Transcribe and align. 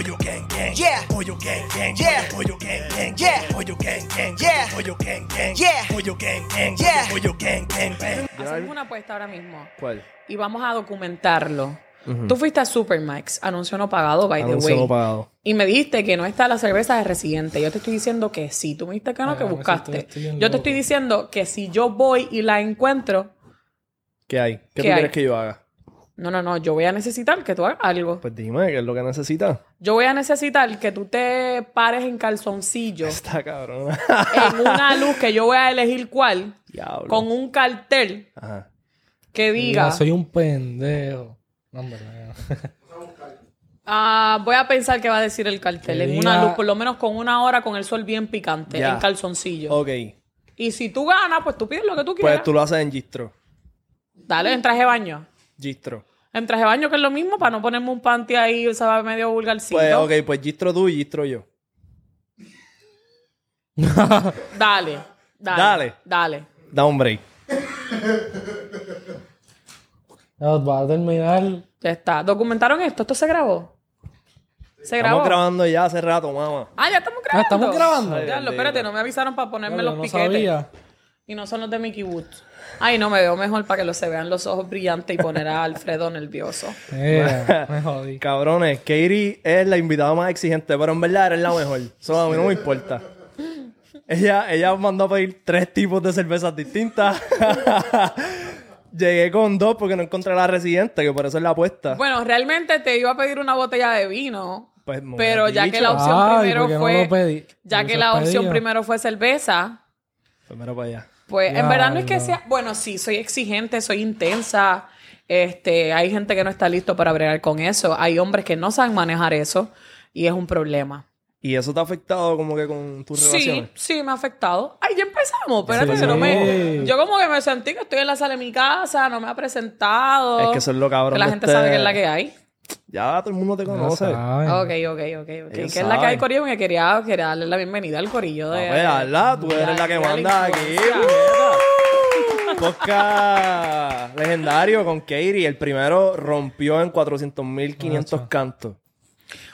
Pollo 0.00 0.16
gang 0.16 0.48
gang. 0.48 0.72
Yeah. 0.74 1.02
Pollo 1.08 1.36
gang 1.36 1.68
gang. 1.76 1.94
Yeah. 1.94 2.24
Pollo 2.32 2.56
gang 2.56 2.88
gang. 2.88 3.14
Yeah. 3.18 3.42
Pollo 3.52 3.76
gang 3.76 4.08
gang. 4.08 4.34
Yeah. 4.40 4.66
Pollo 4.72 4.96
gang 4.96 5.28
gang. 5.28 5.54
Yeah. 5.60 5.84
Pollo 5.90 6.14
gang 6.14 6.48
gang. 6.48 6.76
Yeah. 6.78 7.06
Pollo 7.10 7.32
gang 7.38 7.66
gang. 7.68 7.96
bang. 8.00 8.26
Hacemos 8.38 8.70
una 8.70 8.80
apuesta 8.80 9.12
ahora 9.12 9.26
mismo. 9.26 9.68
¿Cuál? 9.78 10.02
Y 10.26 10.36
vamos 10.36 10.62
a 10.64 10.72
documentarlo. 10.72 11.78
Tú 12.28 12.36
fuiste 12.36 12.60
a 12.60 12.64
Supermax, 12.64 13.40
anuncio 13.42 13.76
no 13.76 13.90
pagado, 13.90 14.26
by 14.26 14.40
Anuncio 14.40 14.68
the 14.68 14.72
way. 14.72 14.80
no 14.80 14.88
pagado. 14.88 15.32
Y 15.44 15.52
me 15.52 15.66
dijiste 15.66 16.02
que 16.02 16.16
no 16.16 16.24
está 16.24 16.48
la 16.48 16.56
cerveza 16.56 16.96
de 16.96 17.04
Residente. 17.04 17.60
Yo 17.60 17.70
te 17.70 17.76
estoy 17.76 17.92
diciendo 17.92 18.32
que 18.32 18.50
sí. 18.50 18.74
Tú 18.76 18.86
me 18.86 18.94
dijiste 18.94 19.12
que 19.12 19.22
no, 19.22 19.32
Ay, 19.32 19.36
que 19.36 19.44
buscaste. 19.44 20.06
Yo 20.38 20.50
te 20.50 20.56
estoy 20.56 20.72
diciendo 20.72 21.28
que 21.30 21.44
si 21.44 21.68
yo 21.68 21.90
voy 21.90 22.26
y 22.30 22.40
la 22.40 22.62
encuentro, 22.62 23.34
¿Qué 24.26 24.40
hay? 24.40 24.56
¿Qué, 24.56 24.62
¿Qué 24.76 24.82
tú 24.82 24.88
hay? 24.88 24.94
quieres 24.94 25.12
que 25.12 25.22
yo 25.24 25.36
haga? 25.36 25.59
No, 26.20 26.30
no, 26.30 26.42
no, 26.42 26.56
yo 26.58 26.74
voy 26.74 26.84
a 26.84 26.92
necesitar 26.92 27.42
que 27.42 27.54
tú 27.54 27.64
hagas 27.64 27.78
algo. 27.80 28.20
Pues 28.20 28.34
dime, 28.34 28.66
¿qué 28.68 28.78
es 28.78 28.84
lo 28.84 28.94
que 28.94 29.02
necesitas? 29.02 29.58
Yo 29.78 29.94
voy 29.94 30.04
a 30.04 30.12
necesitar 30.14 30.78
que 30.78 30.92
tú 30.92 31.06
te 31.06 31.62
pares 31.74 32.04
en 32.04 32.18
calzoncillo 32.18 33.06
Está 33.08 33.42
cabrón. 33.42 33.88
en 34.52 34.60
una 34.60 34.96
luz 34.96 35.16
que 35.16 35.32
yo 35.32 35.46
voy 35.46 35.56
a 35.56 35.70
elegir 35.70 36.08
cuál, 36.10 36.54
Diablo. 36.66 37.08
con 37.08 37.30
un 37.30 37.50
cartel 37.50 38.30
Ajá. 38.34 38.68
que 39.32 39.52
diga, 39.52 39.84
Mira, 39.84 39.92
soy 39.96 40.10
un 40.10 40.26
pendejo. 40.26 41.36
No, 41.72 41.80
hombre, 41.80 41.98
no. 42.00 42.56
ah, 43.86 44.40
voy 44.44 44.56
a 44.56 44.66
pensar 44.68 45.00
que 45.00 45.08
va 45.08 45.18
a 45.18 45.22
decir 45.22 45.46
el 45.46 45.60
cartel, 45.60 46.00
en 46.02 46.18
una 46.18 46.42
luz, 46.44 46.52
por 46.52 46.64
lo 46.66 46.74
menos 46.74 46.96
con 46.96 47.16
una 47.16 47.42
hora 47.42 47.62
con 47.62 47.76
el 47.76 47.84
sol 47.84 48.04
bien 48.04 48.26
picante, 48.26 48.78
Ya. 48.78 48.90
en 48.94 48.98
calzoncillo. 48.98 49.72
Ok. 49.74 49.88
Y 50.56 50.72
si 50.72 50.90
tú 50.90 51.06
ganas, 51.06 51.40
pues 51.42 51.56
tú 51.56 51.66
pides 51.68 51.84
lo 51.86 51.96
que 51.96 52.04
tú 52.04 52.12
Pues 52.14 52.20
quieras. 52.20 52.42
tú 52.42 52.52
lo 52.52 52.60
haces 52.60 52.78
en 52.78 52.92
Gistro. 52.92 53.32
Dale, 54.12 54.52
en 54.52 54.60
traje 54.62 54.80
de 54.80 54.84
baño. 54.84 55.26
Gistro. 55.58 56.04
En 56.32 56.46
traje 56.46 56.60
de 56.62 56.66
baño, 56.66 56.88
que 56.90 56.96
es 56.96 57.02
lo 57.02 57.10
mismo, 57.10 57.38
para 57.38 57.50
no 57.50 57.60
ponerme 57.62 57.90
un 57.90 58.00
panty 58.00 58.36
ahí, 58.36 58.66
o 58.68 58.74
sea, 58.74 59.02
medio 59.02 59.30
vulgarcito. 59.30 59.78
Pues, 59.80 59.94
ok, 59.94 60.12
pues 60.24 60.40
Gistro 60.40 60.72
tú 60.72 60.88
y 60.88 60.94
Gistro 60.96 61.24
yo. 61.24 61.44
Dale, 63.76 64.32
dale. 64.58 64.98
Dale. 65.38 65.94
Dale. 66.04 66.46
Da 66.70 66.84
un 66.84 66.98
break. 66.98 67.20
No, 70.38 70.64
va 70.64 70.80
a 70.80 70.86
terminar. 70.86 71.42
Ya 71.80 71.90
está. 71.90 72.22
¿Documentaron 72.22 72.80
esto? 72.82 73.02
¿Esto 73.02 73.14
se 73.14 73.26
grabó? 73.26 73.76
¿Se 74.82 74.96
grabó? 74.98 75.16
Estamos 75.18 75.28
grabando 75.28 75.66
ya 75.66 75.84
hace 75.84 76.00
rato, 76.00 76.32
mamá. 76.32 76.68
Ah, 76.76 76.90
ya 76.90 76.98
estamos 76.98 77.20
Ah, 77.20 77.22
grabando. 77.24 77.42
¿estamos 77.42 77.74
grabando? 77.76 78.16
Ay, 78.16 78.48
espérate, 78.48 78.82
no 78.82 78.92
me 78.92 79.00
avisaron 79.00 79.34
para 79.34 79.50
ponerme 79.50 79.82
los 79.82 79.96
no 79.96 80.02
piquetes. 80.02 80.26
sabía. 80.32 80.68
Y 81.30 81.36
no 81.36 81.46
son 81.46 81.60
los 81.60 81.70
de 81.70 81.78
Mickey 81.78 82.02
Woods. 82.02 82.42
Ay, 82.80 82.98
no, 82.98 83.08
me 83.08 83.20
veo 83.20 83.36
mejor 83.36 83.64
para 83.64 83.82
que 83.82 83.86
lo 83.86 83.94
se 83.94 84.08
vean 84.08 84.28
los 84.28 84.48
ojos 84.48 84.68
brillantes 84.68 85.14
y 85.14 85.16
poner 85.16 85.46
a 85.46 85.62
Alfredo 85.62 86.10
nervioso. 86.10 86.66
Eh, 86.92 87.66
me 87.68 87.80
jodí. 87.80 88.18
Cabrones, 88.18 88.80
Katie 88.80 89.40
es 89.44 89.64
la 89.64 89.76
invitada 89.76 90.12
más 90.12 90.28
exigente, 90.28 90.76
pero 90.76 90.90
en 90.90 91.00
verdad 91.00 91.28
eres 91.28 91.38
la 91.38 91.54
mejor. 91.54 91.82
Eso 92.00 92.20
a 92.20 92.28
mí 92.28 92.34
no 92.36 92.48
me 92.48 92.54
importa. 92.54 93.00
Ella, 94.08 94.52
ella 94.52 94.74
mandó 94.74 95.04
a 95.04 95.08
pedir 95.10 95.42
tres 95.44 95.72
tipos 95.72 96.02
de 96.02 96.12
cervezas 96.12 96.56
distintas. 96.56 97.22
Llegué 98.92 99.30
con 99.30 99.56
dos 99.56 99.76
porque 99.76 99.94
no 99.94 100.02
encontré 100.02 100.34
la 100.34 100.48
residente, 100.48 101.04
que 101.04 101.12
por 101.12 101.26
eso 101.26 101.36
es 101.36 101.44
la 101.44 101.50
apuesta. 101.50 101.94
Bueno, 101.94 102.24
realmente 102.24 102.80
te 102.80 102.98
iba 102.98 103.12
a 103.12 103.16
pedir 103.16 103.38
una 103.38 103.54
botella 103.54 103.92
de 103.92 104.08
vino. 104.08 104.74
Pues, 104.84 105.00
pero 105.16 105.48
ya 105.48 105.66
que 105.66 105.70
dicho. 105.70 105.82
la 105.82 105.92
opción 105.92 106.16
Ay, 106.18 106.40
primero 106.40 106.60
¿por 106.62 106.68
qué 106.68 106.74
no 106.74 107.08
fue. 107.08 107.46
Ya 107.62 107.84
que 107.84 107.96
la 107.96 108.14
opción 108.14 108.32
pedido. 108.32 108.50
primero 108.50 108.82
fue 108.82 108.98
cerveza. 108.98 109.82
Primero 110.48 110.74
para 110.74 110.88
allá. 110.88 111.09
Pues 111.30 111.56
en 111.56 111.68
verdad 111.68 111.90
no 111.92 112.00
es 112.00 112.04
que 112.04 112.20
sea. 112.20 112.42
Bueno, 112.48 112.74
sí, 112.74 112.98
soy 112.98 113.16
exigente, 113.16 113.80
soy 113.80 114.02
intensa. 114.02 114.88
Este, 115.28 115.92
hay 115.92 116.10
gente 116.10 116.34
que 116.34 116.42
no 116.44 116.50
está 116.50 116.68
listo 116.68 116.96
para 116.96 117.12
bregar 117.12 117.40
con 117.40 117.60
eso. 117.60 117.96
Hay 117.98 118.18
hombres 118.18 118.44
que 118.44 118.56
no 118.56 118.70
saben 118.72 118.94
manejar 118.94 119.32
eso 119.32 119.70
y 120.12 120.26
es 120.26 120.32
un 120.32 120.46
problema. 120.46 121.06
¿Y 121.42 121.54
eso 121.54 121.72
te 121.72 121.80
ha 121.80 121.84
afectado 121.84 122.36
como 122.36 122.54
que 122.54 122.66
con 122.66 123.02
tus 123.06 123.20
Sí, 123.20 123.32
relaciones? 123.32 123.70
sí, 123.74 124.02
me 124.02 124.10
ha 124.10 124.14
afectado. 124.14 124.76
Ay, 124.82 124.94
ya 124.98 125.04
empezamos. 125.04 125.60
Espérate, 125.60 125.94
Sí. 125.94 126.00
que 126.02 126.06
no 126.06 126.16
me. 126.18 126.84
Yo 126.84 126.98
como 126.98 127.16
que 127.16 127.28
me 127.28 127.40
sentí 127.40 127.72
que 127.72 127.80
estoy 127.80 128.00
en 128.00 128.08
la 128.08 128.16
sala 128.16 128.34
de 128.36 128.44
mi 128.44 128.52
casa, 128.52 129.08
no 129.08 129.20
me 129.20 129.28
ha 129.28 129.34
presentado. 129.34 130.40
Es 130.40 130.48
que 130.48 130.58
eso 130.58 130.72
es 130.72 130.76
lo 130.76 130.90
cabrón 130.90 131.14
Que 131.14 131.18
la 131.20 131.30
gente 131.30 131.46
este- 131.46 131.52
sabe 131.56 131.70
que 131.70 131.76
es 131.76 131.82
la 131.82 131.92
que 131.94 132.06
hay. 132.06 132.34
Ya 132.92 133.20
todo 133.22 133.30
el 133.30 133.36
mundo 133.36 133.56
te 133.56 133.64
No 133.64 133.70
conoce. 133.70 134.06
Ok, 134.06 134.70
ok, 134.90 135.00
ok, 135.20 135.28
ok. 135.46 135.52
Que 135.52 135.64
es 135.64 135.86
la 135.86 136.00
que 136.00 136.06
hay. 136.06 136.18
Corillo, 136.18 136.44
que 136.44 136.58
quería, 136.58 137.00
quería 137.06 137.26
darle 137.28 137.46
la 137.46 137.56
bienvenida 137.56 138.00
al 138.00 138.10
Corillo 138.10 138.50
de. 138.50 138.68
Ah, 138.68 138.72
pues, 138.72 138.84
hazla, 138.84 139.38
tú 139.40 139.52
eres 139.52 139.78
la 139.78 139.86
que 139.86 139.94
de 139.94 140.00
manda 140.00 140.44
aquí. 140.46 140.76
Podcast 142.58 144.18
legendario 144.18 144.84
con 144.84 145.00
Katie. 145.00 145.46
El 145.46 145.56
primero 145.56 146.16
rompió 146.16 146.82
en 146.82 146.92
400.500 146.92 148.28
cantos. 148.28 148.74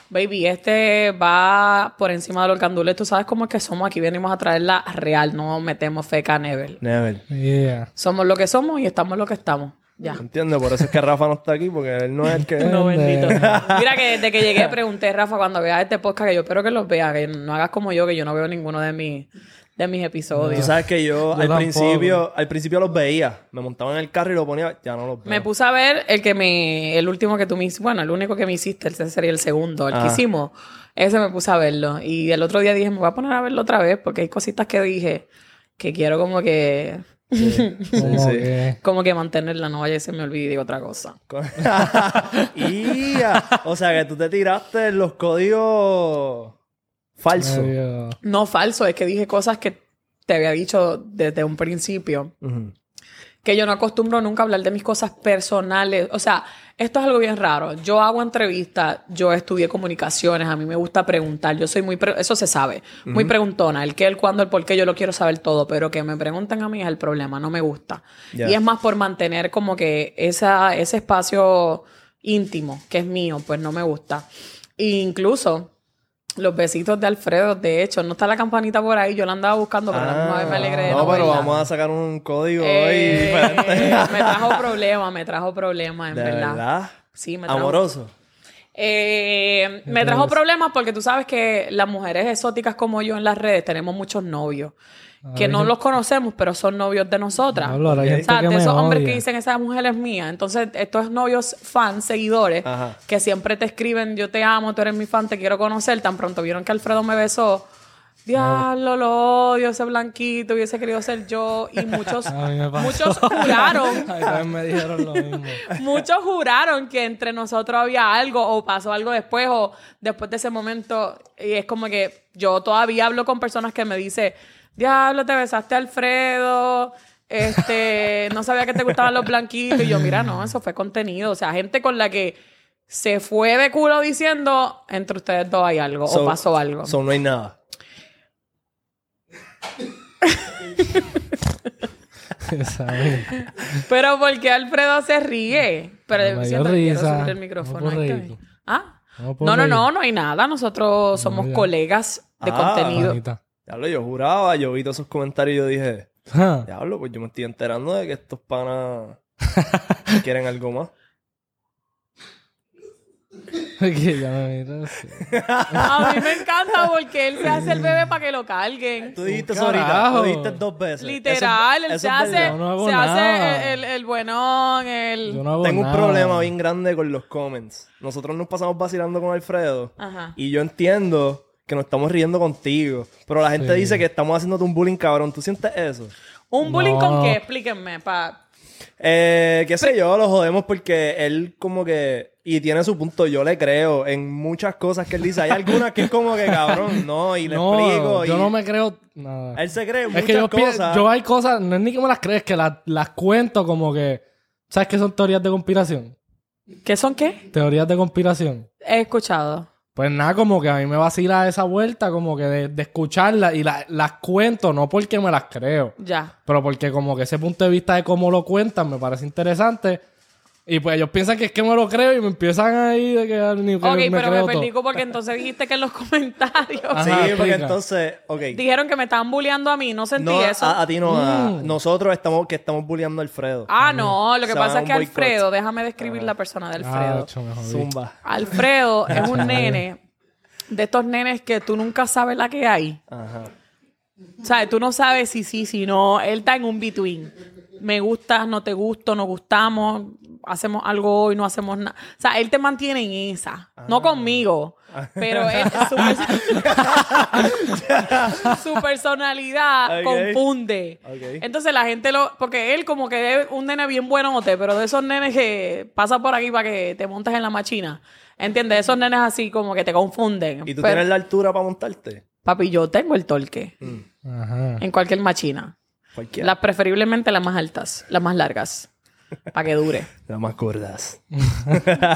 Baby, 0.09 0.47
este 0.47 1.11
va 1.11 1.93
por 1.97 2.09
encima 2.11 2.41
de 2.41 2.47
los 2.47 2.59
candules. 2.59 2.95
Tú 2.95 3.05
sabes 3.05 3.25
cómo 3.27 3.45
es 3.45 3.49
que 3.51 3.59
somos. 3.59 3.85
Aquí 3.85 3.99
venimos 3.99 4.31
a 4.31 4.37
traerla 4.37 4.83
real. 4.95 5.35
No 5.35 5.59
metemos 5.59 6.07
feca 6.07 6.39
never. 6.39 6.77
Never. 6.81 7.23
Yeah. 7.27 7.89
Somos 7.93 8.25
lo 8.25 8.35
que 8.35 8.47
somos 8.47 8.79
y 8.79 8.87
estamos 8.87 9.15
lo 9.17 9.27
que 9.27 9.35
estamos. 9.35 9.73
Ya. 9.99 10.13
¿Entiendes? 10.13 10.61
Por 10.61 10.71
eso 10.73 10.83
es 10.83 10.89
que 10.91 11.01
Rafa 11.01 11.27
no 11.27 11.33
está 11.33 11.53
aquí, 11.53 11.69
porque 11.71 11.97
él 11.97 12.15
no 12.15 12.27
es 12.27 12.35
el 12.35 12.45
que... 12.45 12.57
No, 12.65 12.85
bendito. 12.85 13.27
Mira 13.79 13.95
que 13.95 14.11
desde 14.17 14.31
que 14.31 14.41
llegué 14.41 14.67
pregunté, 14.69 15.11
Rafa, 15.11 15.37
cuando 15.37 15.61
veas 15.61 15.81
este 15.81 15.97
podcast, 15.99 16.29
que 16.29 16.35
yo 16.35 16.41
espero 16.41 16.61
que 16.61 16.69
los 16.71 16.87
veas, 16.87 17.13
que 17.13 17.27
no 17.27 17.53
hagas 17.55 17.69
como 17.71 17.91
yo, 17.91 18.05
que 18.05 18.15
yo 18.15 18.23
no 18.23 18.33
veo 18.35 18.47
ninguno 18.47 18.79
de 18.79 18.93
mis, 18.93 19.27
de 19.75 19.87
mis 19.87 20.01
Tú 20.01 20.05
episodios. 20.07 20.65
sabes 20.65 20.85
que 20.85 21.03
yo, 21.03 21.15
Yo 21.15 21.31
al 21.33 21.39
tampoco. 21.47 21.57
principio 21.57 22.33
al 22.35 22.47
principio 22.47 22.79
los 22.79 22.93
veía. 22.93 23.39
Me 23.51 23.61
montaba 23.61 23.91
en 23.93 23.97
el 23.97 24.11
carro 24.11 24.31
y 24.31 24.35
lo 24.35 24.45
ponía. 24.45 24.77
Ya 24.83 24.95
no 24.95 25.07
los 25.07 25.23
veo. 25.23 25.29
Me 25.31 25.41
puse 25.41 25.63
a 25.63 25.71
ver 25.71 26.03
el 26.07 26.21
que 26.21 26.35
me, 26.35 26.97
el 26.97 27.09
último 27.09 27.35
que 27.37 27.47
tú 27.47 27.57
me 27.57 27.65
hiciste, 27.65 27.81
bueno, 27.83 28.03
el 28.03 28.11
único 28.11 28.35
que 28.35 28.45
me 28.45 28.53
hiciste, 28.53 28.89
ese 28.89 29.09
sería 29.09 29.31
el 29.31 29.39
segundo, 29.39 29.87
el 29.87 29.93
que 29.95 29.99
Ajá. 30.01 30.07
hicimos. 30.13 30.51
Ese 30.93 31.17
me 31.19 31.29
puse 31.31 31.49
a 31.49 31.57
verlo. 31.57 31.99
Y 32.03 32.31
el 32.31 32.43
otro 32.43 32.59
día 32.59 32.73
dije, 32.75 32.89
me 32.91 32.97
voy 32.97 33.07
a 33.07 33.11
poner 33.15 33.31
a 33.33 33.41
verlo 33.41 33.61
otra 33.63 33.79
vez, 33.79 33.97
porque 34.03 34.21
hay 34.21 34.29
cositas 34.29 34.67
que 34.67 34.79
dije 34.81 35.27
que 35.77 35.93
quiero 35.93 36.17
como 36.19 36.41
que, 36.41 36.97
Como 37.29 38.19
sí. 38.29 38.37
que- 38.37 38.77
como 38.81 39.03
que 39.03 39.13
mantenerla, 39.13 39.67
no 39.69 39.81
vaya 39.81 39.95
y 39.95 39.99
se 39.99 40.11
me 40.13 40.23
olvide 40.23 40.49
diga 40.49 40.61
otra 40.61 40.79
cosa. 40.79 41.15
y 42.55 43.15
O 43.65 43.75
sea 43.75 43.91
que 43.93 44.05
tú 44.05 44.15
te 44.15 44.29
tiraste 44.29 44.91
los 44.91 45.13
códigos 45.13 46.53
falsos. 47.15 47.59
medio- 47.59 48.09
No 48.21 48.45
falso, 48.45 48.85
es 48.85 48.95
que 48.95 49.05
dije 49.05 49.27
cosas 49.27 49.57
que 49.57 49.77
te 50.25 50.35
había 50.35 50.51
dicho 50.51 50.97
desde 50.97 51.43
un 51.43 51.55
principio. 51.57 52.31
Ujú. 52.41 52.71
Que 53.47 53.55
yo 53.55 53.65
no 53.65 53.71
acostumbro 53.71 54.19
nunca 54.19 54.43
a 54.43 54.45
hablar 54.45 54.61
de 54.61 54.71
mis 54.71 54.83
cosas 54.83 55.09
personales. 55.11 56.09
O 56.11 56.19
sea, 56.19 56.43
esto 56.77 56.99
es 56.99 57.05
algo 57.05 57.17
bien 57.17 57.37
raro. 57.37 57.73
Yo 57.81 58.01
hago 58.01 58.21
entrevistas, 58.21 58.99
yo 59.07 59.31
estudié 59.31 59.69
comunicaciones, 59.69 60.49
a 60.49 60.57
mí 60.57 60.65
me 60.65 60.75
gusta 60.75 61.05
preguntar. 61.05 61.55
Yo 61.57 61.65
soy 61.65 61.81
muy, 61.81 61.95
pre- 61.95 62.19
eso 62.19 62.35
se 62.35 62.45
sabe, 62.45 62.83
muy 63.05 63.23
preguntona. 63.23 63.85
El 63.85 63.95
qué, 63.95 64.05
el 64.05 64.17
cuándo, 64.17 64.43
el 64.43 64.49
por 64.49 64.65
qué, 64.65 64.75
yo 64.75 64.85
lo 64.85 64.95
quiero 64.95 65.13
saber 65.13 65.39
todo, 65.39 65.65
pero 65.65 65.89
que 65.89 66.03
me 66.03 66.17
pregunten 66.17 66.61
a 66.61 66.67
mí 66.67 66.81
es 66.81 66.87
el 66.89 66.97
problema, 66.97 67.39
no 67.39 67.49
me 67.49 67.61
gusta. 67.61 68.03
Y 68.49 68.53
es 68.53 68.61
más 68.61 68.79
por 68.81 68.95
mantener 68.97 69.49
como 69.49 69.77
que 69.77 70.13
esa, 70.17 70.75
ese 70.75 70.97
espacio 70.97 71.85
íntimo, 72.21 72.81
que 72.89 72.97
es 72.97 73.05
mío, 73.05 73.41
pues 73.47 73.61
no 73.61 73.71
me 73.71 73.81
gusta. 73.81 74.27
E 74.77 74.89
incluso 74.99 75.71
los 76.37 76.55
besitos 76.55 76.99
de 76.99 77.07
Alfredo, 77.07 77.55
de 77.55 77.83
hecho, 77.83 78.01
no 78.03 78.13
está 78.13 78.27
la 78.27 78.37
campanita 78.37 78.81
por 78.81 78.97
ahí, 78.97 79.15
yo 79.15 79.25
la 79.25 79.33
andaba 79.33 79.55
buscando, 79.55 79.91
pero 79.91 80.03
a 80.03 80.07
la 80.07 80.13
misma 80.23 80.37
vez 80.39 80.49
me 80.49 80.55
alegré 80.57 80.81
de 80.83 80.89
Ah, 80.89 80.93
no, 80.93 80.97
no 81.03 81.11
pero 81.11 81.23
verla. 81.25 81.39
vamos 81.39 81.59
a 81.61 81.65
sacar 81.65 81.89
un 81.89 82.19
código 82.19 82.63
Eh, 82.65 82.85
hoy 82.85 83.25
diferente. 83.27 84.11
me 84.13 84.19
trajo 84.19 84.49
problemas, 84.57 85.13
me 85.13 85.25
trajo 85.25 85.53
problemas, 85.53 86.09
en 86.09 86.15
¿De 86.15 86.23
verdad. 86.23 86.49
verdad? 86.49 86.89
Sí, 87.13 87.37
me 87.37 87.47
trajo. 87.47 87.59
Amoroso. 87.59 88.09
Eh, 88.79 89.81
me 89.85 90.05
trajo 90.05 90.27
problemas 90.27 90.71
porque 90.71 90.93
tú 90.93 91.01
sabes 91.01 91.25
que 91.25 91.67
las 91.71 91.87
mujeres 91.87 92.27
exóticas 92.27 92.75
como 92.75 93.01
yo 93.01 93.17
en 93.17 93.23
las 93.23 93.37
redes 93.37 93.65
tenemos 93.65 93.95
muchos 93.95 94.23
novios. 94.23 94.73
Que 95.35 95.47
no 95.47 95.63
los 95.63 95.77
conocemos, 95.77 96.33
pero 96.35 96.53
son 96.53 96.77
novios 96.77 97.09
de 97.09 97.19
nosotras. 97.19 97.69
Ahora 97.69 98.01
hay 98.01 98.21
o 98.21 98.23
sea, 98.23 98.41
que 98.41 98.47
de 98.49 98.55
esos 98.55 98.73
hombres 98.73 99.01
odia. 99.01 99.09
que 99.09 99.15
dicen 99.15 99.35
esa 99.35 99.57
mujer 99.57 99.85
es 99.85 99.95
mía. 99.95 100.29
Entonces, 100.29 100.69
estos 100.73 101.11
novios 101.11 101.55
fans, 101.61 102.05
seguidores, 102.05 102.65
Ajá. 102.65 102.95
que 103.07 103.19
siempre 103.19 103.57
te 103.57 103.65
escriben, 103.65 104.15
yo 104.15 104.29
te 104.29 104.43
amo, 104.43 104.73
tú 104.73 104.81
eres 104.81 104.95
mi 104.95 105.05
fan, 105.05 105.27
te 105.27 105.37
quiero 105.37 105.57
conocer. 105.57 105.99
Tan 106.01 106.17
pronto 106.17 106.41
vieron 106.41 106.63
que 106.63 106.71
Alfredo 106.71 107.03
me 107.03 107.15
besó. 107.15 107.67
Diablo, 108.27 108.97
lo 108.97 109.51
odio, 109.51 109.69
ese 109.69 109.85
blanquito, 109.85 110.53
hubiese 110.53 110.77
querido 110.77 111.01
ser 111.01 111.27
yo. 111.27 111.69
Y 111.71 111.85
muchos, 111.85 112.25
muchos 112.81 113.17
juraron 113.19 114.05
Ay, 114.09 114.45
me 114.45 114.65
dijeron 114.65 115.05
lo 115.05 115.13
mismo. 115.13 115.43
Muchos 115.79 116.17
juraron 116.23 116.89
que 116.89 117.05
entre 117.05 117.31
nosotros 117.31 117.81
había 117.81 118.13
algo 118.13 118.45
o 118.45 118.65
pasó 118.65 118.91
algo 118.91 119.11
después 119.11 119.47
o 119.49 119.71
después 120.01 120.29
de 120.29 120.35
ese 120.35 120.49
momento. 120.49 121.17
Y 121.37 121.53
es 121.53 121.65
como 121.65 121.85
que 121.87 122.27
yo 122.33 122.61
todavía 122.61 123.05
hablo 123.05 123.23
con 123.23 123.39
personas 123.39 123.73
que 123.73 123.85
me 123.85 123.95
dicen, 123.95 124.33
diablo, 124.77 125.25
te 125.25 125.35
besaste 125.35 125.75
a 125.75 125.79
Alfredo, 125.79 126.93
este, 127.27 128.29
no 128.33 128.43
sabía 128.43 128.65
que 128.65 128.73
te 128.73 128.83
gustaban 128.83 129.13
los 129.13 129.25
blanquitos. 129.25 129.81
Y 129.81 129.87
yo, 129.87 129.99
mira, 129.99 130.23
no, 130.23 130.43
eso 130.43 130.61
fue 130.61 130.73
contenido. 130.73 131.31
O 131.31 131.35
sea, 131.35 131.51
gente 131.51 131.81
con 131.81 131.97
la 131.97 132.09
que 132.09 132.37
se 132.87 133.19
fue 133.19 133.57
de 133.57 133.69
culo 133.71 133.99
diciendo, 133.99 134.85
entre 134.87 135.17
ustedes 135.17 135.49
dos 135.49 135.65
hay 135.65 135.79
algo 135.79 136.07
So- 136.07 136.23
o 136.23 136.25
pasó 136.25 136.55
algo. 136.55 136.85
So, 136.85 137.03
no 137.03 137.11
hay 137.11 137.19
nada. 137.19 137.59
Pero 143.89 144.19
porque 144.19 144.51
Alfredo 144.51 145.01
se 145.01 145.19
ríe. 145.19 145.91
Pero 146.07 146.23
dio 146.23 146.63
pero 146.63 146.75
quiero 146.75 147.25
el 147.27 147.35
No 147.35 147.41
micrófono. 147.41 147.89
reír. 147.89 148.15
bien. 148.15 148.39
¿Ah? 148.65 149.01
No, 149.19 149.35
No, 149.39 149.57
no, 149.57 149.67
no, 149.67 149.91
no 149.91 149.99
hay 149.99 150.11
nada. 150.11 150.47
Nosotros 150.47 151.19
somos 151.19 151.47
ya. 151.47 151.53
colegas 151.53 152.29
de 152.39 152.51
Ah, 152.51 152.55
contenido. 152.75 153.09
Manita. 153.09 153.41
Diablo, 153.67 153.87
yo 153.89 154.01
juraba, 154.01 154.55
yo 154.55 154.71
vi 154.71 154.81
todos 154.81 154.95
esos 154.95 155.07
comentarios 155.07 155.53
y 155.55 155.57
yo 155.57 155.67
dije, 155.67 156.07
diablo, 156.65 156.99
pues 156.99 157.11
yo 157.11 157.19
me 157.19 157.27
estoy 157.27 157.43
enterando 157.43 157.93
de 157.95 158.07
que 158.07 158.13
estos 158.13 158.39
panas 158.39 159.17
quieren 160.23 160.47
algo 160.47 160.71
más. 160.71 160.89
que 163.79 164.19
ya 164.21 164.29
me 164.31 164.63
mira 164.63 164.85
así. 164.85 165.07
A 165.49 166.13
mí 166.15 166.21
me 166.21 166.31
encanta 166.31 166.87
porque 166.89 167.27
él 167.27 167.39
se 167.39 167.49
hace 167.49 167.73
el 167.73 167.81
bebé 167.81 168.07
para 168.07 168.25
que 168.25 168.31
lo 168.31 168.45
carguen. 168.45 169.13
Tú 169.13 169.25
dijiste 169.25 169.51
eso 169.51 169.65
ahorita, 169.65 170.11
lo 170.11 170.23
dijiste 170.23 170.51
dos 170.51 170.77
veces. 170.77 171.01
Literal, 171.05 171.83
Eso- 171.83 171.85
él 171.87 171.91
eso 171.91 171.99
se 171.99 172.09
hace, 172.09 172.51
no 172.57 172.85
se 172.85 172.93
hace 172.93 173.73
el, 173.73 173.83
el, 173.83 173.91
el 173.91 174.05
buenón, 174.05 174.87
el... 174.87 175.33
Yo 175.35 175.43
no 175.43 175.51
hago 175.51 175.63
Tengo 175.63 175.81
un 175.81 175.91
problema 175.91 176.39
bien 176.39 176.57
grande 176.57 176.95
con 176.95 177.11
los 177.11 177.25
comments. 177.25 177.89
Nosotros 177.99 178.33
nos 178.37 178.47
pasamos 178.47 178.77
vacilando 178.77 179.19
con 179.19 179.33
Alfredo. 179.33 179.91
Ajá. 179.97 180.31
Y 180.37 180.51
yo 180.51 180.61
entiendo 180.61 181.46
que 181.67 181.75
nos 181.75 181.83
estamos 181.83 182.11
riendo 182.11 182.39
contigo. 182.39 183.05
Pero 183.27 183.41
la 183.41 183.51
gente 183.51 183.73
Sí. 183.75 183.79
dice 183.81 183.99
que 183.99 184.05
estamos 184.05 184.35
haciéndote 184.37 184.63
un 184.63 184.73
bullying 184.73 184.97
cabrón. 184.97 185.31
¿Tú 185.31 185.41
sientes 185.41 185.71
eso? 185.75 186.07
¿Un 186.49 186.71
bullying 186.71 186.93
No. 186.93 186.99
con 186.99 187.23
qué? 187.23 187.33
Explíquenme, 187.33 187.99
pa... 187.99 188.45
Eh, 188.99 189.65
qué 189.67 189.77
sé 189.77 189.95
yo, 189.97 190.17
lo 190.17 190.27
jodemos 190.27 190.63
porque 190.65 191.15
él 191.19 191.55
como 191.59 191.83
que... 191.85 192.31
Y 192.43 192.61
tiene 192.61 192.83
su 192.83 192.97
punto, 192.97 193.27
yo 193.27 193.43
le 193.43 193.57
creo 193.57 194.07
en 194.07 194.31
muchas 194.31 194.75
cosas 194.75 195.05
que 195.07 195.17
él 195.17 195.23
dice. 195.23 195.41
Hay 195.41 195.49
algunas 195.49 195.91
que 195.91 196.03
es 196.03 196.09
como 196.09 196.35
que 196.37 196.45
cabrón, 196.45 197.05
no, 197.05 197.35
y 197.35 197.47
le 197.49 197.55
No, 197.55 197.77
explico. 197.77 198.25
yo 198.25 198.35
y 198.35 198.37
no 198.39 198.49
me 198.49 198.63
creo 198.63 198.97
nada. 199.15 199.61
Él 199.61 199.69
se 199.69 199.85
cree 199.85 200.03
es 200.03 200.07
muchas 200.09 200.23
que 200.25 200.33
yo, 200.33 200.49
cosas. 200.49 200.95
yo 200.95 201.09
hay 201.09 201.21
cosas, 201.21 201.59
no 201.59 201.75
es 201.75 201.81
ni 201.81 201.91
que 201.91 201.99
me 201.99 202.07
las 202.07 202.19
crees, 202.19 202.43
que 202.43 202.55
las, 202.55 202.73
las 202.85 203.09
cuento 203.09 203.65
como 203.65 203.93
que... 203.93 204.21
¿Sabes 204.69 204.87
qué 204.87 204.97
son 204.97 205.11
teorías 205.13 205.43
de 205.43 205.49
conspiración? 205.49 206.15
¿Qué 206.85 206.95
son 206.95 207.13
qué? 207.15 207.49
Teorías 207.51 207.87
de 207.87 207.97
conspiración. 207.97 208.67
He 208.79 209.01
escuchado. 209.01 209.67
Pues 209.97 210.11
nada, 210.11 210.35
como 210.35 210.61
que 210.61 210.69
a 210.69 210.77
mí 210.77 210.85
me 210.85 210.95
vacila 210.95 211.47
esa 211.47 211.63
vuelta, 211.63 212.11
como 212.11 212.37
que 212.37 212.43
de, 212.43 212.67
de 212.67 212.81
escucharlas 212.83 213.55
y 213.55 213.63
la- 213.63 213.83
las 213.89 214.11
cuento, 214.21 214.71
no 214.71 214.87
porque 214.87 215.19
me 215.19 215.31
las 215.31 215.45
creo, 215.49 215.95
Ya. 215.97 216.35
pero 216.45 216.61
porque 216.61 216.91
como 216.91 217.15
que 217.15 217.23
ese 217.23 217.39
punto 217.39 217.65
de 217.65 217.71
vista 217.71 217.95
de 217.95 218.03
cómo 218.03 218.29
lo 218.29 218.45
cuentan 218.45 218.91
me 218.91 218.99
parece 218.99 219.25
interesante. 219.25 219.99
Y 220.69 220.81
pues 220.81 220.97
ellos 220.97 221.09
piensan 221.11 221.37
que 221.37 221.45
es 221.45 221.51
que 221.53 221.63
me 221.63 221.73
lo 221.73 221.87
creo 221.87 222.11
y 222.11 222.19
me 222.19 222.27
empiezan 222.27 222.75
ahí 222.75 223.13
de 223.13 223.25
que 223.25 223.55
ni 223.61 223.79
que 223.79 223.87
Ok, 223.87 223.95
me 223.95 224.11
pero 224.11 224.11
me 224.11 224.19
creo 224.27 224.45
perdí 224.47 224.71
todo. 224.71 224.83
porque 224.83 225.01
entonces 225.03 225.37
dijiste 225.37 225.65
que 225.65 225.75
en 225.75 225.79
los 225.79 225.91
comentarios 225.93 226.83
Ajá, 226.83 227.03
Sí, 227.05 227.09
porque 227.09 227.29
explica. 227.31 227.55
entonces, 227.55 228.13
ok. 228.27 228.41
dijeron 228.53 228.87
que 228.89 228.97
me 228.97 229.05
estaban 229.05 229.31
bulleando 229.31 229.71
a 229.71 229.77
mí. 229.77 229.93
No 229.93 230.05
sentí 230.05 230.25
No, 230.25 230.43
eso. 230.43 230.65
a, 230.65 230.81
a 230.81 230.85
ti 230.87 230.99
no, 230.99 231.15
a- 231.17 231.49
Mm. 231.51 231.65
nosotros 231.65 232.11
estamos 232.11 232.45
que 232.47 232.55
estamos 232.55 232.85
bulleando 232.85 233.21
a 233.21 233.23
Alfredo. 233.23 233.65
ah, 233.69 233.93
no. 233.93 234.37
Lo 234.37 234.45
que 234.45 234.51
Se 234.51 234.59
pasa 234.59 234.79
es 234.81 234.85
que 234.85 234.91
a. 234.91 234.97
Alfredo, 234.97 235.51
déjame 235.51 235.83
describir 235.85 236.21
la 236.23 236.33
persona 236.33 236.69
de 236.69 236.83
Ah, 236.85 236.89
Alfredo. 237.13 237.25
cho, 237.27 237.41
me 237.43 237.55
jodí. 237.55 237.71
Zumba. 237.71 238.13
Alfredo 238.23 239.07
es 239.07 239.29
un 239.29 239.47
nene 239.47 240.01
de 240.69 240.83
estos 240.83 241.05
nenes 241.05 241.41
que 241.43 241.61
tú 241.61 241.77
nunca 241.77 242.05
sabes 242.07 242.35
la 242.35 242.49
que 242.49 242.67
hay. 242.67 243.01
Ajá. 243.09 243.45
O 244.41 244.45
sea, 244.45 244.67
tú 244.67 244.81
no 244.81 244.91
sabes 244.91 245.29
si 245.29 245.45
sí, 245.45 245.65
si 245.65 245.85
no. 245.85 246.19
Él 246.19 246.39
está 246.39 246.57
en 246.57 246.65
un 246.65 246.77
between. 246.77 247.31
Me 247.79 247.99
gustas, 247.99 248.47
no 248.47 248.63
te 248.63 248.73
gusto, 248.73 249.13
nos 249.15 249.27
gustamos, 249.27 250.01
hacemos 250.47 250.81
algo 250.85 251.23
hoy, 251.23 251.35
no 251.35 251.45
hacemos 251.45 251.77
nada. 251.77 251.95
O 252.17 252.21
sea, 252.21 252.39
él 252.39 252.49
te 252.49 252.57
mantiene 252.57 253.01
en 253.01 253.35
esa. 253.35 253.71
No 253.87 254.01
conmigo. 254.01 254.75
Pero 255.13 255.47
él, 255.49 255.65
su, 255.89 255.95
perso- 255.95 256.25
su 258.63 258.73
personalidad 258.81 260.03
confunde. 260.03 260.99
Entonces 261.41 261.73
la 261.73 261.83
gente 261.85 262.11
lo... 262.11 262.31
Porque 262.37 262.73
él 262.73 262.85
como 262.85 263.09
que 263.09 263.41
es 263.41 263.47
un 263.51 263.65
nene 263.65 263.85
bien 263.87 264.07
buenote, 264.09 264.57
pero 264.57 264.77
de 264.77 264.85
esos 264.85 265.03
nenes 265.03 265.33
que 265.33 265.91
pasa 265.95 266.19
por 266.19 266.33
aquí 266.33 266.51
para 266.51 266.69
que 266.69 266.95
te 266.97 267.07
montes 267.07 267.33
en 267.33 267.41
la 267.41 267.49
machina. 267.49 268.01
¿Entiendes? 268.37 268.79
Esos 268.81 268.97
nenes 268.97 269.19
así 269.19 269.49
como 269.51 269.73
que 269.73 269.83
te 269.83 269.93
confunden. 269.93 270.63
¿Y 270.67 270.73
tú 270.75 270.81
Pero- 270.81 270.93
tienes 270.95 271.07
la 271.09 271.15
altura 271.15 271.51
para 271.53 271.63
montarte? 271.65 272.25
Papi, 272.43 272.69
yo 272.69 272.89
tengo 272.89 273.15
el 273.15 273.25
torque 273.25 273.77
Ajá. 274.25 274.77
en 274.79 274.91
cualquier 274.91 275.19
machina. 275.19 275.77
Cualquiera. 276.15 276.47
Las 276.47 276.57
preferiblemente 276.59 277.31
las 277.31 277.43
más 277.43 277.55
altas, 277.57 278.05
las 278.09 278.21
más 278.21 278.35
largas. 278.35 278.89
Para 279.53 279.65
que 279.65 279.73
dure. 279.75 280.05
Las 280.27 280.39
más 280.39 280.55
gordas. 280.55 281.21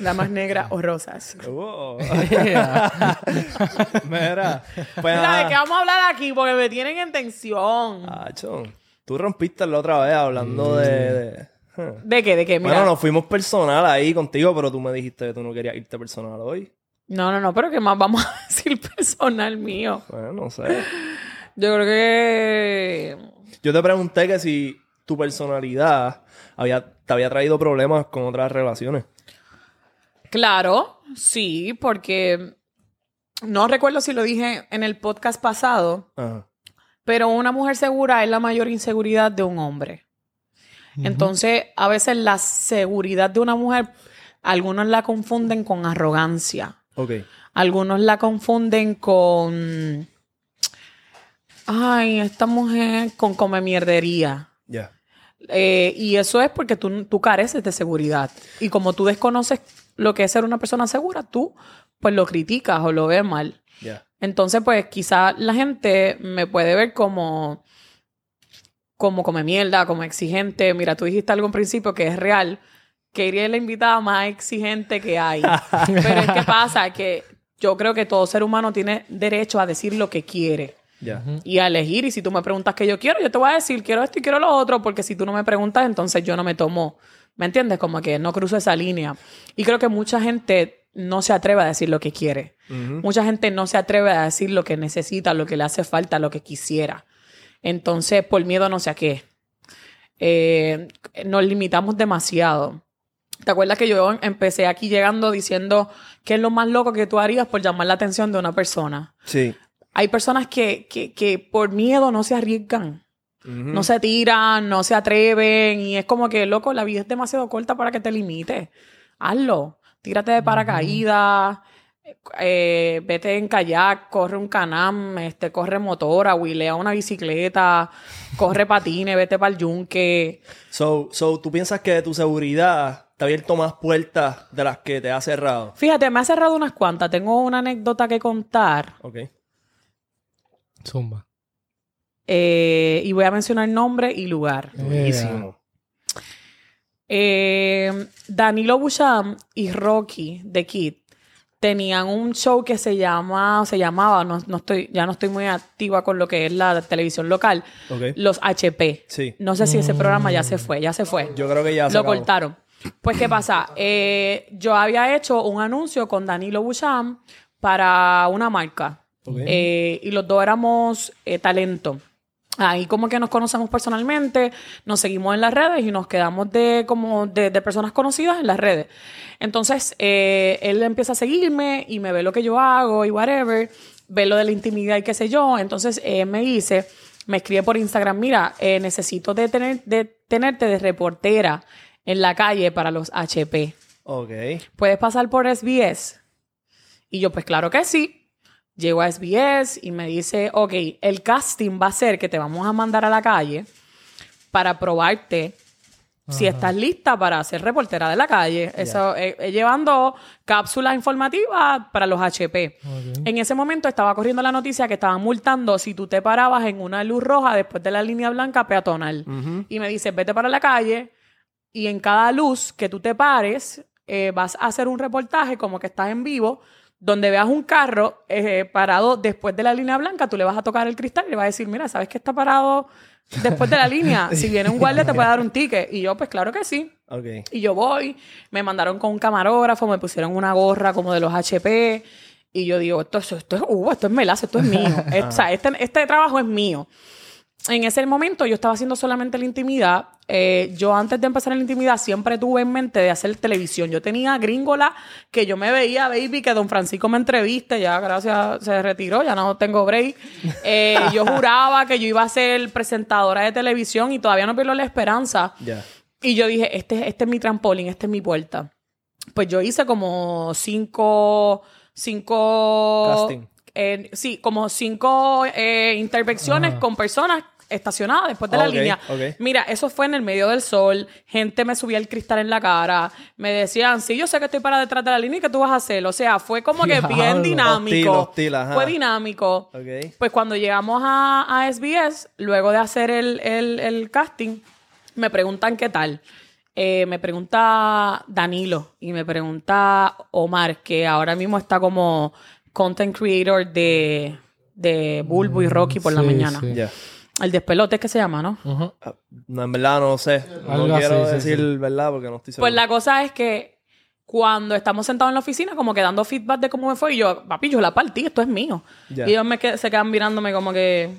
Las 0.00 0.16
más 0.16 0.30
negras 0.30 0.66
o 0.70 0.80
rosas. 0.82 1.36
Oh. 1.48 1.98
Mira. 4.08 4.62
Pues, 5.00 5.16
Mira, 5.16 5.36
¿de 5.38 5.48
qué 5.48 5.54
vamos 5.54 5.76
a 5.76 5.80
hablar 5.80 6.14
aquí? 6.14 6.32
Porque 6.32 6.54
me 6.54 6.68
tienen 6.68 6.98
en 6.98 7.12
tensión. 7.12 8.06
Acho, 8.08 8.62
Tú 9.04 9.18
rompiste 9.18 9.66
la 9.66 9.78
otra 9.78 9.98
vez 10.04 10.14
hablando 10.14 10.76
de... 10.76 11.12
de- 11.12 11.48
huh. 11.76 11.94
¿De 12.04 12.22
qué? 12.22 12.36
¿De 12.36 12.46
qué? 12.46 12.60
Mira. 12.60 12.72
Bueno, 12.74 12.86
nos 12.86 13.00
fuimos 13.00 13.26
personal 13.26 13.84
ahí 13.86 14.14
contigo, 14.14 14.54
pero 14.54 14.70
tú 14.70 14.80
me 14.80 14.92
dijiste 14.92 15.26
que 15.26 15.34
tú 15.34 15.42
no 15.42 15.52
querías 15.52 15.74
irte 15.74 15.98
personal 15.98 16.40
hoy. 16.40 16.72
No, 17.08 17.32
no, 17.32 17.40
no, 17.40 17.52
pero 17.52 17.70
¿qué 17.70 17.80
más 17.80 17.98
vamos 17.98 18.24
a 18.24 18.32
decir 18.48 18.80
personal 18.80 19.56
mío? 19.56 20.02
Bueno, 20.08 20.32
no 20.32 20.50
sé. 20.50 20.62
Yo 21.56 21.74
creo 21.74 21.84
que... 21.84 23.16
Yo 23.62 23.72
te 23.72 23.82
pregunté 23.82 24.26
que 24.26 24.38
si 24.38 24.76
tu 25.04 25.16
personalidad 25.16 26.22
había, 26.56 26.94
te 27.04 27.12
había 27.12 27.30
traído 27.30 27.58
problemas 27.58 28.06
con 28.06 28.24
otras 28.24 28.52
relaciones. 28.52 29.04
Claro, 30.30 31.00
sí, 31.14 31.74
porque 31.74 32.54
no 33.42 33.68
recuerdo 33.68 34.00
si 34.00 34.12
lo 34.12 34.22
dije 34.22 34.66
en 34.70 34.82
el 34.82 34.98
podcast 34.98 35.40
pasado, 35.40 36.12
Ajá. 36.16 36.48
pero 37.04 37.28
una 37.28 37.52
mujer 37.52 37.76
segura 37.76 38.24
es 38.24 38.30
la 38.30 38.40
mayor 38.40 38.68
inseguridad 38.68 39.30
de 39.30 39.42
un 39.42 39.58
hombre. 39.58 40.06
Entonces, 40.96 41.64
a 41.76 41.88
veces 41.88 42.16
la 42.16 42.38
seguridad 42.38 43.30
de 43.30 43.40
una 43.40 43.56
mujer, 43.56 43.88
algunos 44.42 44.86
la 44.86 45.02
confunden 45.02 45.64
con 45.64 45.86
arrogancia. 45.86 46.82
Ok. 46.94 47.12
Algunos 47.54 48.00
la 48.00 48.18
confunden 48.18 48.94
con. 48.94 50.08
Ay, 51.66 52.20
esta 52.20 52.46
mujer 52.46 53.12
con 53.16 53.34
come 53.34 53.60
mierdería. 53.60 54.51
Ya. 54.72 54.92
Eh, 55.48 55.92
y 55.96 56.16
eso 56.16 56.40
es 56.40 56.50
porque 56.50 56.76
tú, 56.76 57.04
tú 57.04 57.20
careces 57.20 57.62
de 57.62 57.72
seguridad. 57.72 58.30
Y 58.60 58.68
como 58.68 58.92
tú 58.92 59.04
desconoces 59.04 59.60
lo 59.96 60.14
que 60.14 60.24
es 60.24 60.32
ser 60.32 60.44
una 60.44 60.58
persona 60.58 60.86
segura, 60.86 61.22
tú 61.22 61.54
pues 62.00 62.14
lo 62.14 62.26
criticas 62.26 62.80
o 62.80 62.92
lo 62.92 63.06
ves 63.06 63.24
mal. 63.24 63.60
Entonces, 64.20 64.62
pues 64.64 64.86
quizá 64.86 65.32
la 65.32 65.52
gente 65.52 66.16
me 66.20 66.46
puede 66.46 66.76
ver 66.76 66.92
como, 66.92 67.64
como 68.96 69.24
come 69.24 69.42
mierda, 69.42 69.84
como 69.84 70.04
exigente. 70.04 70.72
Mira, 70.74 70.94
tú 70.94 71.06
dijiste 71.06 71.32
algo 71.32 71.46
en 71.46 71.52
principio 71.52 71.92
que 71.92 72.06
es 72.06 72.16
real, 72.16 72.60
que 73.12 73.26
iría 73.26 73.48
la 73.48 73.56
invitada 73.56 74.00
más 74.00 74.28
exigente 74.28 75.00
que 75.00 75.18
hay. 75.18 75.42
Pero 75.86 76.20
es 76.20 76.30
que 76.30 76.42
pasa 76.44 76.92
que 76.92 77.24
yo 77.58 77.76
creo 77.76 77.94
que 77.94 78.06
todo 78.06 78.24
ser 78.28 78.44
humano 78.44 78.72
tiene 78.72 79.04
derecho 79.08 79.58
a 79.58 79.66
decir 79.66 79.94
lo 79.94 80.08
que 80.08 80.24
quiere 80.24 80.76
Ya. 81.02 81.22
y 81.44 81.58
a 81.58 81.66
elegir. 81.66 82.04
Y 82.04 82.10
si 82.10 82.22
tú 82.22 82.30
me 82.30 82.42
preguntas 82.42 82.74
qué 82.74 82.86
yo 82.86 82.98
quiero, 82.98 83.20
yo 83.20 83.30
te 83.30 83.36
voy 83.36 83.50
a 83.50 83.54
decir 83.54 83.82
quiero 83.82 84.02
esto 84.02 84.20
y 84.20 84.22
quiero 84.22 84.38
lo 84.38 84.48
otro, 84.48 84.80
porque 84.80 85.02
si 85.02 85.16
tú 85.16 85.26
no 85.26 85.32
me 85.32 85.42
preguntas, 85.44 85.84
entonces 85.84 86.22
yo 86.22 86.36
no 86.36 86.44
me 86.44 86.54
tomo. 86.54 86.96
¿Me 87.36 87.46
entiendes? 87.46 87.78
Como 87.78 88.00
que 88.00 88.18
no 88.18 88.32
cruzo 88.32 88.56
esa 88.56 88.76
línea. 88.76 89.16
Y 89.56 89.64
creo 89.64 89.78
que 89.78 89.88
mucha 89.88 90.20
gente 90.20 90.86
no 90.94 91.22
se 91.22 91.32
atreve 91.32 91.62
a 91.62 91.66
decir 91.66 91.88
lo 91.88 92.00
que 92.00 92.12
quiere. 92.12 92.56
Mucha 92.68 93.22
gente 93.22 93.50
no 93.50 93.66
se 93.66 93.76
atreve 93.76 94.12
a 94.12 94.24
decir 94.24 94.50
lo 94.50 94.64
que 94.64 94.78
necesita, 94.78 95.34
lo 95.34 95.44
que 95.44 95.58
le 95.58 95.64
hace 95.64 95.84
falta, 95.84 96.18
lo 96.18 96.30
que 96.30 96.40
quisiera. 96.40 97.04
Entonces, 97.60 98.24
por 98.24 98.42
miedo 98.46 98.68
no 98.70 98.80
sé 98.80 98.88
a 98.88 98.94
qué. 98.94 99.24
Eh, 100.18 100.88
nos 101.26 101.44
limitamos 101.44 101.96
demasiado. 101.98 102.82
¿Te 103.44 103.50
acuerdas 103.50 103.76
que 103.76 103.88
yo 103.88 104.18
empecé 104.22 104.66
aquí 104.66 104.88
llegando 104.88 105.30
diciendo 105.30 105.90
qué 106.24 106.34
es 106.34 106.40
lo 106.40 106.50
más 106.50 106.68
loco 106.68 106.92
que 106.92 107.06
tú 107.06 107.18
harías 107.18 107.46
por 107.46 107.60
llamar 107.60 107.88
la 107.88 107.94
atención 107.94 108.32
de 108.32 108.38
una 108.38 108.52
persona? 108.52 109.14
Sí. 109.24 109.54
Hay 109.92 110.08
personas 110.08 110.46
que, 110.46 110.86
que, 110.88 111.12
que 111.12 111.38
por 111.38 111.72
miedo 111.72 112.10
no 112.10 112.22
se 112.22 112.34
arriesgan. 112.34 113.04
No 113.44 113.82
se 113.82 113.98
tiran, 113.98 114.68
no 114.68 114.84
se 114.84 114.94
atreven 114.94 115.80
y 115.80 115.96
es 115.96 116.04
como 116.04 116.28
que, 116.28 116.46
loco, 116.46 116.72
la 116.72 116.84
vida 116.84 117.00
es 117.00 117.08
demasiado 117.08 117.48
corta 117.48 117.76
para 117.76 117.90
que 117.90 117.98
te 117.98 118.12
limites. 118.12 118.68
Hazlo. 119.18 119.80
Tírate 120.00 120.32
de 120.32 120.42
paracaídas, 120.42 121.58
eh, 122.38 123.00
vete 123.04 123.36
en 123.36 123.48
kayak, 123.48 124.10
corre 124.10 124.36
un 124.36 124.48
canam, 124.48 125.16
este, 125.18 125.52
corre 125.52 125.78
motora, 125.78 126.34
huilea 126.34 126.74
una 126.74 126.90
bicicleta, 126.90 127.90
corre 128.36 128.66
patines, 128.66 129.14
vete 129.14 129.38
para 129.38 129.52
el 129.52 129.58
yunque. 129.58 130.42
So, 130.70 131.08
so, 131.12 131.38
¿tú 131.40 131.50
piensas 131.52 131.80
que 131.80 132.02
tu 132.02 132.14
seguridad 132.14 133.06
te 133.16 133.24
ha 133.24 133.26
abierto 133.26 133.54
más 133.54 133.74
puertas 133.74 134.50
de 134.50 134.64
las 134.64 134.78
que 134.78 135.00
te 135.00 135.12
ha 135.12 135.20
cerrado? 135.20 135.72
Fíjate, 135.76 136.10
me 136.10 136.20
ha 136.20 136.24
cerrado 136.24 136.54
unas 136.54 136.72
cuantas. 136.72 137.10
Tengo 137.10 137.40
una 137.42 137.58
anécdota 137.58 138.08
que 138.08 138.18
contar 138.18 138.94
Ok. 139.02 139.18
Zumba. 140.86 141.26
eh, 142.26 143.02
y 143.04 143.12
voy 143.12 143.24
a 143.24 143.30
mencionar 143.30 143.68
nombre 143.68 144.12
y 144.12 144.26
lugar. 144.26 144.70
Buenísimo. 144.76 145.58
Eh, 147.08 148.06
Danilo 148.28 148.78
Buchan 148.78 149.36
y 149.54 149.70
Rocky 149.72 150.40
de 150.44 150.64
Kid 150.64 150.94
tenían 151.60 152.08
un 152.08 152.32
show 152.34 152.64
que 152.64 152.78
se 152.78 152.96
llama, 152.96 153.64
se 153.66 153.78
llamaba, 153.78 154.24
no, 154.24 154.38
no 154.46 154.56
estoy, 154.56 154.88
ya 154.92 155.04
no 155.06 155.12
estoy 155.12 155.28
muy 155.28 155.46
activa 155.46 156.02
con 156.02 156.18
lo 156.18 156.26
que 156.26 156.46
es 156.46 156.52
la 156.52 156.80
televisión 156.82 157.28
local, 157.28 157.62
los 158.16 158.40
HP. 158.42 159.04
Sí. 159.06 159.36
No 159.38 159.54
sé 159.54 159.66
si 159.66 159.78
ese 159.78 159.94
programa 159.94 160.32
ya 160.32 160.42
se 160.42 160.58
fue, 160.58 160.80
ya 160.80 160.92
se 160.92 161.04
fue. 161.04 161.32
Yo 161.36 161.48
creo 161.48 161.62
que 161.62 161.74
ya 161.74 161.88
se 161.88 161.94
lo 161.94 162.00
acabó. 162.00 162.16
cortaron. 162.16 162.56
Pues, 163.00 163.16
¿qué 163.16 163.28
pasa? 163.28 163.70
Eh, 163.76 164.48
yo 164.52 164.74
había 164.74 165.14
hecho 165.14 165.44
un 165.44 165.60
anuncio 165.60 166.08
con 166.08 166.26
Danilo 166.26 166.62
Buchan 166.62 167.20
para 167.60 168.26
una 168.28 168.50
marca. 168.50 169.01
Eh, 169.26 170.00
y 170.02 170.10
los 170.10 170.26
dos 170.26 170.42
éramos 170.42 171.12
eh, 171.24 171.38
talento. 171.38 171.98
Ahí 172.58 172.86
como 172.86 173.08
que 173.08 173.18
nos 173.18 173.30
conocemos 173.30 173.70
personalmente, 173.70 174.52
nos 174.84 175.00
seguimos 175.00 175.34
en 175.34 175.40
las 175.40 175.54
redes 175.54 175.84
y 175.86 175.90
nos 175.90 176.06
quedamos 176.06 176.50
de 176.50 176.84
como 176.86 177.26
de, 177.26 177.50
de 177.50 177.62
personas 177.62 177.92
conocidas 177.92 178.40
en 178.40 178.46
las 178.46 178.58
redes. 178.58 178.88
Entonces, 179.42 179.96
eh, 179.98 180.58
él 180.62 180.80
empieza 180.84 181.12
a 181.12 181.14
seguirme 181.16 181.84
y 181.88 181.98
me 181.98 182.12
ve 182.12 182.22
lo 182.22 182.30
que 182.30 182.44
yo 182.44 182.60
hago 182.60 183.04
y 183.04 183.10
whatever, 183.10 183.70
ve 184.06 184.26
lo 184.26 184.36
de 184.36 184.44
la 184.44 184.52
intimidad 184.52 184.98
y 184.98 185.02
qué 185.02 185.14
sé 185.14 185.28
yo. 185.28 185.58
Entonces, 185.58 186.00
él 186.04 186.28
me 186.28 186.42
dice, 186.42 186.86
me 187.26 187.38
escribe 187.38 187.64
por 187.64 187.76
Instagram, 187.76 188.20
mira, 188.20 188.54
eh, 188.60 188.78
necesito 188.78 189.34
de, 189.34 189.48
tener, 189.48 189.82
de 189.84 190.04
tenerte 190.04 190.66
de 190.66 190.78
reportera 190.78 191.64
en 192.04 192.20
la 192.20 192.36
calle 192.36 192.70
para 192.70 192.92
los 192.92 193.10
HP. 193.12 193.74
Ok. 194.04 194.30
¿Puedes 194.76 194.98
pasar 194.98 195.28
por 195.28 195.48
SBS? 195.48 196.20
Y 197.10 197.18
yo, 197.18 197.30
pues 197.30 197.44
claro 197.44 197.70
que 197.70 197.84
sí. 197.84 198.21
Llego 198.76 199.02
a 199.02 199.10
SBS 199.10 199.78
y 199.82 199.90
me 199.90 200.06
dice, 200.06 200.50
ok, 200.52 200.72
el 201.00 201.22
casting 201.22 201.78
va 201.80 201.88
a 201.88 201.92
ser 201.92 202.18
que 202.18 202.28
te 202.28 202.38
vamos 202.38 202.66
a 202.66 202.72
mandar 202.72 203.04
a 203.04 203.10
la 203.10 203.20
calle 203.20 203.66
para 204.50 204.78
probarte 204.78 205.54
si 206.28 206.46
estás 206.46 206.74
lista 206.74 207.16
para 207.18 207.42
ser 207.44 207.62
reportera 207.62 208.08
de 208.08 208.16
la 208.16 208.26
calle. 208.26 208.72
Eso, 208.76 209.14
eh, 209.16 209.36
eh, 209.38 209.52
llevando 209.52 210.14
cápsulas 210.44 210.94
informativas 210.94 211.86
para 211.92 212.06
los 212.06 212.20
HP. 212.20 212.78
En 213.24 213.38
ese 213.38 213.54
momento 213.54 213.88
estaba 213.88 214.14
corriendo 214.14 214.40
la 214.40 214.52
noticia 214.52 214.88
que 214.88 214.94
estaban 214.94 215.20
multando 215.20 215.78
si 215.78 215.94
tú 215.94 216.06
te 216.06 216.22
parabas 216.22 216.64
en 216.64 216.80
una 216.80 217.04
luz 217.04 217.22
roja 217.22 217.54
después 217.54 217.82
de 217.82 217.90
la 217.90 218.02
línea 218.02 218.30
blanca 218.30 218.66
peatonal. 218.66 219.24
Y 219.68 219.78
me 219.78 219.88
dice, 219.88 220.10
vete 220.12 220.32
para 220.32 220.48
la 220.48 220.60
calle 220.60 221.12
y 221.72 221.86
en 221.86 222.00
cada 222.00 222.30
luz 222.32 222.72
que 222.72 222.88
tú 222.88 223.00
te 223.00 223.14
pares, 223.14 223.84
eh, 224.06 224.32
vas 224.34 224.56
a 224.60 224.66
hacer 224.66 224.88
un 224.88 224.98
reportaje 224.98 225.56
como 225.56 225.78
que 225.78 225.86
estás 225.86 226.10
en 226.10 226.22
vivo, 226.22 226.60
donde 227.04 227.30
veas 227.30 227.46
un 227.48 227.64
carro 227.64 228.22
eh, 228.28 228.64
parado 228.64 229.16
después 229.16 229.56
de 229.56 229.64
la 229.64 229.74
línea 229.74 229.98
blanca, 229.98 230.28
tú 230.28 230.36
le 230.36 230.44
vas 230.44 230.56
a 230.56 230.62
tocar 230.62 230.86
el 230.86 230.94
cristal 230.94 231.24
y 231.26 231.30
le 231.30 231.36
vas 231.36 231.42
a 231.42 231.46
decir, 231.46 231.66
mira, 231.66 231.88
¿sabes 231.88 232.08
que 232.08 232.16
está 232.18 232.32
parado 232.32 232.86
después 233.42 233.68
de 233.68 233.76
la 233.76 233.88
línea? 233.88 234.28
Si 234.36 234.48
viene 234.48 234.70
un 234.70 234.78
guardia 234.78 235.04
te 235.04 235.12
puede 235.12 235.26
dar 235.28 235.40
un 235.40 235.50
ticket. 235.50 235.92
Y 235.92 236.00
yo, 236.00 236.16
pues 236.16 236.30
claro 236.30 236.52
que 236.52 236.62
sí. 236.64 236.92
Ok. 237.08 237.24
Y 237.50 237.60
yo 237.60 237.74
voy, 237.74 238.16
me 238.52 238.62
mandaron 238.62 239.00
con 239.00 239.10
un 239.10 239.18
camarógrafo, 239.18 239.88
me 239.88 239.98
pusieron 239.98 240.36
una 240.36 240.52
gorra 240.52 240.92
como 240.92 241.12
de 241.12 241.18
los 241.18 241.34
HP. 241.34 242.04
Y 242.52 242.66
yo 242.66 242.78
digo, 242.78 243.00
esto, 243.00 243.18
esto, 243.18 243.36
esto 243.36 243.56
es 243.56 243.62
uh, 243.66 243.90
esto 243.90 244.06
es 244.06 244.12
melazo, 244.12 244.46
esto 244.46 244.58
es 244.60 244.64
mío. 244.64 244.94
Es- 245.12 245.24
o 245.24 245.32
sea, 245.32 245.50
este, 245.52 245.70
este 245.82 246.06
trabajo 246.06 246.38
es 246.38 246.44
mío. 246.44 246.86
En 247.68 247.84
ese 247.84 248.04
momento 248.06 248.44
yo 248.44 248.54
estaba 248.54 248.74
haciendo 248.74 248.96
solamente 248.96 249.38
la 249.38 249.44
intimidad. 249.44 250.08
Eh, 250.26 250.74
yo 250.76 250.94
antes 250.94 251.20
de 251.20 251.26
empezar 251.26 251.54
la 251.54 251.60
intimidad 251.60 251.96
siempre 251.96 252.36
tuve 252.38 252.62
en 252.62 252.72
mente 252.72 252.98
de 252.98 253.10
hacer 253.10 253.36
televisión. 253.36 253.90
Yo 253.90 254.02
tenía 254.02 254.36
gringola 254.38 254.94
que 255.30 255.46
yo 255.46 255.56
me 255.56 255.70
veía, 255.70 256.08
baby, 256.08 256.42
que 256.42 256.54
don 256.54 256.68
Francisco 256.68 257.08
me 257.08 257.18
entreviste. 257.18 257.78
Ya, 257.78 258.00
gracias, 258.00 258.64
se 258.64 258.82
retiró, 258.82 259.22
ya 259.22 259.34
no 259.34 259.56
tengo 259.56 259.84
break. 259.84 260.16
Eh, 260.64 260.98
yo 261.12 261.24
juraba 261.36 261.86
que 261.86 261.98
yo 262.00 262.06
iba 262.08 262.22
a 262.22 262.28
ser 262.28 262.70
presentadora 262.70 263.42
de 263.42 263.52
televisión 263.52 264.10
y 264.12 264.18
todavía 264.18 264.46
no 264.46 264.56
pierdo 264.56 264.74
la 264.74 264.84
esperanza. 264.84 265.54
Ya. 265.60 265.84
Y 266.20 266.34
yo 266.34 266.46
dije, 266.46 266.76
este, 266.76 267.08
este 267.08 267.24
es 267.24 267.30
mi 267.30 267.38
trampolín, 267.38 267.88
esta 267.88 268.06
es 268.06 268.10
mi 268.10 268.20
puerta. 268.20 268.72
Pues 269.34 269.46
yo 269.48 269.60
hice 269.60 269.86
como 269.86 270.52
cinco, 270.54 271.62
cinco... 271.94 273.28
Casting. 273.28 273.46
eh, 273.74 274.10
sí, 274.12 274.38
como 274.38 274.68
cinco 274.68 275.44
eh, 275.46 275.94
intervenciones 275.98 276.74
con 276.74 276.96
personas 276.96 277.44
estacionadas 277.72 278.28
después 278.28 278.50
de 278.50 278.56
la 278.56 278.66
línea. 278.68 278.98
Mira, 279.38 279.62
eso 279.62 279.88
fue 279.90 280.06
en 280.06 280.14
el 280.14 280.22
medio 280.22 280.48
del 280.48 280.60
sol. 280.62 281.06
Gente 281.26 281.64
me 281.64 281.74
subía 281.76 281.98
el 281.98 282.08
cristal 282.08 282.38
en 282.38 282.50
la 282.50 282.60
cara. 282.60 283.10
Me 283.36 283.50
decían, 283.52 284.00
sí, 284.00 284.16
yo 284.16 284.26
sé 284.26 284.38
que 284.38 284.44
estoy 284.46 284.60
para 284.60 284.78
detrás 284.78 285.04
de 285.04 285.10
la 285.10 285.18
línea 285.18 285.38
y 285.38 285.40
que 285.40 285.48
tú 285.50 285.60
vas 285.60 285.70
a 285.70 285.76
hacer. 285.76 286.06
O 286.06 286.12
sea, 286.12 286.38
fue 286.38 286.62
como 286.62 286.84
que 286.84 287.00
bien 287.08 287.42
dinámico. 287.42 288.12
Hostil, 288.12 288.28
hostil, 288.28 288.54
ajá. 288.54 288.74
Fue 288.74 288.86
dinámico. 288.86 289.70
Pues 290.18 290.30
cuando 290.30 290.56
llegamos 290.56 291.02
a, 291.04 291.46
a 291.48 291.72
SBS, 291.72 292.28
luego 292.38 292.70
de 292.70 292.78
hacer 292.78 293.10
el, 293.10 293.40
el- 293.40 293.80
el 293.80 294.10
casting, 294.10 294.60
me 295.14 295.30
preguntan 295.30 295.76
qué 295.76 295.88
tal. 295.88 296.20
Eh, 296.74 297.04
me 297.06 297.18
pregunta 297.18 298.24
Danilo 298.28 298.94
y 298.98 299.12
me 299.12 299.24
pregunta 299.26 300.16
Omar, 300.30 300.78
que 300.82 301.06
ahora 301.06 301.36
mismo 301.36 301.58
está 301.58 301.78
como 301.78 302.32
content 302.72 303.14
creator 303.14 303.70
de, 303.70 304.38
de 304.74 305.22
Bulbo 305.26 305.60
y 305.60 305.68
Rocky 305.68 306.00
por 306.00 306.14
la 306.14 306.22
sí, 306.22 306.26
mañana. 306.26 306.60
sí. 306.60 306.72
El 307.40 307.50
despelote 307.50 307.98
que 307.98 308.08
se 308.08 308.18
llama, 308.18 308.42
¿no? 308.42 308.58
Ujú. 308.64 308.92
Ah, 309.00 309.14
No, 309.48 309.62
en 309.62 309.72
verdad 309.72 310.00
no 310.00 310.18
sé. 310.18 310.44
Algo 310.68 310.86
no 310.86 310.94
así, 310.96 311.06
quiero 311.06 311.26
sí, 311.26 311.32
decir 311.32 311.56
sí. 311.58 311.76
verdad 311.78 312.10
porque 312.10 312.28
no 312.28 312.36
estoy 312.36 312.52
seguro. 312.52 312.64
Pues 312.70 312.74
la 312.74 312.88
cosa 312.88 313.24
es 313.24 313.32
que 313.32 313.78
cuando 314.26 314.74
estamos 314.74 315.06
sentados 315.06 315.30
en 315.30 315.34
la 315.34 315.40
oficina, 315.40 315.74
como 315.74 315.94
que 315.94 316.00
dando 316.02 316.24
feedback 316.24 316.60
de 316.60 316.68
cómo 316.70 316.88
me 316.88 316.96
fue, 316.96 317.14
y 317.14 317.18
yo, 317.18 317.44
papi, 317.48 317.70
yo 317.70 317.80
la 317.80 317.92
partí, 317.94 318.26
esto 318.26 318.42
es 318.42 318.48
mío. 318.48 318.82
Y 319.10 319.20
ellos 319.22 319.44
me 319.44 319.58
se 319.76 319.90
quedan 319.90 320.10
mirándome 320.10 320.52
como 320.52 320.72
que. 320.72 321.10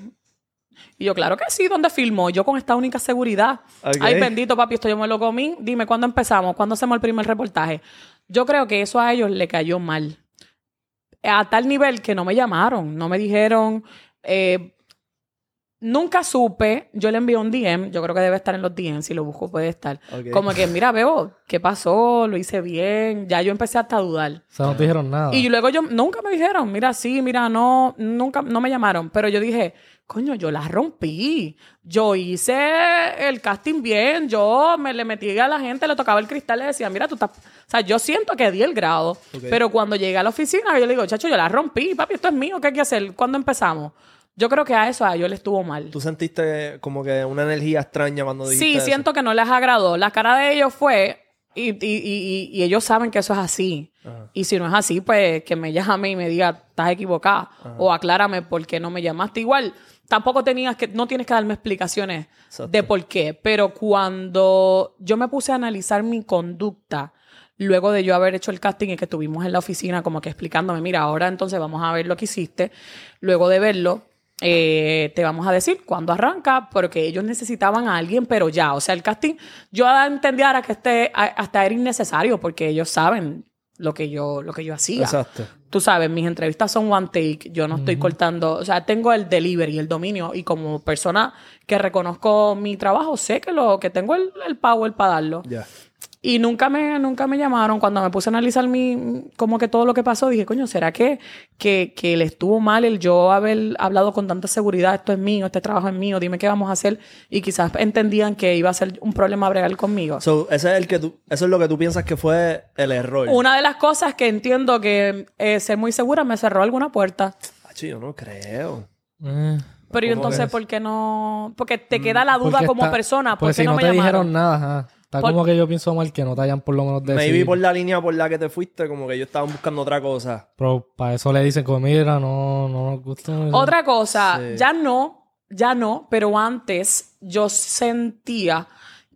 Y 0.98 1.04
yo, 1.04 1.14
claro 1.14 1.36
que 1.36 1.44
sí, 1.48 1.68
¿dónde 1.68 1.90
filmó? 1.90 2.30
Yo 2.30 2.44
con 2.44 2.56
esta 2.56 2.74
única 2.76 2.98
seguridad. 2.98 3.60
Ok. 3.82 3.96
Ay, 4.00 4.18
bendito, 4.20 4.56
papi, 4.56 4.74
esto 4.74 4.88
yo 4.88 4.96
me 4.96 5.06
lo 5.06 5.18
comí. 5.18 5.56
Dime, 5.60 5.86
¿cuándo 5.86 6.06
empezamos? 6.06 6.54
¿Cuándo 6.56 6.74
hacemos 6.74 6.94
el 6.96 7.00
primer 7.00 7.26
reportaje? 7.26 7.80
Yo 8.28 8.46
creo 8.46 8.66
que 8.66 8.82
eso 8.82 8.98
a 9.00 9.12
ellos 9.12 9.30
le 9.30 9.46
cayó 9.48 9.78
mal. 9.78 10.16
A 11.22 11.48
tal 11.48 11.66
nivel 11.68 12.02
que 12.02 12.14
no 12.14 12.24
me 12.24 12.34
llamaron, 12.34 12.96
no 12.96 13.08
me 13.08 13.18
dijeron. 13.18 13.84
eh, 14.22 14.73
Nunca 15.86 16.24
supe, 16.24 16.88
yo 16.94 17.10
le 17.10 17.18
envié 17.18 17.36
un 17.36 17.50
DM, 17.50 17.90
yo 17.90 18.02
creo 18.02 18.14
que 18.14 18.22
debe 18.22 18.36
estar 18.36 18.54
en 18.54 18.62
los 18.62 18.74
DM, 18.74 19.02
si 19.02 19.12
lo 19.12 19.22
busco 19.22 19.50
puede 19.50 19.68
estar. 19.68 20.00
Como 20.32 20.54
que, 20.54 20.66
mira, 20.66 20.92
Bebo, 20.92 21.32
¿qué 21.46 21.60
pasó? 21.60 22.26
Lo 22.26 22.38
hice 22.38 22.62
bien. 22.62 23.28
Ya 23.28 23.42
yo 23.42 23.52
empecé 23.52 23.76
hasta 23.76 23.98
a 23.98 24.00
dudar. 24.00 24.32
O 24.32 24.42
sea, 24.48 24.64
no 24.64 24.76
te 24.76 24.84
dijeron 24.84 25.10
nada. 25.10 25.34
Y 25.34 25.46
luego 25.50 25.68
yo, 25.68 25.82
nunca 25.82 26.22
me 26.22 26.30
dijeron, 26.30 26.72
mira, 26.72 26.94
sí, 26.94 27.20
mira, 27.20 27.50
no, 27.50 27.94
nunca, 27.98 28.40
no 28.40 28.62
me 28.62 28.70
llamaron. 28.70 29.10
Pero 29.10 29.28
yo 29.28 29.40
dije, 29.40 29.74
coño, 30.06 30.34
yo 30.34 30.50
la 30.50 30.66
rompí. 30.68 31.58
Yo 31.82 32.14
hice 32.14 33.28
el 33.28 33.42
casting 33.42 33.82
bien. 33.82 34.26
Yo 34.26 34.76
me 34.78 34.94
le 34.94 35.04
metí 35.04 35.38
a 35.38 35.48
la 35.48 35.60
gente, 35.60 35.86
le 35.86 35.96
tocaba 35.96 36.18
el 36.18 36.26
cristal 36.26 36.60
le 36.60 36.64
decía, 36.64 36.88
mira, 36.88 37.08
tú 37.08 37.16
estás. 37.16 37.30
O 37.30 37.70
sea, 37.70 37.82
yo 37.82 37.98
siento 37.98 38.34
que 38.36 38.50
di 38.50 38.62
el 38.62 38.72
grado. 38.72 39.18
Pero 39.50 39.68
cuando 39.68 39.96
llegué 39.96 40.16
a 40.16 40.22
la 40.22 40.30
oficina, 40.30 40.78
yo 40.78 40.86
le 40.86 40.94
digo, 40.94 41.04
chacho, 41.04 41.28
yo 41.28 41.36
la 41.36 41.50
rompí, 41.50 41.94
papi, 41.94 42.14
esto 42.14 42.28
es 42.28 42.34
mío, 42.34 42.58
¿qué 42.58 42.68
hay 42.68 42.72
que 42.72 42.80
hacer? 42.80 43.12
¿Cuándo 43.12 43.36
empezamos? 43.36 43.92
Yo 44.36 44.48
creo 44.48 44.64
que 44.64 44.74
a 44.74 44.88
eso 44.88 45.04
a 45.04 45.14
ellos 45.14 45.30
les 45.30 45.38
estuvo 45.38 45.62
mal. 45.62 45.90
¿Tú 45.90 46.00
sentiste 46.00 46.78
como 46.80 47.04
que 47.04 47.24
una 47.24 47.42
energía 47.42 47.80
extraña 47.80 48.24
cuando 48.24 48.44
dijiste 48.48 48.64
Sí, 48.64 48.76
eso? 48.76 48.86
siento 48.86 49.12
que 49.12 49.22
no 49.22 49.32
les 49.34 49.48
agradó. 49.48 49.96
La 49.96 50.10
cara 50.10 50.36
de 50.38 50.52
ellos 50.54 50.74
fue, 50.74 51.20
y, 51.54 51.70
y- 51.70 51.76
y- 51.86 52.50
y- 52.52 52.62
ellos 52.64 52.82
saben 52.82 53.10
que 53.12 53.20
eso 53.20 53.32
es 53.32 53.38
así. 53.38 53.92
Ajá. 54.04 54.30
Y 54.34 54.42
si 54.44 54.58
no 54.58 54.66
es 54.66 54.74
así, 54.74 55.00
pues 55.00 55.44
que 55.44 55.54
me 55.54 55.72
llame 55.72 56.10
y 56.10 56.16
me 56.16 56.28
diga, 56.28 56.64
estás 56.68 56.90
equivocada. 56.90 57.48
O 57.78 57.92
aclárame 57.92 58.42
por 58.42 58.66
qué 58.66 58.80
no 58.80 58.90
me 58.90 59.02
llamaste. 59.02 59.38
Igual, 59.40 59.72
tampoco 60.08 60.42
tenías 60.42 60.74
que, 60.76 60.88
no 60.88 61.06
tienes 61.06 61.26
que 61.28 61.34
darme 61.34 61.54
explicaciones 61.54 62.26
Exacto. 62.46 62.68
de 62.72 62.82
por 62.82 63.04
qué. 63.06 63.34
Pero 63.34 63.72
cuando 63.72 64.96
yo 64.98 65.16
me 65.16 65.28
puse 65.28 65.52
a 65.52 65.54
analizar 65.54 66.02
mi 66.02 66.24
conducta, 66.24 67.12
luego 67.56 67.92
de 67.92 68.02
yo 68.02 68.14
haber 68.16 68.34
hecho 68.34 68.50
el 68.50 68.58
casting 68.58 68.88
y 68.90 68.96
que 68.96 69.04
estuvimos 69.04 69.44
en 69.46 69.52
la 69.52 69.60
oficina 69.60 70.02
como 70.02 70.20
que 70.20 70.28
explicándome, 70.28 70.80
mira, 70.80 71.00
ahora 71.02 71.28
entonces 71.28 71.60
vamos 71.60 71.82
a 71.84 71.92
ver 71.92 72.06
lo 72.08 72.16
que 72.16 72.24
hiciste. 72.24 72.72
Luego 73.20 73.48
de 73.48 73.60
verlo, 73.60 74.02
eh, 74.46 75.10
te 75.16 75.24
vamos 75.24 75.46
a 75.46 75.52
decir 75.52 75.84
cuándo 75.86 76.12
arranca, 76.12 76.68
porque 76.70 77.06
ellos 77.06 77.24
necesitaban 77.24 77.88
a 77.88 77.96
alguien, 77.96 78.26
pero 78.26 78.50
ya. 78.50 78.74
O 78.74 78.80
sea, 78.80 78.94
el 78.94 79.02
casting, 79.02 79.36
yo 79.72 79.86
entendía 80.04 80.48
ahora 80.48 80.60
que 80.60 80.72
este 80.72 81.10
hasta 81.14 81.64
era 81.64 81.74
innecesario, 81.74 82.38
porque 82.38 82.68
ellos 82.68 82.90
saben 82.90 83.46
lo 83.78 83.94
que 83.94 84.10
yo, 84.10 84.42
lo 84.42 84.52
que 84.52 84.62
yo 84.62 84.74
hacía. 84.74 85.04
Exacto. 85.04 85.46
Tú 85.70 85.80
sabes, 85.80 86.10
mis 86.10 86.26
entrevistas 86.26 86.70
son 86.70 86.92
one 86.92 87.06
take, 87.06 87.50
yo 87.52 87.66
no 87.66 87.76
estoy 87.76 87.96
cortando, 87.96 88.52
o 88.56 88.64
sea, 88.66 88.84
tengo 88.84 89.14
el 89.14 89.28
delivery, 89.30 89.78
el 89.78 89.88
dominio, 89.88 90.32
y 90.34 90.44
como 90.44 90.80
persona 90.80 91.32
que 91.66 91.78
reconozco 91.78 92.54
mi 92.54 92.76
trabajo, 92.76 93.16
sé 93.16 93.40
que 93.40 93.50
lo 93.50 93.80
que 93.80 93.88
tengo 93.88 94.14
el, 94.14 94.30
el 94.46 94.58
power 94.58 94.92
para 94.92 95.14
darlo. 95.14 95.42
Ya. 95.48 95.66
Y 96.26 96.38
nunca 96.38 96.70
me, 96.70 96.98
nunca 96.98 97.26
me 97.26 97.36
llamaron. 97.36 97.78
Cuando 97.78 98.00
me 98.02 98.08
puse 98.08 98.30
a 98.30 98.32
analizar 98.32 98.66
mi, 98.66 99.26
como 99.36 99.58
que 99.58 99.68
todo 99.68 99.84
lo 99.84 99.92
que 99.92 100.02
pasó, 100.02 100.30
dije, 100.30 100.46
coño, 100.46 100.66
¿será 100.66 100.90
que, 100.90 101.18
que, 101.58 101.92
que 101.94 102.16
le 102.16 102.24
estuvo 102.24 102.60
mal 102.60 102.86
el 102.86 102.98
yo 102.98 103.30
haber 103.30 103.74
hablado 103.78 104.14
con 104.14 104.26
tanta 104.26 104.48
seguridad? 104.48 104.94
Esto 104.94 105.12
es 105.12 105.18
mío, 105.18 105.44
este 105.44 105.60
trabajo 105.60 105.86
es 105.88 105.92
mío, 105.92 106.18
dime 106.18 106.38
qué 106.38 106.48
vamos 106.48 106.70
a 106.70 106.72
hacer. 106.72 106.98
Y 107.28 107.42
quizás 107.42 107.72
entendían 107.76 108.36
que 108.36 108.56
iba 108.56 108.70
a 108.70 108.72
ser 108.72 108.98
un 109.02 109.12
problema 109.12 109.50
bregar 109.50 109.76
conmigo. 109.76 110.18
So, 110.22 110.48
ese 110.50 110.72
es 110.72 110.78
el 110.78 110.86
que 110.86 110.98
tú, 110.98 111.20
eso 111.28 111.44
es 111.44 111.50
lo 111.50 111.58
que 111.58 111.68
tú 111.68 111.76
piensas 111.76 112.04
que 112.04 112.16
fue 112.16 112.64
el 112.76 112.92
error. 112.92 113.28
Una 113.30 113.56
de 113.56 113.60
las 113.60 113.76
cosas 113.76 114.14
que 114.14 114.26
entiendo 114.26 114.80
que 114.80 115.26
eh, 115.36 115.60
ser 115.60 115.76
muy 115.76 115.92
segura 115.92 116.24
me 116.24 116.38
cerró 116.38 116.62
alguna 116.62 116.90
puerta. 116.90 117.36
Acho, 117.68 117.86
yo 117.86 117.98
no 118.00 118.14
creo. 118.14 118.88
Eh, 119.22 119.58
Pero 119.92 120.06
¿y 120.06 120.08
¿Cómo 120.08 120.20
entonces, 120.22 120.46
es? 120.46 120.50
¿por 120.50 120.66
qué 120.66 120.80
no? 120.80 121.52
Porque 121.56 121.76
te 121.76 122.00
queda 122.00 122.24
la 122.24 122.38
duda 122.38 122.52
porque 122.60 122.66
como 122.66 122.82
está- 122.84 122.92
persona. 122.92 123.30
¿Por 123.38 123.48
Pues 123.48 123.56
qué 123.56 123.62
si 123.62 123.66
no, 123.66 123.72
no 123.72 123.76
me 123.76 123.82
te 123.82 123.88
llamaron? 123.88 124.04
dijeron 124.28 124.32
nada, 124.32 124.56
ajá. 124.56 124.88
Está 125.14 125.20
Por- 125.20 125.32
como 125.32 125.44
que 125.44 125.56
yo 125.56 125.68
pienso 125.68 125.94
mal 125.94 126.12
que 126.12 126.24
no 126.24 126.34
te 126.34 126.42
hayan 126.42 126.60
por 126.60 126.74
lo 126.74 126.84
menos 126.84 127.04
decidido. 127.04 127.30
Maybe 127.32 127.44
por 127.46 127.58
la 127.58 127.72
línea 127.72 128.00
por 128.00 128.14
la 128.14 128.28
que 128.28 128.36
te 128.38 128.48
fuiste, 128.48 128.88
como 128.88 129.06
que 129.06 129.14
ellos 129.14 129.26
estaban 129.26 129.48
buscando 129.50 129.82
otra 129.82 130.00
cosa. 130.00 130.48
Pero 130.56 130.88
para 130.96 131.14
eso 131.14 131.32
le 131.32 131.44
dicen 131.44 131.62
como, 131.62 131.80
mira, 131.80 132.18
no, 132.18 132.68
no 132.68 132.90
nos 132.90 133.02
gusta. 133.02 133.32
Otra 133.52 133.84
cosa, 133.84 134.38
Sí. 134.40 134.56
ya 134.58 134.72
no, 134.72 135.30
ya 135.50 135.74
no, 135.74 136.08
pero 136.10 136.36
antes 136.36 137.16
yo 137.20 137.48
sentía 137.48 138.66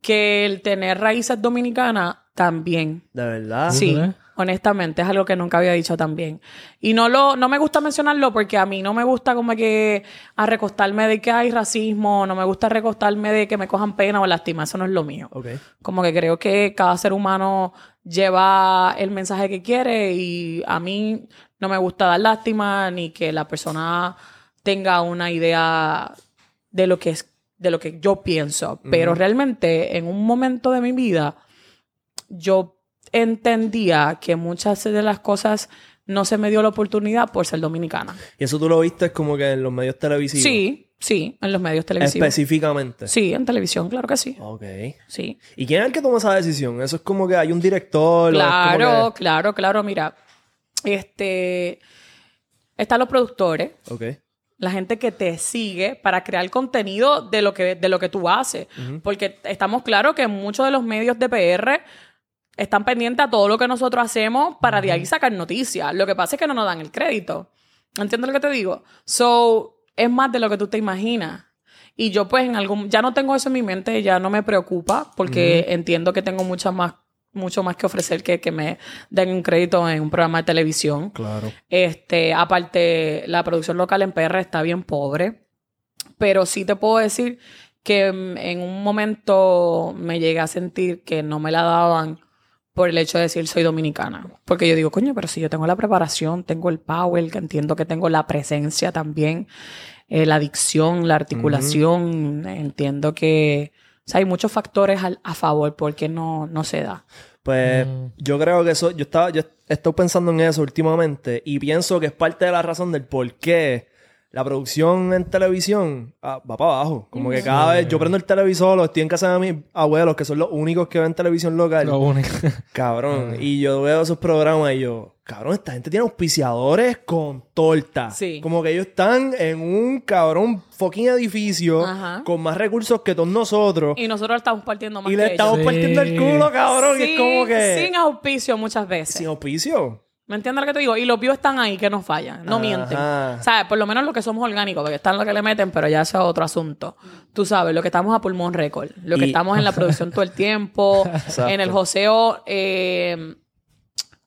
que 0.00 0.46
el 0.46 0.62
tener 0.62 1.00
raíces 1.00 1.42
dominicanas 1.42 2.16
también. 2.34 3.02
De 3.12 3.24
verdad. 3.24 3.70
Sí? 3.72 3.98
Honestamente, 4.40 5.02
es 5.02 5.08
algo 5.08 5.24
que 5.24 5.34
nunca 5.34 5.58
había 5.58 5.72
dicho 5.72 5.96
también. 5.96 6.40
Y 6.80 6.94
no 6.94 7.08
lo, 7.08 7.34
no 7.34 7.48
me 7.48 7.58
gusta 7.58 7.80
mencionarlo 7.80 8.32
porque 8.32 8.56
a 8.56 8.66
mí 8.66 8.82
no 8.82 8.94
me 8.94 9.02
gusta 9.02 9.34
como 9.34 9.56
que 9.56 10.04
a 10.36 10.46
recostarme 10.46 11.08
de 11.08 11.20
que 11.20 11.32
hay 11.32 11.50
racismo, 11.50 12.24
no 12.24 12.36
me 12.36 12.44
gusta 12.44 12.68
recostarme 12.68 13.32
de 13.32 13.48
que 13.48 13.56
me 13.56 13.66
cojan 13.66 13.96
pena 13.96 14.20
o 14.20 14.26
lástima, 14.26 14.62
eso 14.62 14.78
no 14.78 14.84
es 14.84 14.92
lo 14.92 15.02
mío. 15.02 15.28
Como 15.82 16.02
que 16.02 16.14
creo 16.14 16.38
que 16.38 16.72
cada 16.76 16.96
ser 16.96 17.12
humano 17.12 17.72
lleva 18.04 18.94
el 18.96 19.10
mensaje 19.10 19.48
que 19.48 19.60
quiere 19.60 20.12
y 20.12 20.62
a 20.66 20.78
mí 20.78 21.28
no 21.58 21.68
me 21.68 21.76
gusta 21.76 22.06
dar 22.06 22.20
lástima 22.20 22.90
ni 22.92 23.10
que 23.10 23.32
la 23.32 23.48
persona 23.48 24.16
tenga 24.62 25.00
una 25.02 25.32
idea 25.32 26.12
de 26.70 26.86
lo 26.86 26.98
que 26.98 27.10
es 27.10 27.28
de 27.58 27.72
lo 27.72 27.80
que 27.80 27.98
yo 27.98 28.22
pienso, 28.22 28.80
pero 28.88 29.16
realmente 29.16 29.96
en 29.96 30.06
un 30.06 30.24
momento 30.24 30.70
de 30.70 30.80
mi 30.80 30.92
vida 30.92 31.34
yo 32.28 32.77
entendía 33.12 34.18
que 34.20 34.36
muchas 34.36 34.84
de 34.84 35.02
las 35.02 35.20
cosas 35.20 35.68
no 36.06 36.24
se 36.24 36.38
me 36.38 36.48
dio 36.50 36.62
la 36.62 36.68
oportunidad 36.68 37.30
por 37.32 37.46
ser 37.46 37.60
dominicana. 37.60 38.16
Y 38.38 38.44
eso 38.44 38.58
tú 38.58 38.68
lo 38.68 38.80
viste 38.80 39.12
como 39.12 39.36
que 39.36 39.52
en 39.52 39.62
los 39.62 39.72
medios 39.72 39.98
televisivos. 39.98 40.42
Sí, 40.42 40.90
sí, 40.98 41.36
en 41.42 41.52
los 41.52 41.60
medios 41.60 41.84
televisivos. 41.84 42.26
Específicamente. 42.28 43.06
Sí, 43.08 43.34
en 43.34 43.44
televisión, 43.44 43.88
claro 43.90 44.08
que 44.08 44.16
sí. 44.16 44.34
Ok. 44.40 44.62
Sí. 45.06 45.38
¿Y 45.56 45.66
quién 45.66 45.80
es 45.82 45.86
el 45.88 45.92
que 45.92 46.00
toma 46.00 46.16
esa 46.18 46.34
decisión? 46.34 46.80
Eso 46.80 46.96
es 46.96 47.02
como 47.02 47.28
que 47.28 47.36
hay 47.36 47.52
un 47.52 47.60
director. 47.60 48.34
o 48.34 48.38
es 48.38 48.42
como 48.42 48.48
Claro, 48.50 49.14
claro, 49.14 49.54
claro. 49.54 49.82
Mira, 49.82 50.14
este. 50.84 51.78
Están 52.76 53.00
los 53.00 53.08
productores, 53.08 53.72
que- 53.86 53.94
Ok. 53.94 54.02
la 54.58 54.70
gente 54.70 54.98
que 54.98 55.10
te 55.12 55.36
sigue 55.38 55.96
para 55.96 56.22
crear 56.24 56.48
contenido 56.50 57.22
de 57.22 57.42
lo 57.42 57.52
que, 57.52 57.74
de 57.74 57.88
lo 57.88 57.98
que 57.98 58.08
tú 58.08 58.28
haces. 58.28 58.66
Porque 59.02 59.38
estamos 59.44 59.82
claros 59.82 60.14
que 60.14 60.26
muchos 60.28 60.64
de 60.64 60.72
los 60.72 60.82
medios 60.82 61.18
de 61.18 61.28
PR 61.28 61.80
están 62.58 62.84
pendientes 62.84 63.24
a 63.24 63.30
todo 63.30 63.48
lo 63.48 63.56
que 63.56 63.68
nosotros 63.68 64.04
hacemos 64.04 64.56
para 64.60 64.80
de 64.80 64.90
ahí 64.90 65.06
sacar 65.06 65.32
noticias. 65.32 65.94
Lo 65.94 66.06
que 66.06 66.16
pasa 66.16 66.34
es 66.34 66.40
que 66.40 66.46
no 66.46 66.54
nos 66.54 66.66
dan 66.66 66.80
el 66.80 66.90
crédito. 66.90 67.52
¿Entiendes 67.96 68.28
lo 68.28 68.34
que 68.34 68.40
te 68.40 68.50
digo? 68.50 68.82
So, 69.04 69.80
es 69.96 70.10
más 70.10 70.32
de 70.32 70.40
lo 70.40 70.50
que 70.50 70.58
tú 70.58 70.66
te 70.66 70.76
imaginas. 70.76 71.44
Y 71.96 72.10
yo 72.10 72.28
pues 72.28 72.44
en 72.44 72.56
algún... 72.56 72.90
Ya 72.90 73.00
no 73.00 73.14
tengo 73.14 73.34
eso 73.36 73.48
en 73.48 73.52
mi 73.52 73.62
mente, 73.62 74.02
ya 74.02 74.18
no 74.18 74.28
me 74.28 74.42
preocupa 74.42 75.12
porque 75.16 75.66
entiendo 75.68 76.12
que 76.12 76.20
tengo 76.20 76.42
muchas 76.42 76.74
más, 76.74 76.94
mucho 77.32 77.62
más 77.62 77.76
que 77.76 77.86
ofrecer 77.86 78.24
que 78.24 78.40
que 78.40 78.50
me 78.50 78.78
den 79.08 79.30
un 79.30 79.42
crédito 79.42 79.88
en 79.88 80.02
un 80.02 80.10
programa 80.10 80.38
de 80.38 80.44
televisión. 80.44 81.10
Claro. 81.10 81.52
Este, 81.68 82.34
aparte, 82.34 83.22
la 83.28 83.44
producción 83.44 83.76
local 83.76 84.02
en 84.02 84.10
PR 84.10 84.40
está 84.40 84.62
bien 84.62 84.82
pobre. 84.82 85.46
Pero 86.18 86.44
sí 86.44 86.64
te 86.64 86.74
puedo 86.74 86.98
decir 86.98 87.38
que 87.84 88.12
mm, 88.12 88.36
en 88.36 88.62
un 88.62 88.82
momento 88.82 89.94
me 89.96 90.18
llegué 90.18 90.40
a 90.40 90.48
sentir 90.48 91.04
que 91.04 91.22
no 91.22 91.38
me 91.38 91.52
la 91.52 91.62
daban 91.62 92.18
por 92.78 92.88
el 92.88 92.96
hecho 92.98 93.18
de 93.18 93.22
decir 93.22 93.46
soy 93.48 93.62
dominicana. 93.64 94.26
Porque 94.44 94.68
yo 94.68 94.74
digo, 94.76 94.90
coño, 94.90 95.14
pero 95.14 95.26
si 95.28 95.40
yo 95.40 95.50
tengo 95.50 95.66
la 95.66 95.76
preparación, 95.76 96.44
tengo 96.44 96.70
el 96.70 96.78
power, 96.78 97.30
que 97.30 97.38
entiendo 97.38 97.74
que 97.76 97.84
tengo 97.84 98.08
la 98.08 98.26
presencia 98.26 98.92
también, 98.92 99.48
eh, 100.08 100.24
la 100.26 100.38
dicción, 100.38 101.06
la 101.08 101.16
articulación, 101.16 102.46
entiendo 102.46 103.14
que 103.14 103.72
o 104.06 104.10
sea, 104.10 104.18
hay 104.20 104.24
muchos 104.24 104.50
factores 104.52 105.02
al- 105.02 105.20
a, 105.22 105.34
favor 105.34 105.76
porque 105.76 106.08
no, 106.08 106.46
no 106.46 106.64
se 106.64 106.82
da. 106.82 107.04
Pues 107.42 107.86
Mm. 107.86 108.06
yo 108.16 108.38
creo 108.38 108.64
que 108.64 108.70
eso, 108.70 108.90
yo 108.92 109.02
estaba, 109.02 109.30
yo 109.30 109.42
he 109.68 109.72
estado 109.74 109.94
pensando 109.94 110.30
en 110.30 110.40
eso 110.40 110.62
últimamente 110.62 111.42
y 111.44 111.58
pienso 111.58 112.00
que 112.00 112.06
es 112.06 112.12
parte 112.12 112.44
de 112.46 112.52
la 112.52 112.62
razón 112.62 112.90
del 112.92 113.04
por 113.04 113.34
qué 113.34 113.87
la 114.30 114.44
producción 114.44 115.14
en 115.14 115.24
televisión 115.24 116.14
ah, 116.22 116.42
va 116.48 116.56
para 116.56 116.72
abajo. 116.72 117.08
Como 117.10 117.30
que 117.30 117.42
cada 117.42 117.74
vez 117.74 117.88
yo 117.88 117.98
prendo 117.98 118.16
el 118.16 118.24
televisor, 118.24 118.78
estoy 118.80 119.02
en 119.02 119.08
casa 119.08 119.32
de 119.32 119.38
mis 119.38 119.62
abuelos, 119.72 120.16
que 120.16 120.24
son 120.24 120.38
los 120.38 120.48
únicos 120.50 120.88
que 120.88 121.00
ven 121.00 121.14
televisión 121.14 121.56
local. 121.56 121.86
Lo 121.86 121.98
único. 121.98 122.28
Cabrón. 122.72 123.36
Y 123.40 123.60
yo 123.60 123.80
veo 123.82 124.02
esos 124.02 124.18
programas 124.18 124.74
y 124.74 124.80
yo, 124.80 125.16
cabrón, 125.24 125.54
esta 125.54 125.72
gente 125.72 125.90
tiene 125.90 126.02
auspiciadores 126.02 126.98
con 126.98 127.42
torta. 127.54 128.10
Sí. 128.10 128.40
Como 128.42 128.62
que 128.62 128.72
ellos 128.72 128.86
están 128.88 129.34
en 129.38 129.60
un 129.60 130.00
cabrón 130.00 130.62
fucking 130.70 131.08
edificio 131.08 131.84
Ajá. 131.84 132.22
con 132.24 132.40
más 132.42 132.56
recursos 132.56 133.00
que 133.02 133.14
todos 133.14 133.28
nosotros. 133.28 133.94
Y, 133.96 134.04
Y 134.04 134.08
nosotros 134.08 134.36
estamos 134.36 134.62
partiendo 134.64 135.00
más 135.02 135.10
le 135.10 135.16
que 135.16 135.30
estamos 135.32 135.58
ellos. 135.58 135.72
Sí. 135.72 135.78
partiendo 135.78 136.02
el 136.02 136.16
culo, 136.16 136.52
cabrón. 136.52 137.00
y 137.00 137.02
es 137.02 137.18
como 137.18 137.46
que. 137.46 137.84
Sin 137.84 137.96
auspicio 137.96 138.58
muchas 138.58 138.86
veces. 138.86 139.14
Sin 139.16 139.26
auspicio. 139.26 140.02
¿Me 140.28 140.36
entiendes 140.36 140.60
lo 140.62 140.66
que 140.66 140.72
te 140.74 140.78
digo? 140.80 140.96
Y 140.96 141.04
los 141.06 141.18
views 141.18 141.34
están 141.36 141.58
ahí 141.58 141.76
que 141.78 141.88
no 141.90 142.02
fallan, 142.02 142.44
no 142.44 142.52
Ajá. 142.56 142.60
mienten. 142.60 142.98
¿Sabes? 143.42 143.64
Por 143.68 143.78
lo 143.78 143.86
menos 143.86 144.04
lo 144.04 144.12
que 144.12 144.22
somos 144.22 144.44
orgánicos, 144.44 144.82
porque 144.82 144.96
están 144.96 145.16
lo 145.18 145.24
que 145.24 145.32
le 145.32 145.42
meten, 145.42 145.70
pero 145.70 145.88
ya 145.88 146.02
eso 146.02 146.18
es 146.18 146.24
otro 146.24 146.44
asunto. 146.44 146.96
Tú 147.32 147.44
sabes, 147.46 147.74
lo 147.74 147.80
que 147.82 147.88
estamos 147.88 148.14
a 148.14 148.20
pulmón 148.20 148.52
récord, 148.54 148.90
lo 149.04 149.16
que 149.16 149.24
Y- 149.24 149.28
estamos 149.28 149.56
en 149.58 149.64
la 149.64 149.72
producción 149.72 150.10
todo 150.12 150.22
el 150.22 150.30
tiempo, 150.32 151.04
Exacto. 151.14 151.48
en 151.48 151.60
el 151.60 151.70
joseo 151.70 152.42
eh, 152.46 153.36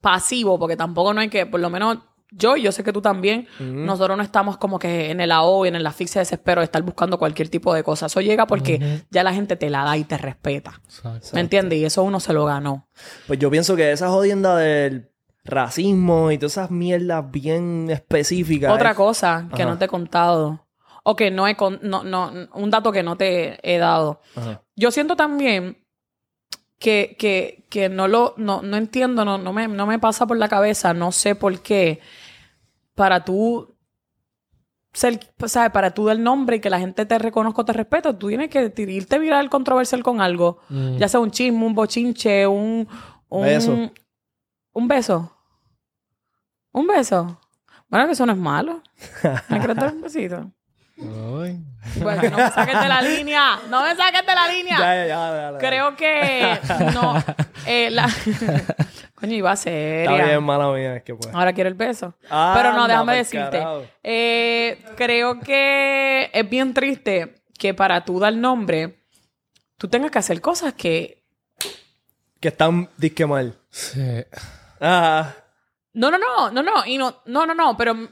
pasivo, 0.02 0.58
porque 0.58 0.76
tampoco 0.76 1.14
no 1.14 1.22
hay 1.22 1.30
que, 1.30 1.46
por 1.46 1.60
lo 1.60 1.70
menos 1.70 2.00
yo, 2.34 2.56
y 2.56 2.62
yo 2.62 2.72
sé 2.72 2.82
que 2.84 2.94
tú 2.94 3.02
también, 3.02 3.46
nosotros 3.60 4.16
no 4.16 4.24
estamos 4.24 4.56
como 4.58 4.80
que 4.80 5.12
en 5.12 5.20
el 5.20 5.34
AO 5.34 5.66
y 5.66 5.68
en 5.68 5.76
el 5.76 5.86
asfixia 5.86 6.20
de 6.20 6.24
desespero 6.24 6.62
de 6.62 6.66
estar 6.66 6.82
buscando 6.82 7.20
cualquier 7.20 7.50
tipo 7.50 7.74
de 7.74 7.84
cosa. 7.84 8.06
Eso 8.06 8.22
llega 8.22 8.48
porque 8.48 9.04
ya 9.12 9.22
la 9.24 9.34
gente 9.34 9.58
te 9.58 9.70
la 9.70 9.84
da 9.84 9.98
y 9.98 10.06
te 10.06 10.18
respeta. 10.18 10.80
Exacto. 10.86 11.28
¿Me 11.34 11.42
entiendes? 11.42 11.78
Y 11.80 11.84
eso 11.86 12.04
uno 12.04 12.22
se 12.22 12.32
lo 12.32 12.46
ganó. 12.46 12.88
Pues 13.28 13.38
yo 13.38 13.52
pienso 13.52 13.76
que 13.76 13.92
esa 13.92 14.08
jodienda 14.08 14.56
del 14.56 15.11
racismo 15.43 16.32
y 16.32 16.38
todas 16.38 16.54
esas 16.54 16.71
mierdas 16.71 17.30
bien 17.32 17.89
específicas. 17.89 18.71
Otra 18.73 18.91
es- 18.91 18.97
cosa 18.97 19.47
que 19.56 19.63
Ajá. 19.63 19.71
no 19.71 19.77
te 19.77 19.86
he 19.86 19.88
contado. 19.88 20.67
O 21.04 21.15
que 21.15 21.32
no 21.32 21.47
he 21.47 21.56
con, 21.56 21.80
no, 21.82 22.04
no, 22.04 22.32
un 22.54 22.69
dato 22.69 22.91
que 22.91 23.01
no 23.01 23.17
te 23.17 23.58
he 23.63 23.77
dado. 23.80 24.21
Ajá. 24.36 24.62
Yo 24.75 24.91
siento 24.91 25.15
también 25.15 25.77
que, 26.77 27.15
que, 27.17 27.65
que 27.69 27.89
no 27.89 28.08
lo, 28.08 28.36
no, 28.38 28.62
no 28.62 28.77
entiendo, 28.77 29.25
no, 29.25 29.38
no 29.39 29.51
me, 29.51 29.67
no 29.67 29.88
me 29.88 29.97
pasa 29.97 30.27
por 30.27 30.38
la 30.38 30.47
cabeza, 30.47 30.93
no 30.93 31.12
sé 31.12 31.34
por 31.34 31.60
qué. 31.62 31.99
Para 32.93 33.25
tú 33.25 33.75
ser, 34.93 35.19
¿sabes? 35.47 35.71
Para 35.71 35.91
tú 35.91 36.06
dar 36.06 36.19
nombre 36.19 36.58
y 36.58 36.60
que 36.60 36.69
la 36.69 36.80
gente 36.80 37.06
te 37.06 37.17
reconozca 37.17 37.62
o 37.62 37.65
te 37.65 37.73
respete, 37.73 38.13
tú 38.13 38.27
tienes 38.27 38.49
que 38.49 38.71
irte 38.77 39.17
viral 39.19 39.49
controversial 39.49 40.04
con 40.04 40.21
algo. 40.21 40.60
Mm. 40.69 40.97
Ya 40.97 41.08
sea 41.08 41.19
un 41.19 41.32
chisme, 41.32 41.65
un 41.65 41.73
bochinche, 41.73 42.45
un, 42.45 42.88
un 43.30 43.41
Beso. 43.43 43.91
Un 44.73 44.88
beso. 44.88 45.36
Un 46.71 46.88
beso. 46.88 47.39
Bueno, 47.89 48.05
que 48.05 48.13
eso 48.13 48.25
no 48.25 48.31
es 48.31 48.38
malo. 48.38 48.81
¿Me 49.49 49.57
quieres 49.57 49.75
dar 49.75 49.93
un 49.93 50.01
besito? 50.01 50.51
Ay. 50.97 51.60
Bueno, 51.99 52.21
no 52.29 52.38
me 52.38 52.49
saques 52.51 52.79
de 52.79 52.88
la 52.88 53.01
línea. 53.01 53.60
No 53.69 53.81
me 53.84 53.95
saques 53.95 54.25
de 54.25 54.36
la 54.36 54.47
línea. 54.47 54.77
Ya, 54.77 55.05
ya, 55.07 55.51
ya. 55.51 55.57
Creo 55.57 55.95
que 55.95 56.60
no. 56.93 57.21
Eh, 57.65 57.89
la... 57.91 58.07
Coño, 59.15 59.34
iba 59.36 59.53
Está 59.53 59.63
seria. 59.63 60.25
bien, 60.25 60.43
mala 60.43 60.71
mía, 60.71 60.95
es 60.95 61.03
que 61.03 61.13
pues. 61.13 61.34
Ahora 61.34 61.53
quiero 61.53 61.67
el 61.67 61.75
beso. 61.75 62.15
Anda, 62.29 62.53
Pero 62.55 62.73
no, 62.73 62.88
déjame 62.88 63.15
decirte. 63.17 63.63
Eh, 64.03 64.84
creo 64.95 65.39
que 65.39 66.29
es 66.34 66.49
bien 66.49 66.73
triste 66.73 67.43
que 67.57 67.73
para 67.73 68.03
tú 68.03 68.19
dar 68.19 68.34
nombre, 68.34 69.03
tú 69.77 69.88
tengas 69.89 70.10
que 70.12 70.19
hacer 70.19 70.41
cosas 70.41 70.73
que. 70.73 71.23
Que 72.39 72.47
están 72.47 72.89
disque 72.97 73.25
mal. 73.27 73.60
Sí. 73.69 74.23
Ah, 74.82 75.34
No, 75.94 76.10
no, 76.12 76.17
no, 76.17 76.52
no, 76.52 76.63
no. 76.63 76.86
Y 76.86 76.98
no, 76.98 77.15
no, 77.26 77.46
no, 77.46 77.54
no. 77.54 77.78
Pero 77.78 77.94
mm, 77.96 78.08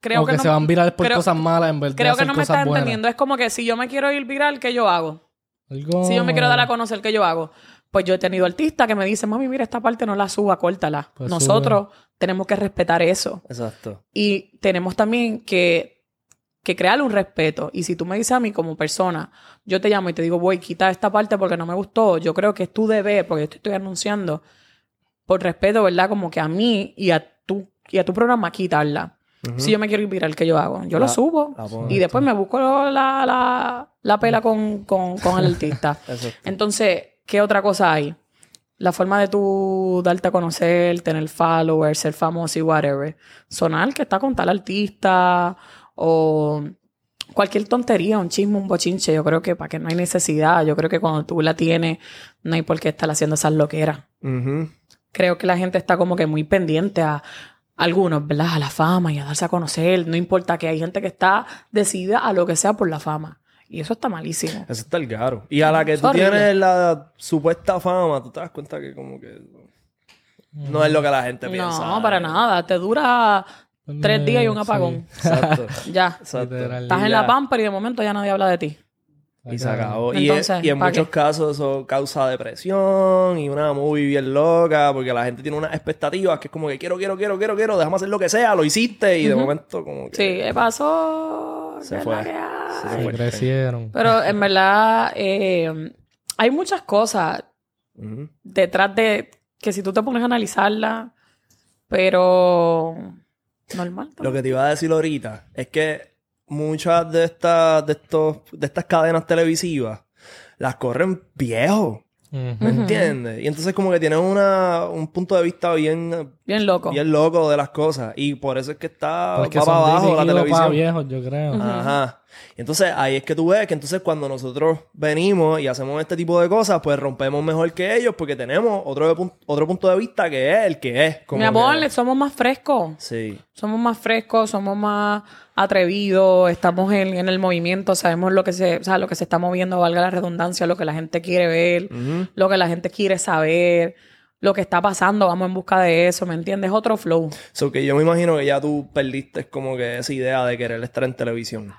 creo 0.00 0.24
que, 0.24 0.32
que, 0.32 0.36
no, 0.38 0.42
se 0.42 0.48
van 0.48 0.66
virales 0.66 0.92
por 0.94 1.06
creo- 1.06 1.16
cosas 1.18 1.36
malas 1.36 1.70
en 1.70 1.80
vez 1.80 1.92
de 1.92 1.96
Creo 2.02 2.16
que 2.16 2.24
no 2.24 2.34
me 2.34 2.42
estás 2.42 2.66
entendiendo. 2.66 3.08
Es 3.08 3.14
como 3.16 3.36
que 3.36 3.50
si 3.50 3.64
yo 3.64 3.76
me 3.76 3.88
quiero 3.88 4.10
ir 4.12 4.24
viral, 4.24 4.60
¿qué 4.60 4.72
yo 4.72 4.88
hago? 4.88 5.28
Algo- 5.68 6.04
Si 6.04 6.14
yo 6.14 6.24
me 6.24 6.32
quiero 6.32 6.48
dar 6.48 6.60
a 6.60 6.66
conocer, 6.66 7.00
¿qué 7.02 7.12
yo 7.12 7.24
hago? 7.24 7.50
Pues 7.90 8.04
yo 8.04 8.14
he 8.14 8.18
tenido 8.18 8.44
artistas 8.46 8.86
que 8.86 8.94
me 8.94 9.04
dicen, 9.06 9.28
mami, 9.30 9.48
mira, 9.48 9.64
esta 9.64 9.80
parte 9.80 10.04
no 10.06 10.14
la 10.14 10.28
suba, 10.28 10.58
córtala. 10.58 11.10
Pues 11.14 11.30
Nosotros 11.30 11.88
tenemos 12.18 12.46
que 12.46 12.54
respetar 12.56 13.00
eso. 13.02 13.42
exacto. 13.48 14.04
Y 14.12 14.58
tenemos 14.58 14.94
también 14.94 15.40
que, 15.40 16.04
que 16.62 16.76
crear 16.76 17.00
un 17.00 17.10
respeto. 17.10 17.70
Y 17.72 17.84
si 17.84 17.96
tú 17.96 18.04
me 18.04 18.16
dices 18.18 18.32
a 18.32 18.40
mí 18.40 18.52
como 18.52 18.76
persona, 18.76 19.30
yo 19.64 19.80
te 19.80 19.88
llamo 19.88 20.10
y 20.10 20.12
te 20.12 20.20
digo, 20.20 20.38
voy, 20.38 20.58
quita 20.58 20.90
esta 20.90 21.10
parte 21.10 21.38
porque 21.38 21.56
no 21.56 21.64
me 21.64 21.72
gustó, 21.74 22.18
yo 22.18 22.34
creo 22.34 22.52
que 22.52 22.64
es 22.64 22.72
tu 22.72 22.86
deber, 22.86 23.26
porque 23.26 23.44
yo 23.44 23.48
te 23.48 23.56
estoy 23.56 23.72
anunciando, 23.72 24.42
por 25.28 25.42
respeto, 25.42 25.82
¿verdad? 25.82 26.08
Como 26.08 26.30
que 26.30 26.40
a 26.40 26.48
mí 26.48 26.94
y 26.96 27.10
a 27.10 27.22
tu, 27.44 27.68
y 27.90 27.98
a 27.98 28.04
tu 28.04 28.14
programa, 28.14 28.50
quitarla. 28.50 29.18
Si 29.56 29.70
yo 29.70 29.78
me 29.78 29.86
quiero 29.86 30.02
ir 30.02 30.08
viral, 30.08 30.34
¿qué 30.34 30.46
yo 30.46 30.58
hago? 30.58 30.82
Yo 30.86 30.98
lo 30.98 31.04
subo. 31.06 31.54
y 31.90 31.98
después 31.98 32.24
me 32.24 32.32
busco 32.32 32.58
la, 32.58 33.24
la, 33.26 33.88
la 34.02 34.18
pela 34.18 34.40
con, 34.40 34.84
con, 34.84 35.16
con 35.18 35.38
el 35.38 35.52
artista. 35.52 35.96
Entonces, 36.44 37.02
¿qué 37.26 37.40
otra 37.42 37.60
cosa 37.62 37.92
hay? 37.92 38.14
La 38.78 38.90
forma 38.92 39.20
de 39.20 39.28
tú 39.28 40.00
darte 40.02 40.28
a 40.28 40.30
conocer, 40.30 41.00
tener 41.02 41.28
followers, 41.28 41.98
ser 41.98 42.14
famoso 42.14 42.58
y 42.58 42.62
whatever. 42.62 43.16
Sonar 43.48 43.92
que 43.92 44.02
está 44.02 44.18
con 44.18 44.34
tal 44.34 44.48
artista 44.48 45.56
o 45.94 46.64
cualquier 47.34 47.68
tontería, 47.68 48.18
un 48.18 48.28
chisme, 48.30 48.56
un 48.58 48.66
bochinche. 48.66 49.12
Yo 49.14 49.22
creo 49.24 49.40
que 49.42 49.54
para 49.56 49.68
que 49.68 49.78
no 49.78 49.88
hay 49.88 49.94
necesidad. 49.94 50.64
Yo 50.64 50.74
creo 50.74 50.88
que 50.90 51.00
cuando 51.00 51.24
tú 51.26 51.42
la 51.42 51.54
tienes, 51.54 51.98
no 52.42 52.54
hay 52.54 52.62
por 52.62 52.80
qué 52.80 52.88
estar 52.88 53.10
haciendo 53.10 53.34
esas 53.34 53.52
loqueras. 53.52 54.00
Ujú. 54.22 54.68
Creo 55.12 55.38
que 55.38 55.46
la 55.46 55.56
gente 55.56 55.78
está 55.78 55.96
como 55.96 56.16
que 56.16 56.26
muy 56.26 56.44
pendiente 56.44 57.02
a 57.02 57.22
algunos, 57.76 58.26
¿verdad? 58.26 58.48
A 58.54 58.58
la 58.58 58.70
fama 58.70 59.12
y 59.12 59.18
a 59.18 59.24
darse 59.24 59.44
a 59.44 59.48
conocer. 59.48 60.06
No 60.06 60.16
importa 60.16 60.58
que 60.58 60.68
hay 60.68 60.78
gente 60.78 61.00
que 61.00 61.06
está 61.06 61.46
decidida 61.70 62.18
a 62.18 62.32
lo 62.32 62.44
que 62.46 62.56
sea 62.56 62.74
por 62.74 62.88
la 62.90 62.98
fama. 63.00 63.38
Y 63.68 63.80
eso 63.80 63.92
está 63.92 64.08
malísimo. 64.08 64.64
Eso 64.68 64.82
está 64.82 64.96
el 64.96 65.06
caro. 65.08 65.46
Y 65.50 65.60
a 65.62 65.70
la 65.70 65.84
que 65.84 65.92
Es 65.94 66.00
tú 66.00 66.08
horrible. 66.08 66.30
tienes 66.30 66.56
la 66.56 67.12
supuesta 67.16 67.78
fama, 67.80 68.22
tú 68.22 68.30
te 68.30 68.40
das 68.40 68.50
cuenta 68.50 68.80
que 68.80 68.94
como 68.94 69.20
que 69.20 69.40
no 70.52 70.84
es 70.84 70.90
lo 70.92 71.02
que 71.02 71.10
la 71.10 71.22
gente 71.22 71.48
piensa. 71.48 71.84
No, 71.86 72.00
para 72.02 72.18
nada. 72.18 72.64
Te 72.66 72.74
dura 72.74 73.44
tres 74.00 74.24
días 74.24 74.42
y 74.44 74.48
un 74.48 74.56
Sí. 74.56 74.62
apagón. 74.62 74.94
Exacto. 75.14 75.66
Ya. 75.92 76.16
Exacto. 76.20 76.56
Estás 76.56 77.02
en 77.02 77.10
la 77.10 77.26
pampa 77.26 77.58
y 77.58 77.62
de 77.62 77.70
momento 77.70 78.02
ya 78.02 78.12
nadie 78.12 78.30
habla 78.30 78.48
de 78.48 78.58
ti. 78.58 78.78
Y 79.50 79.58
se 79.58 79.68
acabó. 79.68 80.12
Y, 80.14 80.28
Entonces, 80.28 80.64
y 80.64 80.68
en 80.68 80.78
¿pa' 80.78 80.86
muchos 80.86 81.06
qué? 81.06 81.10
casos 81.12 81.56
eso 81.56 81.86
causa 81.86 82.28
depresión 82.28 83.38
y 83.38 83.48
una 83.48 83.72
movie 83.72 84.06
bien 84.06 84.32
loca 84.34 84.90
porque 84.92 85.12
la 85.12 85.24
gente 85.24 85.42
tiene 85.42 85.56
unas 85.56 85.74
expectativas 85.74 86.38
que 86.38 86.48
es 86.48 86.52
como 86.52 86.68
que 86.68 86.78
quiero, 86.78 86.96
quiero, 86.96 87.16
quiero, 87.16 87.38
quiero, 87.38 87.56
quiero, 87.56 87.78
déjame 87.78 87.96
hacer 87.96 88.08
lo 88.08 88.18
que 88.18 88.28
sea, 88.28 88.54
lo 88.54 88.64
hiciste 88.64 89.18
y 89.18 89.26
de 89.26 89.34
momento 89.34 89.84
como 89.84 90.10
que 90.10 90.16
Sí, 90.16 90.42
¿qué 90.44 90.52
pasó? 90.54 91.78
se 91.80 91.94
¿Qué 91.94 91.98
es 91.98 92.04
fue. 92.04 92.16
Se 92.24 93.02
fue. 93.04 93.12
crecieron. 93.14 93.90
Pero 93.92 94.22
en 94.22 94.40
verdad, 94.40 95.12
eh, 95.14 95.92
hay 96.36 96.50
muchas 96.50 96.82
cosas 96.82 97.42
detrás 98.42 98.94
de 98.94 99.30
que 99.58 99.72
si 99.72 99.82
tú 99.82 99.92
te 99.92 100.02
pones 100.02 100.22
a 100.22 100.26
analizarla, 100.26 101.12
pero 101.88 102.96
normal. 103.76 104.10
Lo 104.20 104.32
que 104.32 104.42
te 104.42 104.48
iba 104.48 104.64
a 104.66 104.70
decir 104.70 104.90
ahorita 104.90 105.46
es 105.54 105.66
que 105.68 106.14
muchas 106.48 107.10
de 107.12 107.24
estas, 107.24 107.84
de 107.86 107.92
estos, 107.92 108.38
de 108.52 108.66
estas 108.66 108.84
cadenas 108.86 109.26
televisivas 109.26 110.00
las 110.58 110.76
corren 110.76 111.22
viejos. 111.34 111.98
¿Me 112.30 112.50
entiendes? 112.60 113.42
Y 113.42 113.46
entonces 113.46 113.72
como 113.72 113.90
que 113.90 113.98
tienen 113.98 114.18
una, 114.18 114.84
un 114.92 115.08
punto 115.08 115.34
de 115.34 115.42
vista 115.42 115.72
bien, 115.72 116.34
Bien 116.44 116.66
loco. 116.66 116.90
bien 116.90 117.10
loco 117.10 117.48
de 117.48 117.56
las 117.56 117.70
cosas. 117.70 118.12
Y 118.16 118.34
por 118.34 118.58
eso 118.58 118.72
es 118.72 118.76
que 118.76 118.86
está 118.88 119.36
Porque 119.38 119.58
va 119.58 119.64
son 119.64 119.74
para 119.74 119.90
abajo 119.92 120.14
la 120.14 120.26
televisión. 120.26 120.58
para 120.58 120.68
viejos, 120.70 121.06
yo 121.08 121.22
creo. 121.24 121.54
Ajá. 121.54 122.20
Y 122.56 122.60
entonces 122.60 122.92
ahí 122.96 123.16
es 123.16 123.22
que 123.22 123.34
tú 123.34 123.48
ves 123.48 123.66
que 123.66 123.74
entonces 123.74 124.00
cuando 124.02 124.28
nosotros 124.28 124.78
venimos 124.92 125.60
y 125.60 125.66
hacemos 125.68 126.00
este 126.00 126.16
tipo 126.16 126.40
de 126.40 126.48
cosas, 126.48 126.80
pues 126.82 126.98
rompemos 126.98 127.42
mejor 127.44 127.72
que 127.72 127.96
ellos 127.96 128.14
porque 128.16 128.36
tenemos 128.36 128.82
otro, 128.84 129.36
otro 129.46 129.66
punto 129.66 129.88
de 129.88 129.96
vista 129.96 130.28
que 130.30 130.50
es 130.52 130.66
el 130.66 130.80
que 130.80 131.06
es. 131.06 131.16
como 131.26 131.38
Mi 131.40 131.44
amor, 131.44 131.78
que- 131.80 131.90
somos 131.90 132.16
más 132.16 132.32
frescos. 132.32 132.94
Sí. 132.98 133.38
Somos 133.52 133.78
más 133.80 133.98
frescos, 133.98 134.50
somos 134.50 134.76
más 134.76 135.22
atrevidos, 135.72 136.50
estamos 136.50 136.92
en, 136.92 137.14
en 137.14 137.28
el 137.28 137.38
movimiento, 137.38 137.94
sabemos 137.94 138.32
lo 138.32 138.42
que 138.44 138.52
se, 138.52 138.76
o 138.78 138.84
sea, 138.84 138.98
lo 138.98 139.06
que 139.08 139.14
se 139.14 139.24
está 139.24 139.38
moviendo, 139.38 139.78
valga 139.78 140.00
la 140.00 140.10
redundancia, 140.10 140.66
lo 140.66 140.76
que 140.76 140.84
la 140.84 140.94
gente 140.94 141.20
quiere 141.20 141.46
ver, 141.46 141.88
lo 142.34 142.48
que 142.48 142.56
la 142.56 142.68
gente 142.68 142.90
quiere 142.90 143.18
saber, 143.18 143.94
lo 144.40 144.54
que 144.54 144.60
está 144.60 144.80
pasando, 144.80 145.26
vamos 145.26 145.48
en 145.48 145.54
busca 145.54 145.80
de 145.80 146.06
eso, 146.08 146.24
¿me 146.26 146.34
entiendes? 146.34 146.70
Otro 146.70 146.96
flow. 146.96 147.28
So 147.52 147.72
que 147.72 147.84
yo 147.84 147.96
me 147.96 148.02
imagino 148.02 148.36
que 148.36 148.46
ya 148.46 148.60
tú 148.60 148.88
perdiste 148.94 149.48
como 149.48 149.76
que 149.76 149.98
esa 149.98 150.12
idea 150.12 150.44
de 150.46 150.56
querer 150.56 150.82
estar 150.84 151.02
en 151.04 151.14
televisión. 151.14 151.74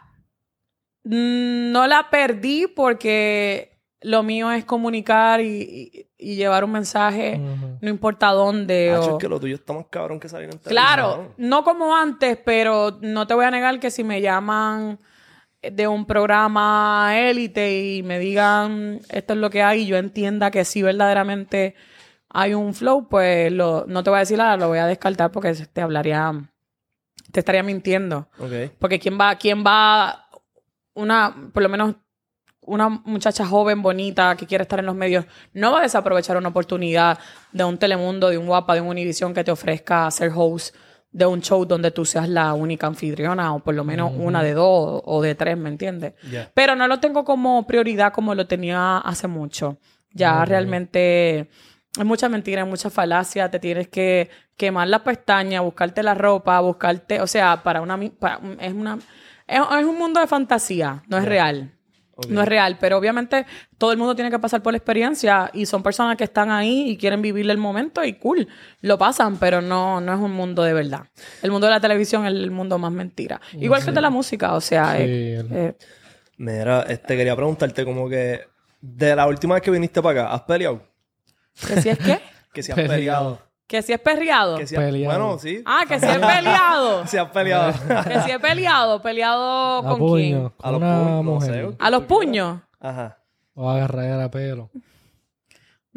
Mm, 1.03 1.71
No 1.71 1.87
la 1.87 2.09
perdí 2.09 2.67
porque 2.67 3.77
lo 4.01 4.23
mío 4.23 4.51
es 4.51 4.63
comunicar 4.65 5.41
y, 5.41 5.61
y- 5.93 6.09
y 6.17 6.35
llevar 6.35 6.63
un 6.63 6.71
mensaje, 6.71 7.37
no 7.81 7.89
importa 7.89 8.27
dónde. 8.31 8.91
Hacho, 8.91 9.11
o- 9.11 9.17
es 9.17 9.21
que 9.21 9.27
lo 9.29 9.39
tuyo 9.39 9.55
está 9.55 9.73
más 9.73 9.85
cabrón 9.89 10.19
que 10.19 10.29
salir 10.29 10.45
en 10.45 10.57
televisión. 10.59 10.75
Claro, 10.83 11.33
no 11.37 11.63
como 11.63 11.95
antes, 11.95 12.37
pero 12.43 12.97
no 13.01 13.27
te 13.27 13.33
voy 13.33 13.45
a 13.45 13.51
negar 13.51 13.79
que 13.79 13.91
si 13.91 14.03
me 14.03 14.21
llaman 14.21 14.99
de 15.61 15.87
un 15.87 16.05
programa 16.05 17.11
élite 17.17 17.95
y 17.95 18.03
me 18.03 18.17
digan 18.19 19.01
esto 19.09 19.33
es 19.33 19.39
lo 19.39 19.49
que 19.49 19.61
hay 19.61 19.81
y 19.81 19.85
yo 19.87 19.97
entienda 19.97 20.51
que 20.51 20.63
sí 20.63 20.81
verdaderamente 20.81 21.75
hay 22.29 22.53
un 22.53 22.73
flow, 22.73 23.09
pues 23.09 23.51
lo, 23.51 23.83
no 23.87 24.01
te 24.03 24.09
voy 24.09 24.17
a 24.17 24.19
decir 24.21 24.37
nada, 24.37 24.55
lo 24.55 24.67
voy 24.69 24.77
a 24.77 24.85
descartar 24.87 25.31
porque 25.31 25.51
te 25.53 25.81
hablaría, 25.81 26.31
te 27.31 27.39
estaría 27.41 27.63
mintiendo. 27.63 28.29
Ok. 28.39 28.71
Porque 28.79 28.99
quién 28.99 29.19
va, 29.19 29.35
quién 29.35 29.63
va, 29.65 30.28
una, 30.99 31.35
por 31.53 31.63
lo 31.63 31.69
menos 31.69 31.95
una 32.61 32.89
muchacha 32.89 33.45
joven, 33.45 33.81
bonita, 33.81 34.35
que 34.35 34.45
quiere 34.45 34.61
estar 34.63 34.79
en 34.79 34.85
los 34.85 34.95
medios, 34.95 35.25
no 35.53 35.71
va 35.71 35.79
a 35.79 35.83
desaprovechar 35.83 36.37
una 36.37 36.49
oportunidad 36.49 37.17
de 37.51 37.63
un 37.63 37.77
Telemundo, 37.77 38.29
de 38.29 38.37
un 38.37 38.45
Guapa, 38.45 38.75
de 38.75 38.81
un 38.81 38.87
Univision 38.87 39.33
que 39.33 39.43
te 39.43 39.51
ofrezca 39.51 40.09
ser 40.11 40.31
host 40.35 40.75
de 41.11 41.25
un 41.25 41.41
show 41.41 41.65
donde 41.65 41.91
tú 41.91 42.05
seas 42.05 42.29
la 42.29 42.53
única 42.53 42.87
anfitriona 42.87 43.53
o 43.55 43.59
por 43.59 43.73
lo 43.73 43.83
menos 43.83 44.11
una 44.15 44.43
de 44.43 44.53
dos 44.53 45.01
o 45.03 45.21
de 45.21 45.33
tres, 45.35 45.57
¿me 45.57 45.69
entiendes? 45.69 46.13
Pero 46.53 46.75
no 46.75 46.87
lo 46.87 46.99
tengo 46.99 47.23
como 47.23 47.65
prioridad 47.65 48.13
como 48.13 48.35
lo 48.35 48.45
tenía 48.45 48.99
hace 48.99 49.27
mucho. 49.27 49.79
Ya 50.11 50.45
realmente 50.45 51.49
hay 51.97 52.05
mucha 52.05 52.29
mentira, 52.29 52.63
hay 52.63 52.69
mucha 52.69 52.89
falacia, 52.89 53.49
te 53.49 53.59
tienes 53.59 53.87
que 53.87 54.29
quemar 54.55 54.87
las 54.87 55.01
pestañas, 55.01 55.63
buscarte 55.63 56.03
la 56.03 56.13
ropa, 56.13 56.59
buscarte, 56.59 57.21
o 57.21 57.27
sea, 57.27 57.63
para 57.63 57.81
una 57.81 57.97
para 58.19 58.39
es 58.59 58.73
una 58.73 58.99
es, 59.49 59.61
es 59.79 59.85
un 59.85 59.97
mundo 59.97 60.19
de 60.19 60.27
fantasía, 60.27 61.03
no 61.07 61.17
es 61.17 61.25
real. 61.25 61.73
No 62.27 62.41
es 62.41 62.49
real, 62.49 62.77
pero 62.81 62.97
obviamente 62.97 63.45
todo 63.77 63.93
el 63.93 63.97
mundo 63.97 64.13
tiene 64.13 64.29
que 64.29 64.39
pasar 64.39 64.61
por 64.61 64.73
la 64.73 64.77
experiencia 64.77 65.49
y 65.53 65.65
son 65.65 65.81
personas 65.81 66.17
que 66.17 66.25
están 66.25 66.51
ahí 66.51 66.89
y 66.89 66.97
quieren 66.97 67.21
vivir 67.21 67.49
el 67.49 67.57
momento 67.57 68.03
y 68.03 68.11
cool, 68.15 68.45
lo 68.81 68.97
pasan, 68.97 69.37
pero 69.37 69.61
no, 69.61 70.01
no 70.01 70.13
es 70.15 70.19
un 70.19 70.31
mundo 70.33 70.63
de 70.63 70.73
verdad. 70.73 71.03
El 71.41 71.49
mundo 71.51 71.67
de 71.67 71.71
la 71.71 71.79
televisión 71.79 72.25
es 72.25 72.33
el 72.33 72.51
mundo 72.51 72.77
más 72.77 72.91
mentira. 72.91 73.39
Igual 73.53 73.81
que 73.83 73.91
el 73.91 73.95
de 73.95 74.01
la 74.01 74.09
música, 74.09 74.53
o 74.53 74.59
sea, 74.59 74.97
Sí, 74.97 75.01
eh, 75.03 75.37
el- 75.39 75.47
eh, 75.53 75.75
Mira, 76.37 76.81
este, 76.89 77.15
quería 77.15 77.37
preguntarte 77.37 77.85
como 77.85 78.09
que 78.09 78.41
de 78.81 79.15
la 79.15 79.25
última 79.25 79.55
vez 79.55 79.63
que 79.63 79.71
viniste 79.71 80.01
para 80.01 80.23
acá, 80.23 80.33
¿has 80.33 80.41
peleado? 80.41 80.83
que 81.67 81.81
si 81.81 81.87
es 81.89 81.97
que, 81.99 82.19
Que 82.53 82.63
si 82.63 82.71
has 82.73 82.77
Peleado. 82.77 83.39
Que 83.69 83.83
si 83.83 83.93
es 83.93 83.99
perreado. 83.99 84.57
Que 84.57 84.65
si 84.65 84.75
has... 84.75 84.83
Peleado. 84.83 85.19
Bueno, 85.19 85.39
sí. 85.39 85.61
Ah, 85.63 85.83
que 85.87 85.99
si 85.99 86.05
es 86.07 86.17
peleado. 86.17 87.05
Si 87.07 87.17
has 87.17 87.29
peleado. 87.29 87.71
que 88.03 88.21
si 88.21 88.31
es 88.31 88.39
peleado, 88.39 88.99
peleado 88.99 89.77
A 89.77 89.83
con 89.83 89.99
puño, 89.99 90.15
quién? 90.15 90.51
A 90.63 90.71
los 90.71 90.79
puños, 90.81 91.05
no 91.05 91.23
mujer. 91.23 91.69
sé. 91.69 91.75
A 91.77 91.89
los 91.91 92.03
puños. 92.05 92.59
Ajá. 92.79 93.17
O 93.53 93.69
agarrar 93.69 94.21
a 94.21 94.31
pelo. 94.31 94.71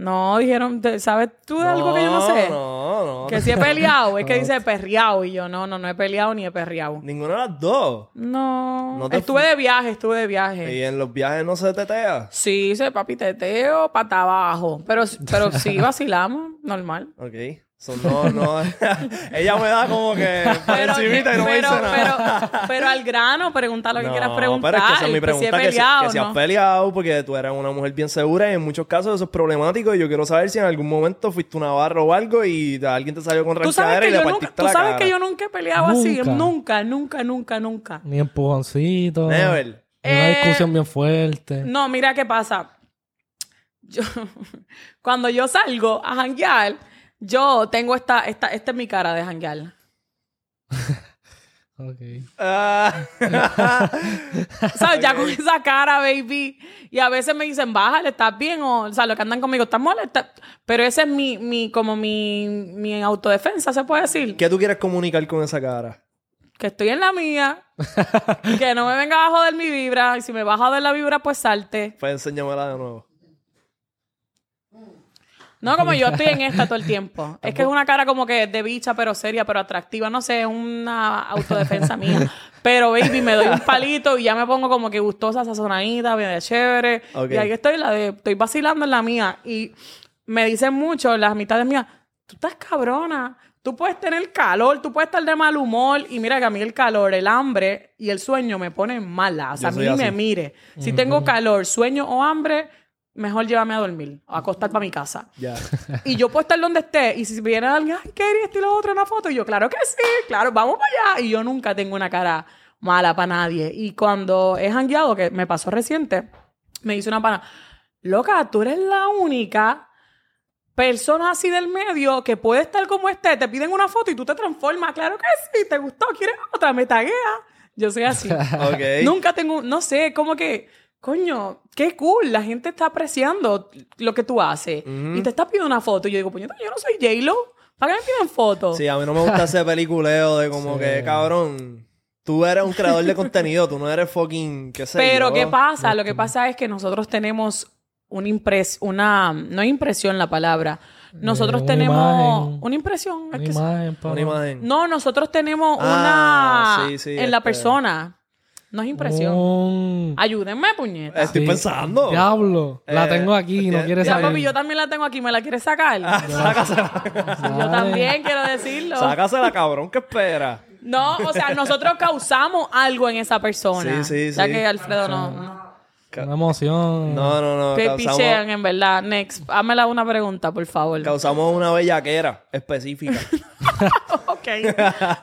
No, 0.02 0.38
dijeron, 0.38 0.82
¿sabes 0.98 1.30
tú 1.46 1.58
de 1.60 1.68
algo 1.68 1.94
que 1.94 2.02
yo 2.02 2.10
no 2.10 2.26
sé? 2.26 2.48
No, 2.50 3.06
no. 3.22 3.26
Que 3.28 3.40
si 3.40 3.50
he 3.50 3.56
peleado, 3.56 4.18
es 4.18 4.26
que 4.26 4.38
dice 4.38 4.60
perreado 4.64 5.24
y 5.24 5.32
yo 5.32 5.48
no, 5.48 5.66
no, 5.66 5.78
no 5.78 5.88
he 5.88 5.94
peleado 5.94 6.34
ni 6.34 6.44
he 6.44 6.50
perreado. 6.50 7.00
Ninguna 7.02 7.34
de 7.34 7.48
las 7.48 7.60
dos. 7.60 8.08
No, 8.14 8.98
No 8.98 9.08
te 9.08 9.18
estuve 9.18 9.42
de 9.46 9.56
viaje, 9.56 9.90
estuve 9.90 10.18
de 10.18 10.26
viaje. 10.26 10.74
Y 10.74 10.82
en 10.82 10.98
los 10.98 11.12
viajes 11.12 11.44
no 11.44 11.56
se 11.56 11.72
tetea. 11.72 12.28
Sí, 12.30 12.72
hice 12.72 12.90
papi 12.90 13.16
teteo, 13.16 13.92
pata 13.92 14.22
abajo, 14.22 14.82
pero, 14.86 15.04
pero 15.30 15.52
sí 15.52 15.76
vacilamos, 15.80 16.52
normal. 16.62 17.08
Ok. 17.16 17.62
So, 17.82 17.96
no, 17.96 18.30
no. 18.30 18.60
Ella 19.32 19.56
me 19.56 19.66
da 19.66 19.88
como 19.88 20.14
que 20.14 20.44
por 20.66 20.78
encimita 20.78 21.34
y 21.34 21.38
no 21.38 21.44
me 21.44 21.50
pero, 21.50 21.68
dice 21.68 21.82
nada. 21.82 22.48
pero, 22.52 22.64
pero 22.68 22.88
al 22.88 23.02
grano, 23.02 23.52
pregunta 23.52 23.92
lo 23.92 23.98
que 24.02 24.06
No, 24.06 24.12
quieras 24.12 24.30
preguntar. 24.36 24.70
Pero 24.72 24.84
es 24.84 24.88
que 24.88 24.94
esa 24.94 25.04
es 25.06 25.10
mi 25.10 25.18
he 25.18 25.20
pregunta, 25.20 25.50
que, 25.50 25.64
si, 25.64 25.68
peleado, 25.70 26.02
que 26.04 26.10
si 26.10 26.18
has 26.18 26.32
peleado, 26.32 26.92
porque 26.94 27.22
tú 27.24 27.34
eres 27.36 27.50
una 27.50 27.72
mujer 27.72 27.92
bien 27.92 28.08
segura 28.08 28.48
y 28.52 28.54
en 28.54 28.62
muchos 28.62 28.86
casos 28.86 29.16
eso 29.16 29.24
es 29.24 29.30
problemático 29.30 29.92
y 29.96 29.98
yo 29.98 30.06
quiero 30.06 30.24
saber 30.24 30.48
si 30.50 30.60
en 30.60 30.64
algún 30.64 30.88
momento 30.88 31.32
fuiste 31.32 31.56
una 31.56 31.72
barra 31.72 32.02
o 32.02 32.12
algo 32.12 32.44
y 32.44 32.80
alguien 32.84 33.16
te 33.16 33.20
salió 33.20 33.44
con 33.44 33.56
Tú 33.58 33.72
sabes 33.72 33.98
ranchadera 33.98 34.06
y 34.06 34.10
que 34.10 34.12
le 34.12 34.22
yo 34.22 34.22
nunca, 34.30 34.38
partiste 34.46 34.62
tú 34.62 34.68
sabes 34.68 34.86
cara. 34.92 34.98
que 34.98 35.10
yo 35.10 35.18
nunca 35.18 35.44
he 35.44 35.48
peleado 35.48 35.86
así, 35.86 36.16
Nunca. 36.18 36.30
nunca, 36.34 36.84
nunca, 36.84 37.24
nunca, 37.24 37.58
nunca. 37.60 38.00
Ni 38.04 38.20
empujoncito. 38.20 39.26
Never. 39.28 39.66
Ni 39.66 39.72
una 40.12 40.28
Eh, 40.30 40.36
discusión 40.40 40.72
bien 40.72 40.86
fuerte. 40.86 41.64
No, 41.66 41.88
mira 41.88 42.14
qué 42.14 42.24
pasa. 42.24 42.70
Yo, 43.82 44.02
cuando 45.02 45.28
yo 45.28 45.48
salgo 45.48 46.00
a 46.04 46.14
janguear, 46.14 46.76
yo 47.22 47.68
tengo 47.70 47.94
esta, 47.94 48.20
esta, 48.20 48.48
esta 48.48 48.70
es 48.72 48.76
mi 48.76 48.86
cara 48.86 49.14
de 49.14 49.24
janguear. 49.24 49.74
Ok. 51.78 51.98
Ah. 52.38 52.92
¿Sabes? 54.76 55.00
Ya 55.00 55.14
con 55.16 55.28
esa 55.28 55.62
cara, 55.64 55.98
baby. 55.98 56.58
Y 56.90 56.98
a 57.00 57.08
veces 57.08 57.34
me 57.34 57.44
dicen, 57.44 57.72
bájale, 57.72 58.10
¿estás 58.10 58.36
bien? 58.38 58.62
O, 58.62 58.82
o 58.82 58.92
sea, 58.92 59.06
los 59.06 59.16
que 59.16 59.22
andan 59.22 59.40
conmigo, 59.40 59.64
¿estás 59.64 59.80
molesta? 59.80 60.32
Pero 60.64 60.84
ese 60.84 61.02
es 61.02 61.08
mi, 61.08 61.38
mi, 61.38 61.72
como 61.72 61.96
mi, 61.96 62.46
mi 62.48 63.02
autodefensa, 63.02 63.72
se 63.72 63.82
puede 63.84 64.02
decir. 64.02 64.36
¿Qué 64.36 64.48
tú 64.48 64.58
quieres 64.58 64.76
comunicar 64.76 65.26
con 65.26 65.42
esa 65.42 65.60
cara? 65.60 66.04
Que 66.56 66.68
estoy 66.68 66.90
en 66.90 67.00
la 67.00 67.12
mía. 67.12 67.64
que 68.58 68.74
no 68.74 68.86
me 68.86 68.94
venga 68.96 69.26
a 69.26 69.30
joder 69.30 69.54
mi 69.54 69.68
vibra. 69.68 70.18
Y 70.18 70.20
si 70.20 70.32
me 70.32 70.44
va 70.44 70.54
a 70.54 70.58
joder 70.58 70.82
la 70.82 70.92
vibra, 70.92 71.18
pues 71.20 71.38
salte. 71.38 71.96
Pues 71.98 72.12
enséñamela 72.12 72.68
de 72.68 72.78
nuevo. 72.78 73.11
No, 75.62 75.76
como 75.76 75.94
yo 75.94 76.08
estoy 76.08 76.26
en 76.26 76.40
esta 76.42 76.66
todo 76.66 76.74
el 76.74 76.84
tiempo. 76.84 77.38
Es 77.40 77.54
que 77.54 77.62
es 77.62 77.68
una 77.68 77.84
cara 77.84 78.04
como 78.04 78.26
que 78.26 78.48
de 78.48 78.62
bicha, 78.62 78.94
pero 78.94 79.14
seria, 79.14 79.44
pero 79.44 79.60
atractiva. 79.60 80.10
No 80.10 80.20
sé, 80.20 80.40
es 80.40 80.46
una 80.46 81.22
autodefensa 81.22 81.96
mía. 81.96 82.30
Pero, 82.62 82.90
baby, 82.90 83.22
me 83.22 83.34
doy 83.34 83.46
un 83.46 83.60
palito 83.60 84.18
y 84.18 84.24
ya 84.24 84.34
me 84.34 84.44
pongo 84.44 84.68
como 84.68 84.90
que 84.90 84.98
gustosa, 84.98 85.44
sazonadita, 85.44 86.16
bien 86.16 86.30
de 86.30 86.40
chévere. 86.40 87.02
Y 87.30 87.36
ahí 87.36 87.52
estoy, 87.52 87.76
la 87.76 87.90
de, 87.92 88.08
estoy 88.08 88.34
vacilando 88.34 88.84
en 88.84 88.90
la 88.90 89.02
mía. 89.02 89.38
Y 89.44 89.72
me 90.26 90.46
dicen 90.46 90.74
mucho, 90.74 91.16
las 91.16 91.34
mitades 91.36 91.64
mías, 91.64 91.86
tú 92.26 92.34
estás 92.34 92.56
cabrona. 92.56 93.38
Tú 93.62 93.76
puedes 93.76 94.00
tener 94.00 94.32
calor, 94.32 94.82
tú 94.82 94.92
puedes 94.92 95.06
estar 95.06 95.24
de 95.24 95.36
mal 95.36 95.56
humor. 95.56 96.04
Y 96.10 96.18
mira 96.18 96.40
que 96.40 96.44
a 96.44 96.50
mí 96.50 96.60
el 96.60 96.74
calor, 96.74 97.14
el 97.14 97.28
hambre 97.28 97.94
y 97.98 98.10
el 98.10 98.18
sueño 98.18 98.58
me 98.58 98.72
ponen 98.72 99.08
mala. 99.08 99.52
O 99.52 99.56
sea, 99.56 99.68
a 99.68 99.72
mí 99.72 99.88
me 99.90 100.10
mire. 100.10 100.54
Si 100.78 100.92
tengo 100.92 101.22
calor, 101.22 101.66
sueño 101.66 102.04
o 102.04 102.20
hambre, 102.20 102.68
mejor 103.14 103.46
llévame 103.46 103.74
a 103.74 103.78
dormir. 103.78 104.20
A 104.26 104.38
acostar 104.38 104.70
para 104.70 104.80
mi 104.80 104.90
casa. 104.90 105.28
Ya. 105.36 105.54
Y 106.04 106.16
yo 106.16 106.28
puedo 106.28 106.42
estar 106.42 106.58
donde 106.58 106.80
esté. 106.80 107.14
Y 107.16 107.24
si 107.24 107.40
viene 107.40 107.66
alguien, 107.66 107.96
ay, 108.04 108.10
¿qué 108.14 108.24
esto 108.44 108.58
y 108.58 108.62
lo 108.62 108.74
otro, 108.74 108.92
una 108.92 109.06
foto? 109.06 109.30
Y 109.30 109.34
yo, 109.34 109.44
claro 109.44 109.68
que 109.68 109.76
sí, 109.84 110.02
claro, 110.26 110.52
vamos 110.52 110.76
para 110.78 111.12
allá. 111.14 111.20
Y 111.24 111.30
yo 111.30 111.42
nunca 111.42 111.74
tengo 111.74 111.94
una 111.94 112.10
cara 112.10 112.46
mala 112.80 113.14
para 113.14 113.26
nadie. 113.28 113.70
Y 113.72 113.92
cuando 113.92 114.56
he 114.58 114.70
jangueado, 114.70 115.14
que 115.14 115.30
me 115.30 115.46
pasó 115.46 115.70
reciente, 115.70 116.30
me 116.82 116.94
dice 116.94 117.08
una 117.08 117.22
pana, 117.22 117.42
loca, 118.02 118.50
tú 118.50 118.62
eres 118.62 118.78
la 118.78 119.08
única 119.08 119.88
persona 120.74 121.30
así 121.30 121.50
del 121.50 121.68
medio 121.68 122.24
que 122.24 122.36
puede 122.36 122.62
estar 122.62 122.86
como 122.86 123.08
este, 123.08 123.36
te 123.36 123.48
piden 123.48 123.72
una 123.72 123.88
foto 123.88 124.10
y 124.10 124.14
tú 124.14 124.24
te 124.24 124.34
transformas. 124.34 124.92
Claro 124.92 125.16
que 125.18 125.24
sí, 125.52 125.68
te 125.68 125.78
gustó, 125.78 126.06
quieres 126.18 126.36
otra, 126.52 126.72
me 126.72 126.86
taguea. 126.86 127.12
Yo 127.74 127.90
soy 127.90 128.04
así. 128.04 128.28
Ok. 128.60 129.04
Nunca 129.04 129.32
tengo, 129.32 129.62
no 129.62 129.80
sé, 129.80 130.12
como 130.12 130.36
que, 130.36 130.68
coño, 131.02 131.62
qué 131.74 131.96
cool, 131.96 132.30
la 132.30 132.42
gente 132.42 132.68
está 132.68 132.86
apreciando 132.86 133.70
lo 133.98 134.14
que 134.14 134.22
tú 134.22 134.40
haces 134.40 134.84
y 134.86 135.20
te 135.20 135.30
está 135.30 135.46
pidiendo 135.46 135.66
una 135.66 135.80
foto. 135.80 136.06
Y 136.06 136.12
yo 136.12 136.18
digo, 136.18 136.30
puñeta, 136.30 136.54
yo 136.62 136.70
no 136.70 136.76
soy 136.78 136.94
J-Lo, 137.00 137.34
¿para 137.76 137.94
qué 137.94 137.98
me 138.00 138.06
piden 138.06 138.28
fotos? 138.32 138.76
Sí, 138.76 138.86
a 138.86 138.96
mí 138.96 139.04
no 139.04 139.12
me 139.12 139.20
gusta 139.20 139.42
ese 139.44 139.64
peliculeo 139.64 140.38
de 140.38 140.48
como 140.48 140.78
que, 140.78 141.02
cabrón, 141.04 141.88
tú 142.22 142.46
eres 142.46 142.62
un 142.62 142.72
creador 142.72 143.02
de 143.04 143.14
contenido, 143.16 143.68
tú 143.68 143.80
no 143.80 143.90
eres 143.90 144.08
fucking, 144.10 144.72
qué 144.72 144.86
sé 144.86 144.96
Pero 144.96 145.30
yo. 145.30 145.34
¿qué 145.34 145.46
pasa? 145.48 145.92
Lo 145.96 146.04
que 146.04 146.14
pasa 146.14 146.48
es 146.48 146.54
que 146.54 146.68
nosotros 146.68 147.08
tenemos 147.08 147.66
una 148.08 148.28
impresión, 148.28 148.90
una, 148.90 149.32
no 149.32 149.64
impresión 149.64 150.18
la 150.18 150.30
palabra, 150.30 150.78
nosotros 151.14 151.62
una 151.62 151.72
tenemos 151.72 151.96
imagen. 151.96 152.58
una 152.62 152.74
impresión. 152.76 153.18
es 153.32 153.34
Una 153.34 153.38
que- 153.38 153.50
imagen, 153.50 153.98
Una 154.04 154.20
imagen. 154.20 154.60
No, 154.62 154.86
nosotros 154.86 155.32
tenemos 155.32 155.78
Ah, 155.80 156.78
una 156.84 156.88
sí, 156.90 156.98
sí, 156.98 157.18
en 157.18 157.30
la 157.32 157.38
este- 157.38 157.44
persona. 157.44 158.18
No 158.72 158.80
es 158.82 158.88
impresión. 158.88 160.14
Ayúdenme, 160.16 160.68
puñeta. 160.76 161.20
Estoy 161.22 161.42
Sí. 161.42 161.46
pensando. 161.46 162.08
Diablo. 162.10 162.82
la 162.86 163.04
Eh, 163.04 163.08
tengo 163.08 163.34
aquí, 163.34 163.70
no 163.70 163.78
eh, 163.80 163.84
quiere 163.84 164.02
Ya, 164.02 164.12
saber. 164.14 164.26
papi, 164.28 164.42
yo 164.42 164.52
también 164.54 164.78
la 164.78 164.86
tengo 164.88 165.04
aquí. 165.04 165.20
¿Me 165.20 165.30
la 165.30 165.42
quieres 165.42 165.62
sacar? 165.62 166.00
yo 166.30 167.70
también 167.70 168.22
quiero 168.22 168.42
decirlo. 168.44 168.96
Sácasela, 168.98 169.50
cabrón, 169.52 169.90
¿qué 169.90 169.98
espera? 169.98 170.64
No, 170.80 171.16
o 171.18 171.32
sea, 171.32 171.54
nosotros 171.54 171.92
causamos 171.98 172.68
algo 172.72 173.08
en 173.08 173.16
esa 173.18 173.38
persona. 173.40 174.02
Sí, 174.04 174.30
sí, 174.32 174.36
Ya 174.36 174.46
sí. 174.46 174.50
que 174.52 174.66
Alfredo 174.66 175.06
no... 175.06 175.30
no. 175.30 175.62
Una 176.14 176.34
emoción. 176.34 177.14
No, 177.14 177.40
no, 177.40 177.56
no. 177.56 177.74
Que 177.76 177.86
causamos, 177.86 178.16
pichean, 178.18 178.50
en 178.50 178.62
verdad. 178.62 179.02
Next. 179.02 179.44
Hámela 179.48 179.86
una 179.86 180.04
pregunta, 180.04 180.52
por 180.52 180.66
favor. 180.66 181.02
causamos 181.02 181.54
una 181.56 181.72
bellaquera 181.72 182.44
específica. 182.52 183.18
ok. 184.26 184.48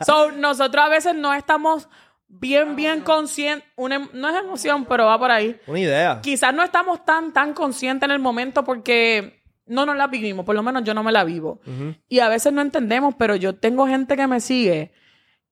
So, 0.04 0.32
nosotros 0.32 0.84
a 0.84 0.90
veces 0.90 1.14
no 1.14 1.32
estamos 1.34 1.88
bien, 2.30 2.76
bien 2.76 3.02
conscientes. 3.02 3.68
Una 3.76 3.96
em- 3.96 4.10
no 4.14 4.30
es 4.30 4.36
emoción, 4.42 4.86
pero 4.86 5.06
va 5.08 5.20
por 5.20 5.32
ahí. 5.32 5.60
una 5.68 5.80
idea. 5.80 6.20
Quizás 6.22 6.54
no 6.54 6.64
estamos 6.64 7.04
tan, 7.04 7.34
tan 7.34 7.54
conscientes 7.54 8.08
en 8.08 8.12
el 8.12 8.20
momento 8.20 8.64
porque 8.64 9.44
no 9.66 9.86
nos 9.86 9.98
la 9.98 10.08
vivimos. 10.08 10.46
Por 10.46 10.56
lo 10.56 10.64
menos 10.64 10.84
yo 10.84 10.94
no 10.94 11.04
me 11.04 11.12
la 11.12 11.24
vivo. 11.24 11.60
Y 12.08 12.20
a 12.20 12.30
veces 12.30 12.54
no 12.54 12.62
entendemos, 12.62 13.16
pero 13.18 13.36
yo 13.36 13.56
tengo 13.56 13.86
gente 13.88 14.16
que 14.16 14.28
me 14.28 14.40
sigue, 14.40 14.92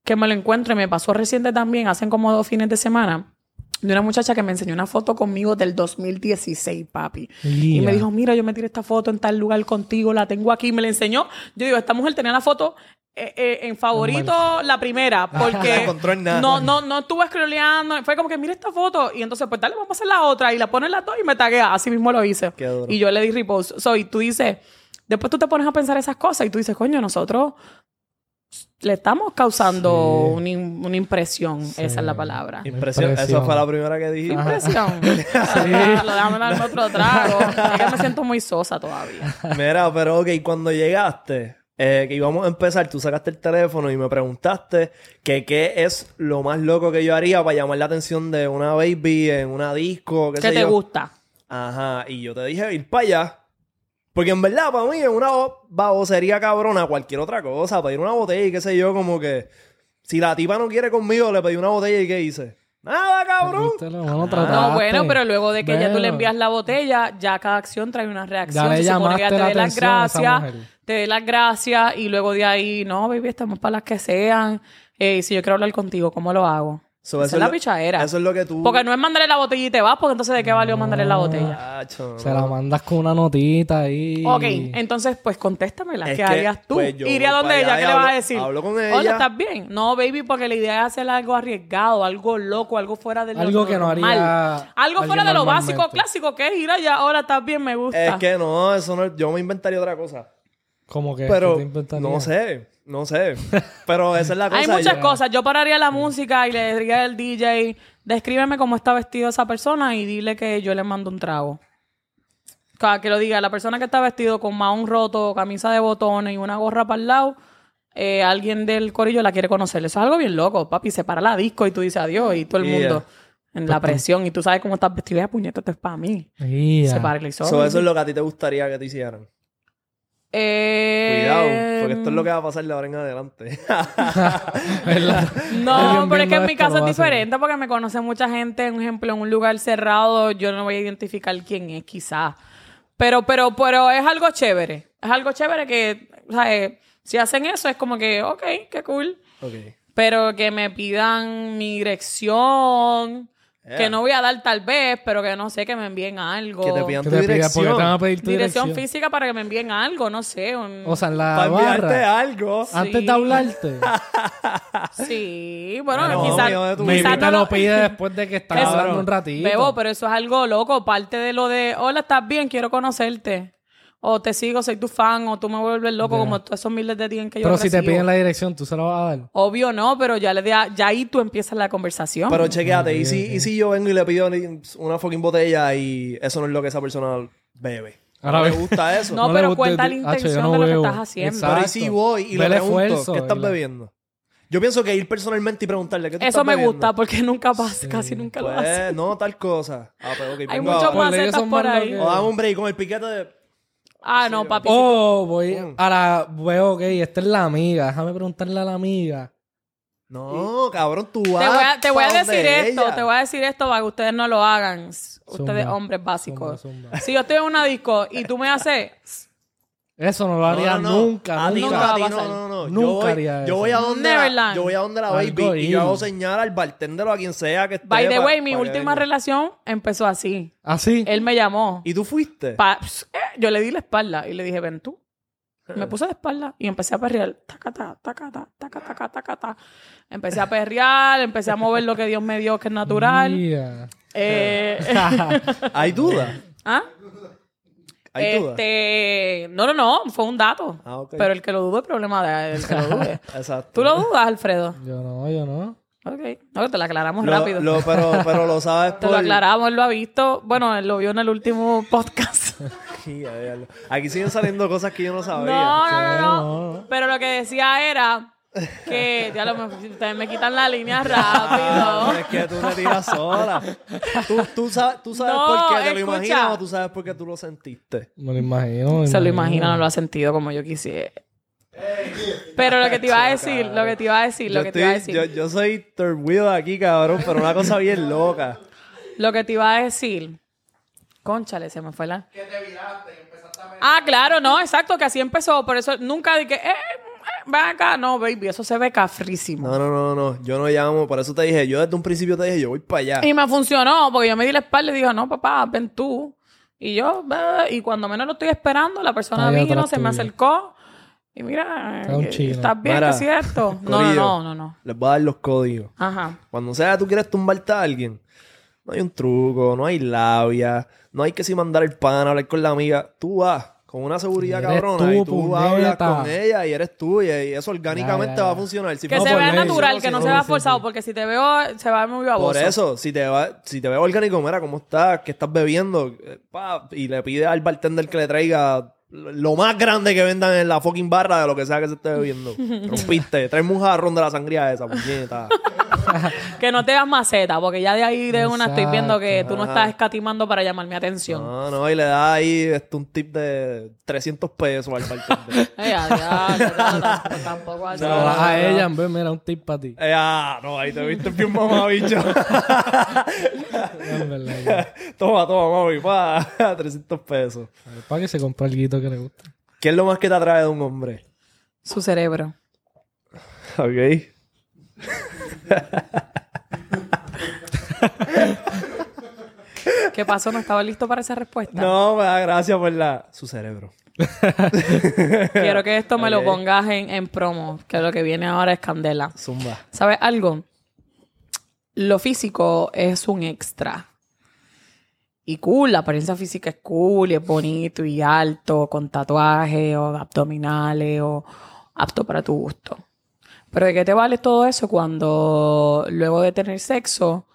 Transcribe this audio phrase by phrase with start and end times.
[0.04, 3.36] que me lo encuentro y me pasó reciente también, hacen como dos fines de semana,
[3.82, 7.30] de una muchacha que me enseñó una foto conmigo del 2016, papi.
[7.44, 10.52] Y me dijo, mira, yo me tiré esta foto en tal lugar contigo, la tengo
[10.52, 11.28] aquí, me la enseñó.
[11.56, 12.76] Yo digo, esta mujer tenía la foto
[13.20, 16.40] eh, eh, en favorito la primera, La porque encontró en nada.
[16.40, 19.74] no, no, no estuve scrolleando, fue como que mira esta foto y entonces pues dale,
[19.74, 22.12] vamos a hacer la otra y la pones las dos y me taguea, así mismo
[22.12, 22.52] lo hice.
[22.56, 22.92] Qué duro.
[22.92, 23.80] Y yo le di repost.
[23.80, 24.58] So, y tú dices,
[25.08, 27.54] después tú te pones a pensar esas cosas y tú dices, coño, nosotros
[28.82, 30.56] le estamos causando Sí.
[30.56, 32.62] una, una impresión, esa es la palabra.
[32.64, 33.10] Impresión.
[33.12, 33.38] Impresión.
[33.40, 34.34] Esa fue la primera que dijiste.
[34.36, 35.02] Impresión.
[35.34, 37.40] Ah, lo déjame darme otro trago.
[37.42, 39.36] Es que me siento muy sosa todavía.
[39.58, 43.98] Mira, pero ok, cuando llegaste, eh, que íbamos a empezar, tú sacaste el teléfono y
[43.98, 44.92] me preguntaste
[45.24, 48.74] que qué es lo más loco que yo haría para llamar la atención de una
[48.74, 50.70] baby en una disco, qué ¿Qué sé te yo.
[50.70, 51.12] gusta?
[51.50, 53.40] Ajá, y yo te dije ir para allá.
[54.18, 57.84] Porque en verdad, para mí, es una bo- babosería cabrona cualquier otra cosa.
[57.84, 59.48] Pedir una botella y qué sé yo, como que...
[60.02, 62.58] Si la tipa no quiere conmigo, le pedí una botella y ¿qué hice?
[62.82, 63.70] ¡Nada, cabrón!
[63.80, 66.14] Lo bueno, No, bueno, pero luego de que ya tú le Bueno.
[66.14, 68.70] envías la botella, ya cada acción trae una reacción.
[68.72, 70.44] Ya Se supone que te la dé las gracias,
[70.84, 74.60] te dé las gracias y luego de ahí, no, baby, estamos para las que sean.
[74.98, 76.82] Eh, si yo quiero hablar contigo, ¿cómo lo hago?
[77.08, 78.04] So, Esa eso es la pichadera.
[78.04, 78.62] Eso es lo que tú...
[78.62, 81.06] Porque no es mandarle la botella y te vas, porque entonces ¿de qué valió mandarle
[81.06, 81.80] la botella?
[81.80, 84.26] Acho, Se la mandas con una notita ahí.
[84.26, 86.12] Ok, entonces pues contéstamela.
[86.12, 86.74] Es ¿Qué que, harías tú?
[86.74, 88.38] pues, yo Iría donde ella, ¿qué le vas a decir?
[88.38, 89.12] hablo con Hola, ella.
[89.14, 89.68] ¿estás bien?
[89.70, 93.40] No, baby, porque la idea es hacer algo arriesgado, algo loco, algo fuera de lo
[93.40, 97.22] Algo que no haría Algo fuera de lo básico, clásico, que es ir allá, hola,
[97.22, 97.64] ¿estás bien?
[97.64, 98.06] Me gusta.
[98.06, 99.16] Es que no, eso no...
[99.16, 100.28] Yo me inventaría otra cosa.
[100.86, 101.28] Como que.
[101.28, 101.56] Pero...
[101.56, 102.02] ¿qué te?
[102.02, 102.68] No sé.
[102.88, 103.36] No sé.
[103.86, 104.62] Pero esa es la cosa.
[104.62, 105.30] Hay muchas yo- cosas.
[105.30, 109.96] Yo pararía la música y le diría al DJ, descríbeme cómo está vestido esa persona
[109.96, 111.60] y dile que yo le mando un trago.
[112.80, 116.34] Ca- Que lo diga, la persona que está vestido con mahón roto, camisa de botones
[116.34, 117.36] y una gorra para el lado,
[117.96, 119.84] eh, alguien del corillo la quiere conocer.
[119.84, 120.92] Eso es algo bien loco, papi.
[120.92, 122.80] Se para la disco y tú dices adiós y todo el Yeah.
[122.80, 123.06] mundo
[123.54, 125.20] en la presión y tú sabes cómo estás vestido.
[125.20, 126.32] Ya, puñeta, esto es para mí.
[126.38, 126.94] Yeah.
[126.94, 129.28] Se para el So, eso es lo que a ti te gustaría que te hicieran.
[130.32, 133.60] Eh, Cuidado, porque esto es lo que va a pasar de ahora en adelante.
[134.86, 135.32] ¿Verdad?
[135.54, 138.82] No, pero es que en mi caso es diferente porque me conoce mucha gente, un
[138.82, 142.36] ejemplo, en un lugar cerrado, yo no voy a identificar quién es, quizás.
[142.98, 144.88] Pero, pero, pero es algo chévere.
[145.02, 148.84] Es algo chévere que, o sea, eh, si hacen eso es como que, ok, qué
[148.84, 149.18] cool.
[149.42, 149.54] ok.
[149.94, 153.30] Pero que me pidan mi dirección,
[153.68, 153.78] Yeah.
[153.78, 156.64] que no voy a dar tal vez, pero que no sé, que me envíen algo.
[156.64, 157.52] Que te pidan tu dirección.
[157.66, 158.90] porque te van a pedir tu dirección, dirección.
[158.90, 160.56] física para que me envíen algo, no sé.
[160.56, 162.20] un- O sea, en la Para enviarte barra.
[162.20, 162.68] algo.
[162.72, 163.80] Antes de hablarte.
[164.94, 168.28] sí, bueno, No, quizás mío, de tu Maybe quizás te no lo pide después de
[168.28, 169.50] que estás hablando un ratito.
[169.50, 170.86] Bebo, pero eso es algo loco.
[170.86, 172.48] Parte de lo de, hola, ¿estás bien?
[172.48, 173.54] Quiero conocerte.
[174.00, 175.28] O te sigo, soy tu fan.
[175.28, 177.70] O tú me vuelves loco como todos esos miles de días que yo Pero si
[177.70, 179.30] te piden la dirección, tú se la vas a dar.
[179.34, 182.30] Obvio no, pero ya, le da- ya ahí tú empiezas la conversación.
[182.30, 184.30] Pero chequeate, ¿y si, ¿y si yo vengo y le pido
[184.78, 188.00] una fucking botella y eso no es lo que esa persona bebe?
[188.22, 189.16] Ahora ¿No le ve- gusta eso?
[189.16, 191.34] No, pero gusta- cuenta la yo intención no de lo que estás haciendo.
[191.36, 191.56] Exacto.
[191.56, 193.94] Pero ¿y si voy y Ve le pregunto esfuerzo qué estás y bebiendo?
[194.50, 196.72] Yo pienso que ir personalmente y preguntarle qué tú Eso estás me bebiendo?
[196.74, 198.64] gusta porque nunca pasa, casi nunca lo hace.
[198.64, 199.94] Pues, no, tal cosa.
[200.00, 201.94] Ah, pero ok, Hay vengo muchos Por por más lo ahí.
[201.96, 203.37] O dame un break con el piquete de...
[204.10, 204.70] Ah, no, papi.
[204.72, 205.74] Oh, voy Mm.
[205.78, 206.28] a la...
[206.30, 207.88] Veo, ok, esta es la amiga.
[207.88, 209.34] Déjame preguntarle a la amiga.
[210.10, 211.48] No, cabrón, tú Te vas.
[211.48, 212.96] voy a, te voy a decir esto, ella.
[212.96, 214.88] te voy a decir esto para que ustedes no lo hagan.
[214.88, 215.20] Ustedes,
[215.66, 215.74] Zumba.
[215.76, 216.62] hombres básicos.
[216.62, 217.00] Zumba, zumba.
[217.02, 219.27] Si yo estoy en una disco y tú me haces.
[219.98, 221.02] Eso no lo haría No, no, no.
[221.08, 221.52] nunca.
[221.52, 221.76] Ti, nunca.
[221.76, 222.18] Nunca va a a ti, pasar.
[222.28, 222.68] no, no, no.
[222.68, 223.86] Nunca yo voy, haría yo voy a eso.
[223.88, 227.08] donde la, yo voy a donde la baby Algo y yo hago señal al bartender
[227.08, 227.88] o a quien sea que esté.
[227.88, 230.54] By the way, mi última relación empezó así.
[230.64, 231.04] Así.
[231.08, 231.82] Él me llamó.
[231.84, 232.52] ¿Y tú fuiste?
[232.52, 232.80] Pa-
[233.12, 235.00] eh, yo le di la espalda y le dije, ven tú.
[235.76, 237.34] Me puse de espalda y empecé a perrear.
[237.46, 239.58] Tacata, tacata, tacata, tacata.
[240.10, 243.34] Empecé a perrear, empecé a mover lo que Dios me dio, que es natural.
[244.14, 244.78] Eh,
[245.74, 246.40] ¿Hay duda?
[246.66, 246.84] ¿Ah?
[248.18, 248.52] ¿Hay duda?
[248.52, 250.80] Este, no, no, no, fue un dato.
[250.86, 251.16] Ah, ok.
[251.18, 253.14] Pero el que lo dude, el problema de él, el que lo dude.
[253.36, 253.70] Exacto.
[253.74, 254.76] ¿Tú lo dudas, Alfredo?
[254.86, 255.76] Yo no, yo no.
[256.06, 256.40] Ok.
[256.54, 257.60] No, te lo aclaramos Lo- rápido.
[257.60, 259.12] lo- pero, pero lo sabes Te por...
[259.12, 260.42] lo aclaramos, él lo ha visto.
[260.46, 262.62] Bueno, él lo vio en el último podcast.
[263.90, 265.54] Aquí siguen saliendo cosas que yo no sabía.
[265.54, 266.74] No, no.
[266.74, 266.86] no.
[266.90, 268.34] Pero lo que decía era
[268.86, 272.14] que, ya lo me, ustedes me quitan la línea rápido.
[272.20, 273.62] es que tú te tiras sola.
[274.28, 277.04] Tú, tú sabes, tú sabes No, por qué te lo imaginas o tú sabes por
[277.04, 278.12] qué tú lo sentiste.
[278.16, 279.00] Me lo imagino.
[279.00, 279.30] me Se lo imagino.
[279.58, 281.12] imagina, no lo ha sentido como yo quisiera.
[282.56, 284.64] Pero lo que te iba a decir, lo que te iba a decir, lo Yo,
[284.64, 285.14] que te iba a decir.
[285.16, 288.58] yo, yo soy third wheel aquí, cabrón, pero una cosa bien loca.
[289.18, 290.40] Lo que te iba a decir.
[291.22, 292.28] Conchale, se me fue la.
[292.32, 295.66] Que te viraste y empezaste a Ah, claro, no, exacto, que así empezó.
[295.66, 296.74] Por eso nunca dije, eh,
[297.48, 297.98] ven acá.
[297.98, 299.68] No, baby, eso se ve cafrísimo.
[299.68, 300.44] No, no, no, no.
[300.44, 301.08] Yo no llamo.
[301.08, 303.22] Por eso te dije, yo desde un principio te dije, yo voy para allá.
[303.26, 306.36] Y me funcionó, porque yo me di la espalda y dije, no, papá, ven tú.
[306.80, 307.26] Y yo,
[307.72, 310.76] y cuando menos lo estoy esperando, la persona Ahí vino, se me acercó.
[311.34, 312.30] Y mira, eh.
[312.52, 312.96] ¿estás bien?
[312.96, 313.80] Mira, ¿Qué es esto?
[313.82, 314.78] No, no, no, no, no.
[314.84, 315.92] Les voy a dar los códigos.
[315.98, 316.38] Ajá.
[316.50, 318.20] Cuando sea tú quieres tumbarte a alguien,
[318.84, 322.48] no hay un truco, no hay labia, no hay que si mandar el pan, hablar
[322.48, 323.14] con la amiga.
[323.20, 326.98] Tú vas con una seguridad Eres cabrona tú, y tú hablas con ella y eres
[326.98, 328.98] tú y, y eso orgánicamente Ya, ya, va a funcionar.
[328.98, 331.26] Si Que No, se vea natural, no, que no se vea forzado, porque si te
[331.26, 331.42] veo,
[331.78, 332.48] se va muy baboso.
[332.48, 336.08] Por eso, si te va, si te ve orgánico, mira cómo estás, qué estás bebiendo,
[336.22, 340.54] eh, pa, y le pide al bartender que le traiga lo más grande que vendan
[340.54, 342.54] en la fucking barra de lo que sea que se esté bebiendo.
[342.88, 345.48] Rompiste, traeme un jarrón de la sangría esa, puñeta.
[346.60, 349.58] Que no te das maceta, porque ya de ahí de una estoy viendo que tú
[349.58, 351.44] no estás escatimando para llamar mi atención.
[351.44, 355.72] No, no, y le da ahí este, un tip de 300 pesos al bartender.
[355.76, 358.00] Ay, adiós, tampoco, tampoco así.
[358.00, 359.96] Se lo das a ella, en vez, mira, un tip para ti.
[360.00, 362.18] Eh, ah, no, ahí te viste bien mamabicho.
[364.00, 367.68] En verdad, toma, toma, mami, pa, 300 pesos.
[368.08, 369.44] Para que se compre el guito que le gusta.
[369.80, 371.26] ¿Qué es lo más que te atrae de un hombre?
[371.84, 372.54] Su cerebro.
[373.78, 374.24] Ok.
[380.14, 380.52] ¿Qué pasó?
[380.52, 381.80] ¿No estaba listo para esa respuesta?
[381.80, 383.28] No, me da gracia por la...
[383.32, 383.94] Su cerebro.
[385.54, 388.80] Quiero que esto me lo pongas en, en promo, que lo que viene ahora es
[388.80, 389.32] candela.
[389.38, 389.78] Zumba.
[389.92, 390.64] ¿Sabes algo?
[391.94, 394.10] Lo físico es un extra.
[395.50, 400.08] Y cool, la apariencia física es cool, y es bonito y alto, con tatuajes o
[400.08, 401.46] abdominales o
[401.96, 402.98] apto para tu gusto.
[403.72, 407.46] Pero ¿de qué te vale todo eso cuando luego de tener sexo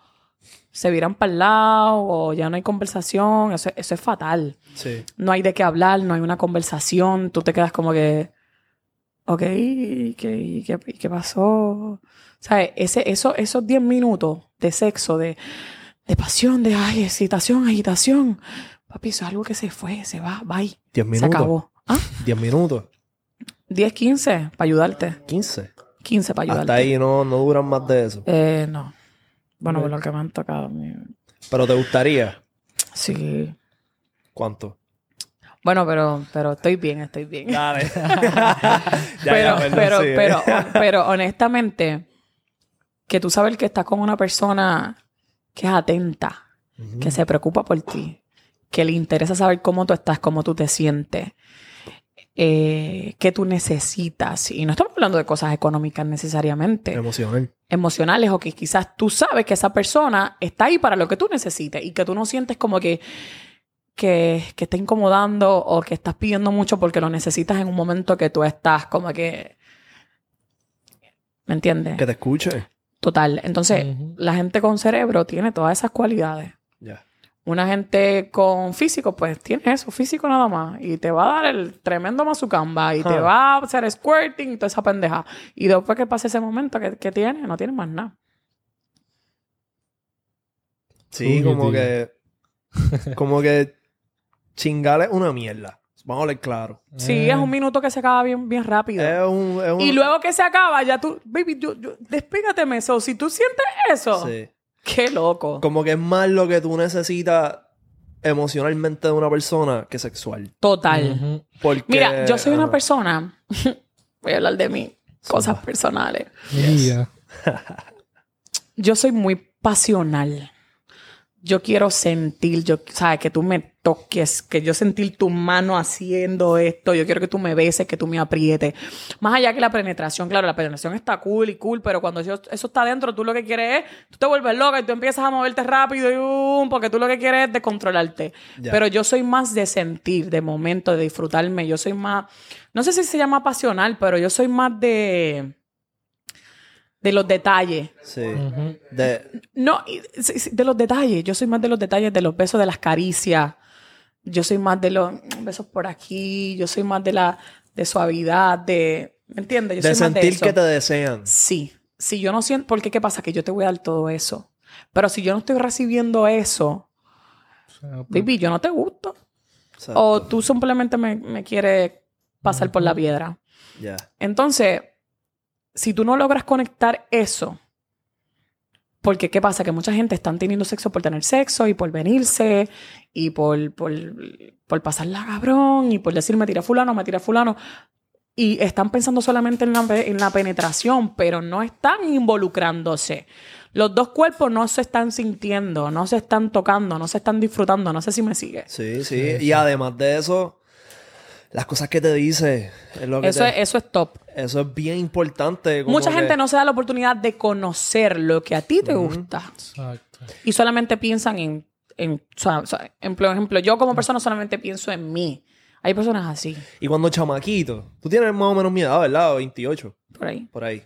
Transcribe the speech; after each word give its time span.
se 0.70 0.90
viran 0.90 1.14
para 1.14 1.33
el 1.33 1.38
lado 1.38 1.96
o 2.02 2.33
ya 2.33 2.48
no 2.48 2.57
hay 2.57 2.62
conversación? 2.62 3.52
Eso, 3.52 3.68
eso 3.76 3.94
es 3.94 4.00
fatal 4.00 4.57
Sí. 4.74 5.05
no 5.18 5.31
hay 5.31 5.42
de 5.42 5.52
qué 5.52 5.62
hablar, 5.62 6.00
no 6.00 6.14
hay 6.14 6.22
una 6.22 6.38
conversación, 6.38 7.28
tú 7.31 7.42
te 7.42 7.52
quedas 7.52 7.72
como 7.72 7.92
que, 7.92 8.31
ok, 9.26 9.42
¿y 9.55 10.14
qué, 10.14 10.64
qué, 10.66 10.78
qué 10.78 11.11
pasó? 11.11 12.00
¿Sabes? 12.38 12.70
Ese, 12.74 13.11
eso, 13.11 13.35
esos 13.37 13.66
10 13.66 13.83
minutos 13.83 14.38
de 14.59 14.72
sexo, 14.72 15.18
de, 15.18 15.37
de 16.06 16.16
pasión, 16.16 16.62
de 16.62 16.74
ay, 16.74 17.04
excitación, 17.04 17.68
agitación, 17.68 18.40
papi, 18.86 19.10
eso 19.10 19.24
es 19.24 19.30
algo 19.30 19.42
que 19.44 19.54
se 19.54 19.70
fue, 19.70 20.04
se 20.04 20.20
va, 20.20 20.42
bye. 20.44 20.66
10 20.66 20.78
Se 20.94 21.04
minutos. 21.04 21.34
acabó. 21.34 21.70
¿Ah? 21.86 21.98
10 22.24 22.38
minutos. 22.38 22.84
10, 23.68 23.92
15 23.92 24.50
para 24.56 24.66
ayudarte. 24.66 25.22
15. 25.26 25.72
15 26.02 26.34
para 26.34 26.42
ayudarte. 26.44 26.72
Hasta 26.72 26.74
ahí 26.74 26.98
no, 26.98 27.24
no 27.24 27.38
duran 27.38 27.64
más 27.64 27.86
de 27.86 28.06
eso. 28.06 28.22
Eh, 28.26 28.66
no. 28.68 28.92
Bueno, 29.58 29.80
por 29.80 29.90
lo 29.90 30.00
que 30.00 30.10
me 30.10 30.18
han 30.18 30.30
tocado. 30.30 30.70
Pero 31.50 31.66
te 31.66 31.74
gustaría. 31.74 32.42
Sí. 32.94 33.54
¿Cuánto? 34.34 34.78
Bueno, 35.64 35.86
pero, 35.86 36.24
pero 36.32 36.52
estoy 36.52 36.74
bien, 36.76 37.00
estoy 37.02 37.24
bien. 37.24 37.50
Dale. 37.52 37.84
Ya, 39.24 39.32
pero, 39.32 39.58
ya, 39.60 39.70
pero, 39.76 40.00
sí, 40.00 40.06
¿eh? 40.08 40.14
pero, 40.16 40.42
pero 40.72 41.08
honestamente, 41.08 42.06
que 43.06 43.20
tú 43.20 43.30
sabes 43.30 43.56
que 43.56 43.66
estás 43.66 43.84
con 43.84 44.00
una 44.00 44.16
persona 44.16 44.96
que 45.54 45.66
es 45.66 45.72
atenta, 45.72 46.46
que 47.00 47.10
se 47.10 47.24
preocupa 47.26 47.64
por 47.64 47.80
ti, 47.82 48.22
que 48.70 48.84
le 48.84 48.92
interesa 48.92 49.34
saber 49.34 49.62
cómo 49.62 49.86
tú 49.86 49.94
estás, 49.94 50.18
cómo 50.18 50.42
tú 50.42 50.54
te 50.54 50.66
sientes, 50.66 51.32
eh, 52.34 53.14
qué 53.18 53.30
tú 53.32 53.44
necesitas. 53.44 54.50
Y 54.50 54.64
no 54.64 54.72
estamos 54.72 54.92
hablando 54.96 55.18
de 55.18 55.24
cosas 55.24 55.52
económicas 55.52 56.06
necesariamente, 56.06 56.94
Emocional. 56.94 57.52
emocionales, 57.68 58.30
o 58.30 58.38
que 58.38 58.52
quizás 58.52 58.96
tú 58.96 59.10
sabes 59.10 59.44
que 59.44 59.54
esa 59.54 59.72
persona 59.72 60.37
está 60.40 60.64
ahí 60.66 60.79
para 60.79 60.96
lo 60.96 61.06
que 61.06 61.16
tú 61.16 61.29
necesites 61.31 61.85
y 61.85 61.92
que 61.92 62.04
tú 62.04 62.14
no 62.14 62.24
sientes 62.27 62.56
como 62.56 62.81
que 62.81 63.00
que, 63.94 64.42
que 64.56 64.64
está 64.64 64.77
incomodando 64.77 65.58
o 65.58 65.83
que 65.83 65.94
estás 65.94 66.14
pidiendo 66.14 66.50
mucho 66.50 66.79
porque 66.79 67.00
lo 67.00 67.10
necesitas 67.10 67.60
en 67.60 67.68
un 67.68 67.74
momento 67.74 68.16
que 68.16 68.31
tú 68.31 68.42
estás 68.42 68.87
como 68.87 69.12
que... 69.12 69.56
¿Me 71.44 71.54
entiendes? 71.54 71.98
Que 71.98 72.06
te 72.06 72.12
escuche. 72.12 72.68
Total. 73.03 73.40
Entonces, 73.42 73.85
la 74.17 74.33
gente 74.33 74.61
con 74.61 74.79
cerebro 74.79 75.27
tiene 75.27 75.50
todas 75.50 75.77
esas 75.77 75.90
cualidades. 75.90 76.53
Una 77.44 77.67
gente 77.67 78.31
con 78.31 78.73
físico, 78.73 79.17
pues 79.17 79.40
tiene 79.40 79.73
eso, 79.73 79.90
físico 79.90 80.29
nada 80.29 80.46
más. 80.46 80.81
Y 80.81 80.98
te 80.98 81.11
va 81.11 81.25
a 81.25 81.42
dar 81.42 81.46
el 81.46 81.81
tremendo 81.81 82.25
mazucamba. 82.25 82.94
Y 82.94 83.03
te 83.03 83.19
va 83.19 83.57
a 83.57 83.59
hacer 83.59 83.90
squirting 83.90 84.53
y 84.53 84.57
toda 84.57 84.69
esa 84.69 84.85
pendeja. 84.85 85.27
Y 85.57 85.67
después 85.67 85.98
que 85.98 86.07
pase 86.07 86.29
ese 86.29 86.38
momento, 86.38 86.79
¿qué, 86.79 86.96
qué 86.96 87.11
tiene? 87.11 87.42
No 87.42 87.57
tiene 87.57 87.73
más 87.73 87.88
nada. 87.88 88.17
Sí, 91.11 91.38
Uy, 91.38 91.42
como 91.42 91.73
tío. 91.73 91.73
que. 91.73 92.13
Como 93.17 93.42
que. 93.42 93.75
Chingar 94.55 95.00
es 95.00 95.09
una 95.11 95.33
mierda. 95.33 95.81
Vamos 96.05 96.21
a 96.21 96.23
hablar 96.23 96.40
claro. 96.40 96.83
Sí, 96.96 97.29
es 97.31 97.37
un 97.37 97.48
minuto 97.50 97.81
que 97.81 97.90
se 97.90 98.00
acaba 98.00 98.23
bien, 98.23 98.48
bien 98.48 98.65
rápido. 98.65 99.05
Es 99.05 99.29
un, 99.29 99.63
es 99.65 99.73
un- 99.73 99.81
Y 99.81 99.92
luego 99.92 100.21
que 100.21 100.33
se 100.33 100.42
acaba, 100.42 100.83
ya 100.83 101.00
tú, 101.00 101.21
baby, 101.25 101.59
yo, 101.59 101.75
yo, 101.75 101.92
despégateme 102.00 102.77
eso. 102.79 103.00
Si 103.00 103.15
tú 103.15 103.31
sientes 103.31 103.65
eso, 103.92 104.27
Sí. 104.27 104.48
qué 104.85 105.11
loco. 105.11 105.61
Como 105.61 105.83
que 105.85 105.92
es 105.92 105.98
más 105.98 106.29
lo 106.29 106.46
que 106.48 106.61
tú 106.61 106.77
necesitas 106.77 107.59
emocionalmente 108.23 109.09
de 109.09 109.13
una 109.15 109.29
persona 109.29 109.87
que 109.90 109.98
sexual. 109.98 110.55
Total. 110.61 111.44
Porque, 111.61 111.85
Mira, 111.88 112.25
yo 112.25 112.38
soy 112.38 112.53
una 112.55 112.71
persona. 112.71 113.42
Voy 114.23 114.33
a 114.33 114.37
hablar 114.37 114.57
de 114.57 114.69
mí. 114.69 114.96
Cosas 115.27 115.59
personales. 115.65 116.27
Mira. 116.53 117.09
Yo 118.77 118.94
soy 118.96 119.13
muy 119.13 119.37
pasional. 119.37 120.52
Yo 121.42 121.60
quiero 121.60 121.90
sentir, 121.90 122.62
yo, 122.62 122.78
sabes, 122.86 123.18
que 123.18 123.30
tú 123.30 123.42
me 123.42 123.72
toques, 123.82 124.42
que 124.42 124.62
yo 124.62 124.74
sentir 124.74 125.16
tu 125.16 125.28
mano 125.28 125.76
haciendo 125.76 126.56
esto. 126.56 126.94
Yo 126.94 127.04
quiero 127.04 127.20
que 127.20 127.26
tú 127.26 127.38
me 127.38 127.54
beses, 127.54 127.86
que 127.86 127.96
tú 127.96 128.06
me 128.06 128.18
aprietes. 128.18 128.74
Más 129.20 129.34
allá 129.34 129.52
que 129.52 129.60
la 129.60 129.70
penetración, 129.70 130.28
claro, 130.28 130.46
la 130.46 130.54
penetración 130.54 130.94
está 130.94 131.18
cool 131.18 131.50
y 131.50 131.56
cool, 131.56 131.82
pero 131.82 132.00
cuando 132.00 132.20
eso, 132.20 132.40
eso 132.50 132.66
está 132.68 132.84
dentro, 132.84 133.14
tú 133.14 133.24
lo 133.24 133.34
que 133.34 133.44
quieres 133.44 133.80
es, 133.80 133.90
tú 134.10 134.18
te 134.18 134.26
vuelves 134.26 134.56
loca 134.56 134.78
y 134.78 134.84
tú 134.84 134.92
empiezas 134.92 135.24
a 135.24 135.30
moverte 135.30 135.64
rápido 135.64 136.10
y 136.10 136.16
um, 136.16 136.68
porque 136.68 136.90
tú 136.90 136.98
lo 136.98 137.08
que 137.08 137.18
quieres 137.18 137.48
es 137.48 137.52
descontrolarte. 137.52 138.32
Ya. 138.60 138.70
Pero 138.70 138.86
yo 138.86 139.02
soy 139.02 139.24
más 139.24 139.52
de 139.52 139.66
sentir, 139.66 140.30
de 140.30 140.40
momento, 140.40 140.96
de 140.96 141.02
disfrutarme. 141.02 141.66
Yo 141.66 141.76
soy 141.76 141.92
más, 141.92 142.26
no 142.72 142.84
sé 142.84 142.92
si 142.92 143.02
se 143.02 143.18
llama 143.18 143.42
pasional, 143.42 143.98
pero 143.98 144.16
yo 144.16 144.30
soy 144.30 144.46
más 144.46 144.78
de, 144.78 145.54
de 147.03 147.13
los 147.13 147.27
detalles. 147.27 147.90
Sí. 148.03 148.23
De, 148.90 149.42
No, 149.55 149.85
de 150.53 150.65
los 150.65 150.77
detalles. 150.77 151.25
Yo 151.25 151.35
soy 151.35 151.46
más 151.48 151.61
de 151.61 151.69
los 151.69 151.79
detalles, 151.79 152.13
de 152.13 152.21
los 152.21 152.37
besos, 152.37 152.59
de 152.61 152.67
las 152.67 152.79
caricias. 152.79 153.55
Yo 154.23 154.44
soy 154.44 154.59
más 154.59 154.81
de 154.81 154.90
los 154.90 155.13
besos 155.40 155.67
por 155.67 155.87
aquí. 155.87 156.57
Yo 156.57 156.67
soy 156.67 156.85
más 156.85 157.03
de 157.03 157.13
la 157.13 157.38
de 157.75 157.85
suavidad, 157.85 158.59
de... 158.59 159.19
¿Me 159.27 159.42
entiendes? 159.42 159.83
Yo 159.83 159.88
de 159.88 159.94
soy 159.94 160.05
más 160.05 160.15
de 160.15 160.21
sentir 160.21 160.37
eso. 160.37 160.44
que 160.46 160.53
te 160.53 160.61
desean. 160.61 161.27
Sí. 161.27 161.73
Si 161.98 162.21
yo 162.21 162.31
no 162.33 162.40
siento... 162.42 162.67
Porque 162.67 162.90
¿qué 162.90 163.00
pasa? 163.00 163.23
Que 163.23 163.33
yo 163.33 163.42
te 163.42 163.50
voy 163.50 163.65
a 163.65 163.69
dar 163.69 163.79
todo 163.79 164.09
eso. 164.09 164.53
Pero 164.92 165.09
si 165.09 165.23
yo 165.23 165.33
no 165.33 165.38
estoy 165.40 165.59
recibiendo 165.59 166.27
eso, 166.29 166.88
O 167.67 167.71
sea, 167.81 167.90
pues, 168.05 168.23
baby, 168.23 168.38
yo 168.38 168.50
no 168.50 168.61
te 168.61 168.71
gusto. 168.71 169.17
Exacto. 169.75 170.00
O 170.00 170.23
tú 170.23 170.40
simplemente 170.40 170.96
me, 170.96 171.17
me 171.17 171.42
quieres 171.42 171.92
pasar 172.42 172.71
por 172.71 172.83
la 172.83 172.94
piedra. 172.94 173.38
Ya. 173.81 173.96
Entonces, 174.19 174.83
si 175.75 175.94
tú 175.94 176.04
no 176.04 176.16
logras 176.16 176.44
conectar 176.44 177.06
eso, 177.10 177.58
porque 179.02 179.31
¿qué 179.31 179.40
pasa? 179.40 179.64
Que 179.64 179.73
mucha 179.73 179.92
gente 179.92 180.14
están 180.14 180.38
teniendo 180.38 180.64
sexo 180.64 180.90
por 180.90 181.02
tener 181.02 181.25
sexo 181.25 181.66
y 181.66 181.75
por 181.75 181.90
venirse 181.90 182.68
y 183.12 183.31
por, 183.31 183.75
por, 183.75 183.92
por 184.68 184.83
pasarla 184.83 185.27
cabrón 185.27 185.90
y 185.90 185.98
por 185.98 186.14
decir 186.14 186.37
me 186.37 186.46
tira 186.46 186.62
fulano, 186.62 186.94
me 186.94 187.04
tira 187.04 187.18
fulano. 187.18 187.56
Y 188.35 188.58
están 188.62 188.90
pensando 188.90 189.20
solamente 189.20 189.64
en 189.64 189.75
la, 189.75 189.85
en 189.90 190.16
la 190.16 190.31
penetración, 190.31 191.14
pero 191.16 191.42
no 191.42 191.62
están 191.62 192.04
involucrándose. 192.04 193.27
Los 193.75 193.94
dos 193.94 194.08
cuerpos 194.08 194.50
no 194.50 194.66
se 194.68 194.81
están 194.81 195.12
sintiendo, 195.12 195.90
no 195.90 196.06
se 196.06 196.16
están 196.16 196.50
tocando, 196.50 196.98
no 196.98 197.08
se 197.08 197.18
están 197.18 197.40
disfrutando. 197.40 197.92
No 197.92 198.00
sé 198.00 198.12
si 198.12 198.23
me 198.23 198.35
sigue. 198.35 198.64
Sí, 198.68 199.04
sí. 199.04 199.37
Y 199.40 199.52
además 199.52 199.98
de 199.98 200.16
eso, 200.16 200.62
las 201.53 201.67
cosas 201.67 201.88
que 201.88 202.00
te 202.00 202.13
dice 202.15 202.71
es 203.00 203.09
lo 203.09 203.21
que 203.21 203.29
Eso 203.29 203.40
te- 203.44 203.50
es, 203.61 203.69
eso 203.69 203.79
es 203.79 203.90
top. 203.92 204.19
eso 204.35 204.61
es 204.61 204.75
bien 204.75 204.98
importante. 204.98 205.85
como 205.85 205.98
Mucha 205.98 206.11
que- 206.11 206.17
gente 206.17 206.37
no 206.37 206.48
se 206.48 206.57
da 206.57 206.65
la 206.65 206.71
oportunidad 206.71 207.17
de 207.17 207.37
conocer 207.37 208.19
lo 208.19 208.42
que 208.42 208.55
a 208.57 208.63
ti 208.63 208.83
te 208.83 208.94
gusta. 208.94 209.42
Exacto. 209.55 210.19
Y 210.44 210.53
solamente 210.53 210.96
piensan 210.96 211.38
en, 211.38 211.67
en, 211.96 212.13
o 212.15 212.40
sea, 212.40 212.59
o 212.61 212.67
sea, 212.67 212.90
en- 213.00 213.15
por 213.17 213.27
ejemplo, 213.27 213.59
yo 213.59 213.77
como 213.79 213.94
persona 213.94 214.19
solamente 214.21 214.59
pienso 214.59 214.90
en 214.92 215.13
mí. 215.13 215.44
Hay 215.85 215.94
personas 215.94 216.27
así, 216.29 216.57
Y 216.79 216.87
cuando 216.87 217.09
chamaquito, 217.09 217.90
tú 218.00 218.09
tienes 218.09 218.33
más 218.33 218.42
o 218.42 218.55
menos 218.55 218.71
mi 218.71 218.83
edad, 218.83 219.00
¿verdad? 219.00 219.35
28, 219.35 219.94
por 220.17 220.29
ahí. 220.29 220.46
por 220.53 220.63
ahí. 220.65 220.83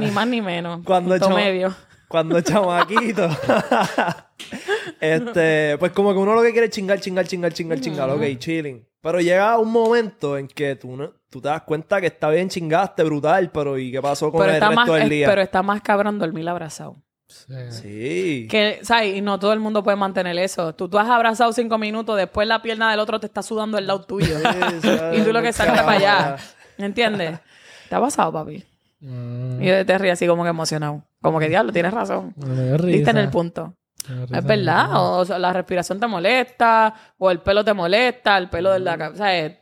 Ni 0.00 0.10
más 0.10 0.26
ni 0.26 0.40
menos. 0.40 0.80
Cuando 0.84 1.16
chama- 1.18 1.36
medio. 1.36 1.74
Cuando 2.08 2.40
chamaquito. 2.40 3.28
este, 5.00 5.76
pues 5.78 5.92
como 5.92 6.12
que 6.12 6.18
uno 6.18 6.34
lo 6.34 6.42
que 6.42 6.52
quiere 6.52 6.66
es 6.66 6.72
chingar, 6.72 7.00
chingar, 7.00 7.26
chingar, 7.26 7.52
chingar, 7.52 7.80
chingar, 7.80 8.10
ok, 8.10 8.22
chilling. 8.38 8.86
Pero 9.00 9.20
llega 9.20 9.58
un 9.58 9.70
momento 9.70 10.38
en 10.38 10.48
que 10.48 10.76
tú, 10.76 10.96
no, 10.96 11.12
tú 11.28 11.40
te 11.40 11.48
das 11.48 11.62
cuenta 11.62 12.00
que 12.00 12.06
está 12.06 12.30
bien 12.30 12.48
chingaste, 12.48 13.02
brutal, 13.02 13.50
pero 13.52 13.76
¿y 13.78 13.92
qué 13.92 14.00
pasó 14.00 14.30
con 14.30 14.40
Pero 14.40 14.50
el 14.50 14.54
está, 14.56 14.68
resto 14.68 14.80
más, 14.80 14.92
del 14.94 15.02
es- 15.02 15.10
día? 15.10 15.26
pero 15.28 15.42
está 15.42 15.62
más 15.62 15.82
cabrón 15.82 16.18
dormir 16.18 16.48
abrazado. 16.48 16.96
Sí. 17.26 17.54
Sí. 17.70 18.48
Que, 18.50 18.78
¿sabes? 18.82 19.16
Y 19.16 19.20
no 19.20 19.38
todo 19.38 19.52
el 19.52 19.60
mundo 19.60 19.82
puede 19.82 19.96
mantener 19.96 20.38
eso. 20.38 20.74
Tú, 20.74 20.88
tú 20.88 20.98
has 20.98 21.08
abrazado 21.08 21.52
cinco 21.52 21.78
minutos, 21.78 22.16
después 22.16 22.46
la 22.46 22.62
pierna 22.62 22.90
del 22.90 23.00
otro 23.00 23.18
te 23.18 23.26
está 23.26 23.42
sudando 23.42 23.76
el 23.78 23.86
lado 23.86 24.02
tuyo. 24.02 24.36
y 25.12 25.20
tú 25.22 25.32
lo 25.32 25.42
que 25.42 25.52
saltas 25.52 25.82
para 25.82 25.92
allá. 25.98 26.36
¿Entiendes? 26.78 27.40
¿Te 27.88 27.94
ha 27.94 28.00
pasado, 28.00 28.32
papi? 28.32 28.64
Mm, 29.06 29.62
Y 29.62 29.66
yo 29.66 29.84
te 29.84 29.98
ríes 29.98 30.14
así 30.14 30.26
como 30.26 30.42
que 30.44 30.48
emocionado. 30.50 31.02
Como 31.20 31.38
que 31.38 31.48
diablo, 31.48 31.72
tienes 31.72 31.92
razón. 31.92 32.32
Diste 32.36 33.10
en 33.10 33.18
el 33.18 33.28
punto. 33.30 33.74
Es 34.32 34.44
verdad. 34.44 34.94
O, 34.96 35.18
o 35.18 35.24
sea, 35.24 35.38
la 35.38 35.52
respiración 35.52 36.00
te 36.00 36.06
molesta, 36.06 36.94
o 37.18 37.30
el 37.30 37.40
pelo 37.40 37.64
te 37.64 37.72
molesta, 37.74 38.36
el 38.38 38.48
pelo 38.50 38.72
de 38.72 38.80
la 38.80 38.96
cabeza. 38.98 39.14
O 39.14 39.26
sea, 39.26 39.38
es- 39.38 39.58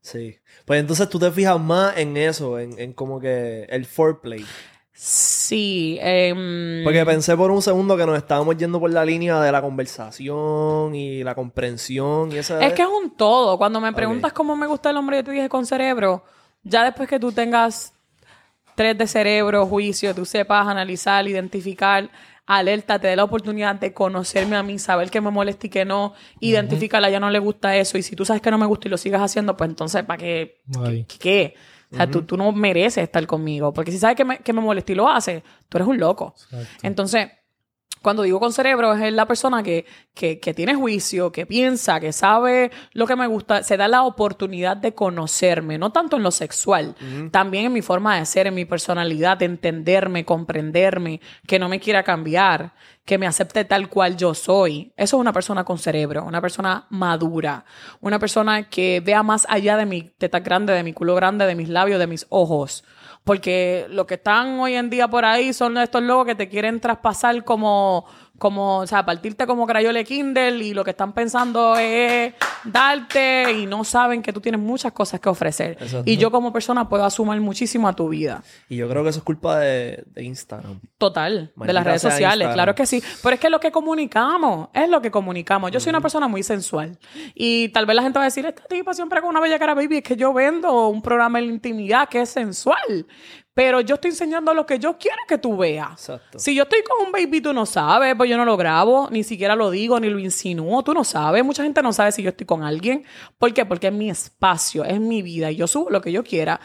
Sí. 0.00 0.36
Pues 0.66 0.80
entonces 0.80 1.08
tú 1.08 1.18
te 1.18 1.30
fijas 1.30 1.58
más 1.58 1.96
en 1.96 2.16
eso, 2.16 2.58
en, 2.58 2.78
en 2.78 2.92
como 2.92 3.18
que 3.20 3.64
el 3.70 3.84
foreplay. 3.86 4.44
sí. 4.92 5.98
em, 6.00 6.84
Porque 6.84 7.04
pensé 7.06 7.36
por 7.36 7.50
un 7.50 7.62
segundo 7.62 7.96
que 7.96 8.04
nos 8.06 8.16
estábamos 8.18 8.56
yendo 8.56 8.78
por 8.80 8.90
la 8.90 9.04
línea 9.04 9.40
de 9.40 9.50
la 9.50 9.62
conversación 9.62 10.94
y 10.94 11.24
la 11.24 11.34
comprensión 11.34 12.32
y 12.32 12.36
esa... 12.36 12.64
Es 12.64 12.74
que 12.74 12.82
es 12.82 12.88
un 12.88 13.16
todo. 13.16 13.56
Cuando 13.58 13.80
me 13.80 13.92
preguntas 13.92 14.32
cómo 14.32 14.54
me 14.56 14.66
gusta 14.66 14.90
el 14.90 14.96
hombre, 14.98 15.18
yo 15.18 15.24
te 15.24 15.30
dije 15.32 15.48
con 15.48 15.64
cerebro. 15.66 16.22
Ya 16.62 16.84
después 16.84 17.08
que 17.08 17.18
tú 17.20 17.32
tengas 17.32 17.93
tres 18.74 18.96
de 18.98 19.06
cerebro, 19.06 19.66
juicio, 19.66 20.14
tú 20.14 20.24
sepas 20.24 20.66
analizar, 20.66 21.26
identificar, 21.26 22.10
alerta, 22.46 22.98
te 22.98 23.08
dé 23.08 23.16
la 23.16 23.24
oportunidad 23.24 23.76
de 23.76 23.92
conocerme 23.92 24.56
a 24.56 24.62
mí, 24.62 24.78
saber 24.78 25.10
qué 25.10 25.20
me 25.20 25.30
molesta 25.30 25.66
y 25.66 25.70
qué 25.70 25.84
no, 25.84 26.14
identificarla, 26.40 27.10
ya 27.10 27.20
no 27.20 27.30
le 27.30 27.38
gusta 27.38 27.76
eso. 27.76 27.98
Y 27.98 28.02
si 28.02 28.16
tú 28.16 28.24
sabes 28.24 28.42
que 28.42 28.50
no 28.50 28.58
me 28.58 28.66
gusta 28.66 28.88
y 28.88 28.90
lo 28.90 28.98
sigues 28.98 29.20
haciendo, 29.20 29.56
pues 29.56 29.70
entonces, 29.70 30.02
¿para 30.04 30.18
qué? 30.18 30.60
Ay. 30.82 31.04
¿Qué? 31.04 31.18
qué? 31.18 31.54
O 31.92 31.96
sea, 31.96 32.10
tú, 32.10 32.22
tú 32.22 32.36
no 32.36 32.50
mereces 32.50 33.04
estar 33.04 33.24
conmigo. 33.26 33.72
Porque 33.72 33.92
si 33.92 33.98
sabes 33.98 34.16
que 34.16 34.24
me, 34.24 34.38
que 34.38 34.52
me 34.52 34.60
molesta 34.60 34.90
y 34.90 34.94
lo 34.96 35.08
haces, 35.08 35.42
tú 35.68 35.78
eres 35.78 35.86
un 35.86 35.98
loco. 35.98 36.34
Exacto. 36.36 36.66
Entonces, 36.82 37.28
cuando 38.04 38.22
digo 38.22 38.38
con 38.38 38.52
cerebro, 38.52 38.92
es 38.92 39.12
la 39.14 39.26
persona 39.26 39.62
que, 39.62 39.86
que, 40.12 40.38
que 40.38 40.52
tiene 40.52 40.74
juicio, 40.74 41.32
que 41.32 41.46
piensa, 41.46 42.00
que 42.00 42.12
sabe 42.12 42.70
lo 42.92 43.06
que 43.06 43.16
me 43.16 43.26
gusta, 43.26 43.62
se 43.62 43.78
da 43.78 43.88
la 43.88 44.02
oportunidad 44.02 44.76
de 44.76 44.92
conocerme, 44.92 45.78
no 45.78 45.90
tanto 45.90 46.18
en 46.18 46.22
lo 46.22 46.30
sexual, 46.30 46.94
también 47.30 47.64
en 47.64 47.72
mi 47.72 47.80
forma 47.80 48.18
de 48.18 48.26
ser, 48.26 48.46
en 48.46 48.54
mi 48.54 48.66
personalidad, 48.66 49.38
de 49.38 49.46
entenderme, 49.46 50.26
comprenderme, 50.26 51.22
que 51.46 51.58
no 51.58 51.70
me 51.70 51.80
quiera 51.80 52.02
cambiar, 52.02 52.74
que 53.06 53.16
me 53.16 53.26
acepte 53.26 53.64
tal 53.64 53.88
cual 53.88 54.18
yo 54.18 54.34
soy. 54.34 54.92
Eso 54.98 55.16
es 55.16 55.20
una 55.20 55.32
persona 55.32 55.64
con 55.64 55.78
cerebro, 55.78 56.24
una 56.24 56.42
persona 56.42 56.86
madura, 56.90 57.64
una 58.02 58.18
persona 58.18 58.68
que 58.68 59.00
vea 59.00 59.22
más 59.22 59.46
allá 59.48 59.78
de 59.78 59.86
mi 59.86 60.02
teta 60.02 60.40
grande, 60.40 60.74
de 60.74 60.82
mi 60.82 60.92
culo 60.92 61.14
grande, 61.14 61.46
de 61.46 61.54
mis 61.54 61.70
labios, 61.70 61.98
de 61.98 62.06
mis 62.06 62.26
ojos. 62.28 62.84
Porque 63.24 63.86
lo 63.88 64.06
que 64.06 64.14
están 64.14 64.60
hoy 64.60 64.74
en 64.74 64.90
día 64.90 65.08
por 65.08 65.24
ahí 65.24 65.54
son 65.54 65.78
estos 65.78 66.02
locos 66.02 66.26
que 66.26 66.34
te 66.34 66.48
quieren 66.48 66.78
traspasar 66.78 67.42
como, 67.42 68.04
como, 68.38 68.78
o 68.78 68.86
sea, 68.86 69.04
partirte 69.04 69.46
como 69.46 69.66
crayole 69.66 70.04
Kindle 70.04 70.64
y 70.64 70.74
lo 70.74 70.84
que 70.84 70.90
están 70.90 71.12
pensando 71.12 71.76
es 71.76 72.34
darte 72.64 73.52
y 73.52 73.66
no 73.66 73.84
saben 73.84 74.22
que 74.22 74.32
tú 74.32 74.40
tienes 74.40 74.60
muchas 74.60 74.92
cosas 74.92 75.20
que 75.20 75.28
ofrecer. 75.28 75.76
Exacto. 75.80 76.10
Y 76.10 76.16
yo 76.16 76.30
como 76.30 76.52
persona 76.52 76.88
puedo 76.88 77.04
asumir 77.04 77.40
muchísimo 77.40 77.88
a 77.88 77.94
tu 77.94 78.08
vida. 78.08 78.42
Y 78.68 78.76
yo 78.76 78.88
creo 78.88 79.02
que 79.02 79.10
eso 79.10 79.20
es 79.20 79.24
culpa 79.24 79.58
de, 79.60 80.02
de 80.06 80.24
Instagram. 80.24 80.80
Total, 80.98 81.52
de 81.54 81.72
las 81.72 81.84
redes 81.84 82.02
sociales, 82.02 82.48
claro 82.52 82.74
que 82.74 82.86
sí. 82.86 83.02
Pero 83.22 83.34
es 83.34 83.40
que 83.40 83.50
lo 83.50 83.60
que 83.60 83.70
comunicamos, 83.70 84.68
es 84.72 84.88
lo 84.88 85.00
que 85.00 85.10
comunicamos. 85.10 85.70
Yo 85.70 85.80
soy 85.80 85.90
una 85.90 86.00
persona 86.00 86.28
muy 86.28 86.42
sensual. 86.42 86.98
Y 87.34 87.68
tal 87.68 87.86
vez 87.86 87.96
la 87.96 88.02
gente 88.02 88.18
va 88.18 88.24
a 88.24 88.28
decir, 88.28 88.44
esta 88.46 88.64
tipa 88.64 88.94
siempre 88.94 89.20
con 89.20 89.30
una 89.30 89.40
bella 89.40 89.58
cara, 89.58 89.74
baby, 89.74 89.98
es 89.98 90.02
que 90.02 90.16
yo 90.16 90.32
vendo 90.32 90.88
un 90.88 91.02
programa 91.02 91.38
en 91.38 91.46
la 91.46 91.52
intimidad 91.52 92.08
que 92.08 92.22
es 92.22 92.30
sensual. 92.30 93.06
Pero 93.54 93.80
yo 93.80 93.94
estoy 93.94 94.10
enseñando 94.10 94.52
lo 94.52 94.66
que 94.66 94.80
yo 94.80 94.98
quiero 94.98 95.18
que 95.28 95.38
tú 95.38 95.56
veas. 95.56 95.92
Exacto. 95.92 96.40
Si 96.40 96.56
yo 96.56 96.64
estoy 96.64 96.82
con 96.82 97.06
un 97.06 97.12
baby, 97.12 97.40
tú 97.40 97.52
no 97.52 97.64
sabes, 97.66 98.16
pues 98.16 98.28
yo 98.28 98.36
no 98.36 98.44
lo 98.44 98.56
grabo, 98.56 99.08
ni 99.12 99.22
siquiera 99.22 99.54
lo 99.54 99.70
digo, 99.70 100.00
ni 100.00 100.10
lo 100.10 100.18
insinúo, 100.18 100.82
tú 100.82 100.92
no 100.92 101.04
sabes. 101.04 101.44
Mucha 101.44 101.62
gente 101.62 101.80
no 101.80 101.92
sabe 101.92 102.10
si 102.10 102.22
yo 102.22 102.30
estoy 102.30 102.46
con 102.46 102.64
alguien. 102.64 103.04
¿Por 103.38 103.54
qué? 103.54 103.64
Porque 103.64 103.86
es 103.86 103.92
mi 103.92 104.10
espacio, 104.10 104.84
es 104.84 104.98
mi 104.98 105.22
vida 105.22 105.52
y 105.52 105.56
yo 105.56 105.68
subo 105.68 105.88
lo 105.88 106.00
que 106.00 106.10
yo 106.10 106.24
quiera. 106.24 106.60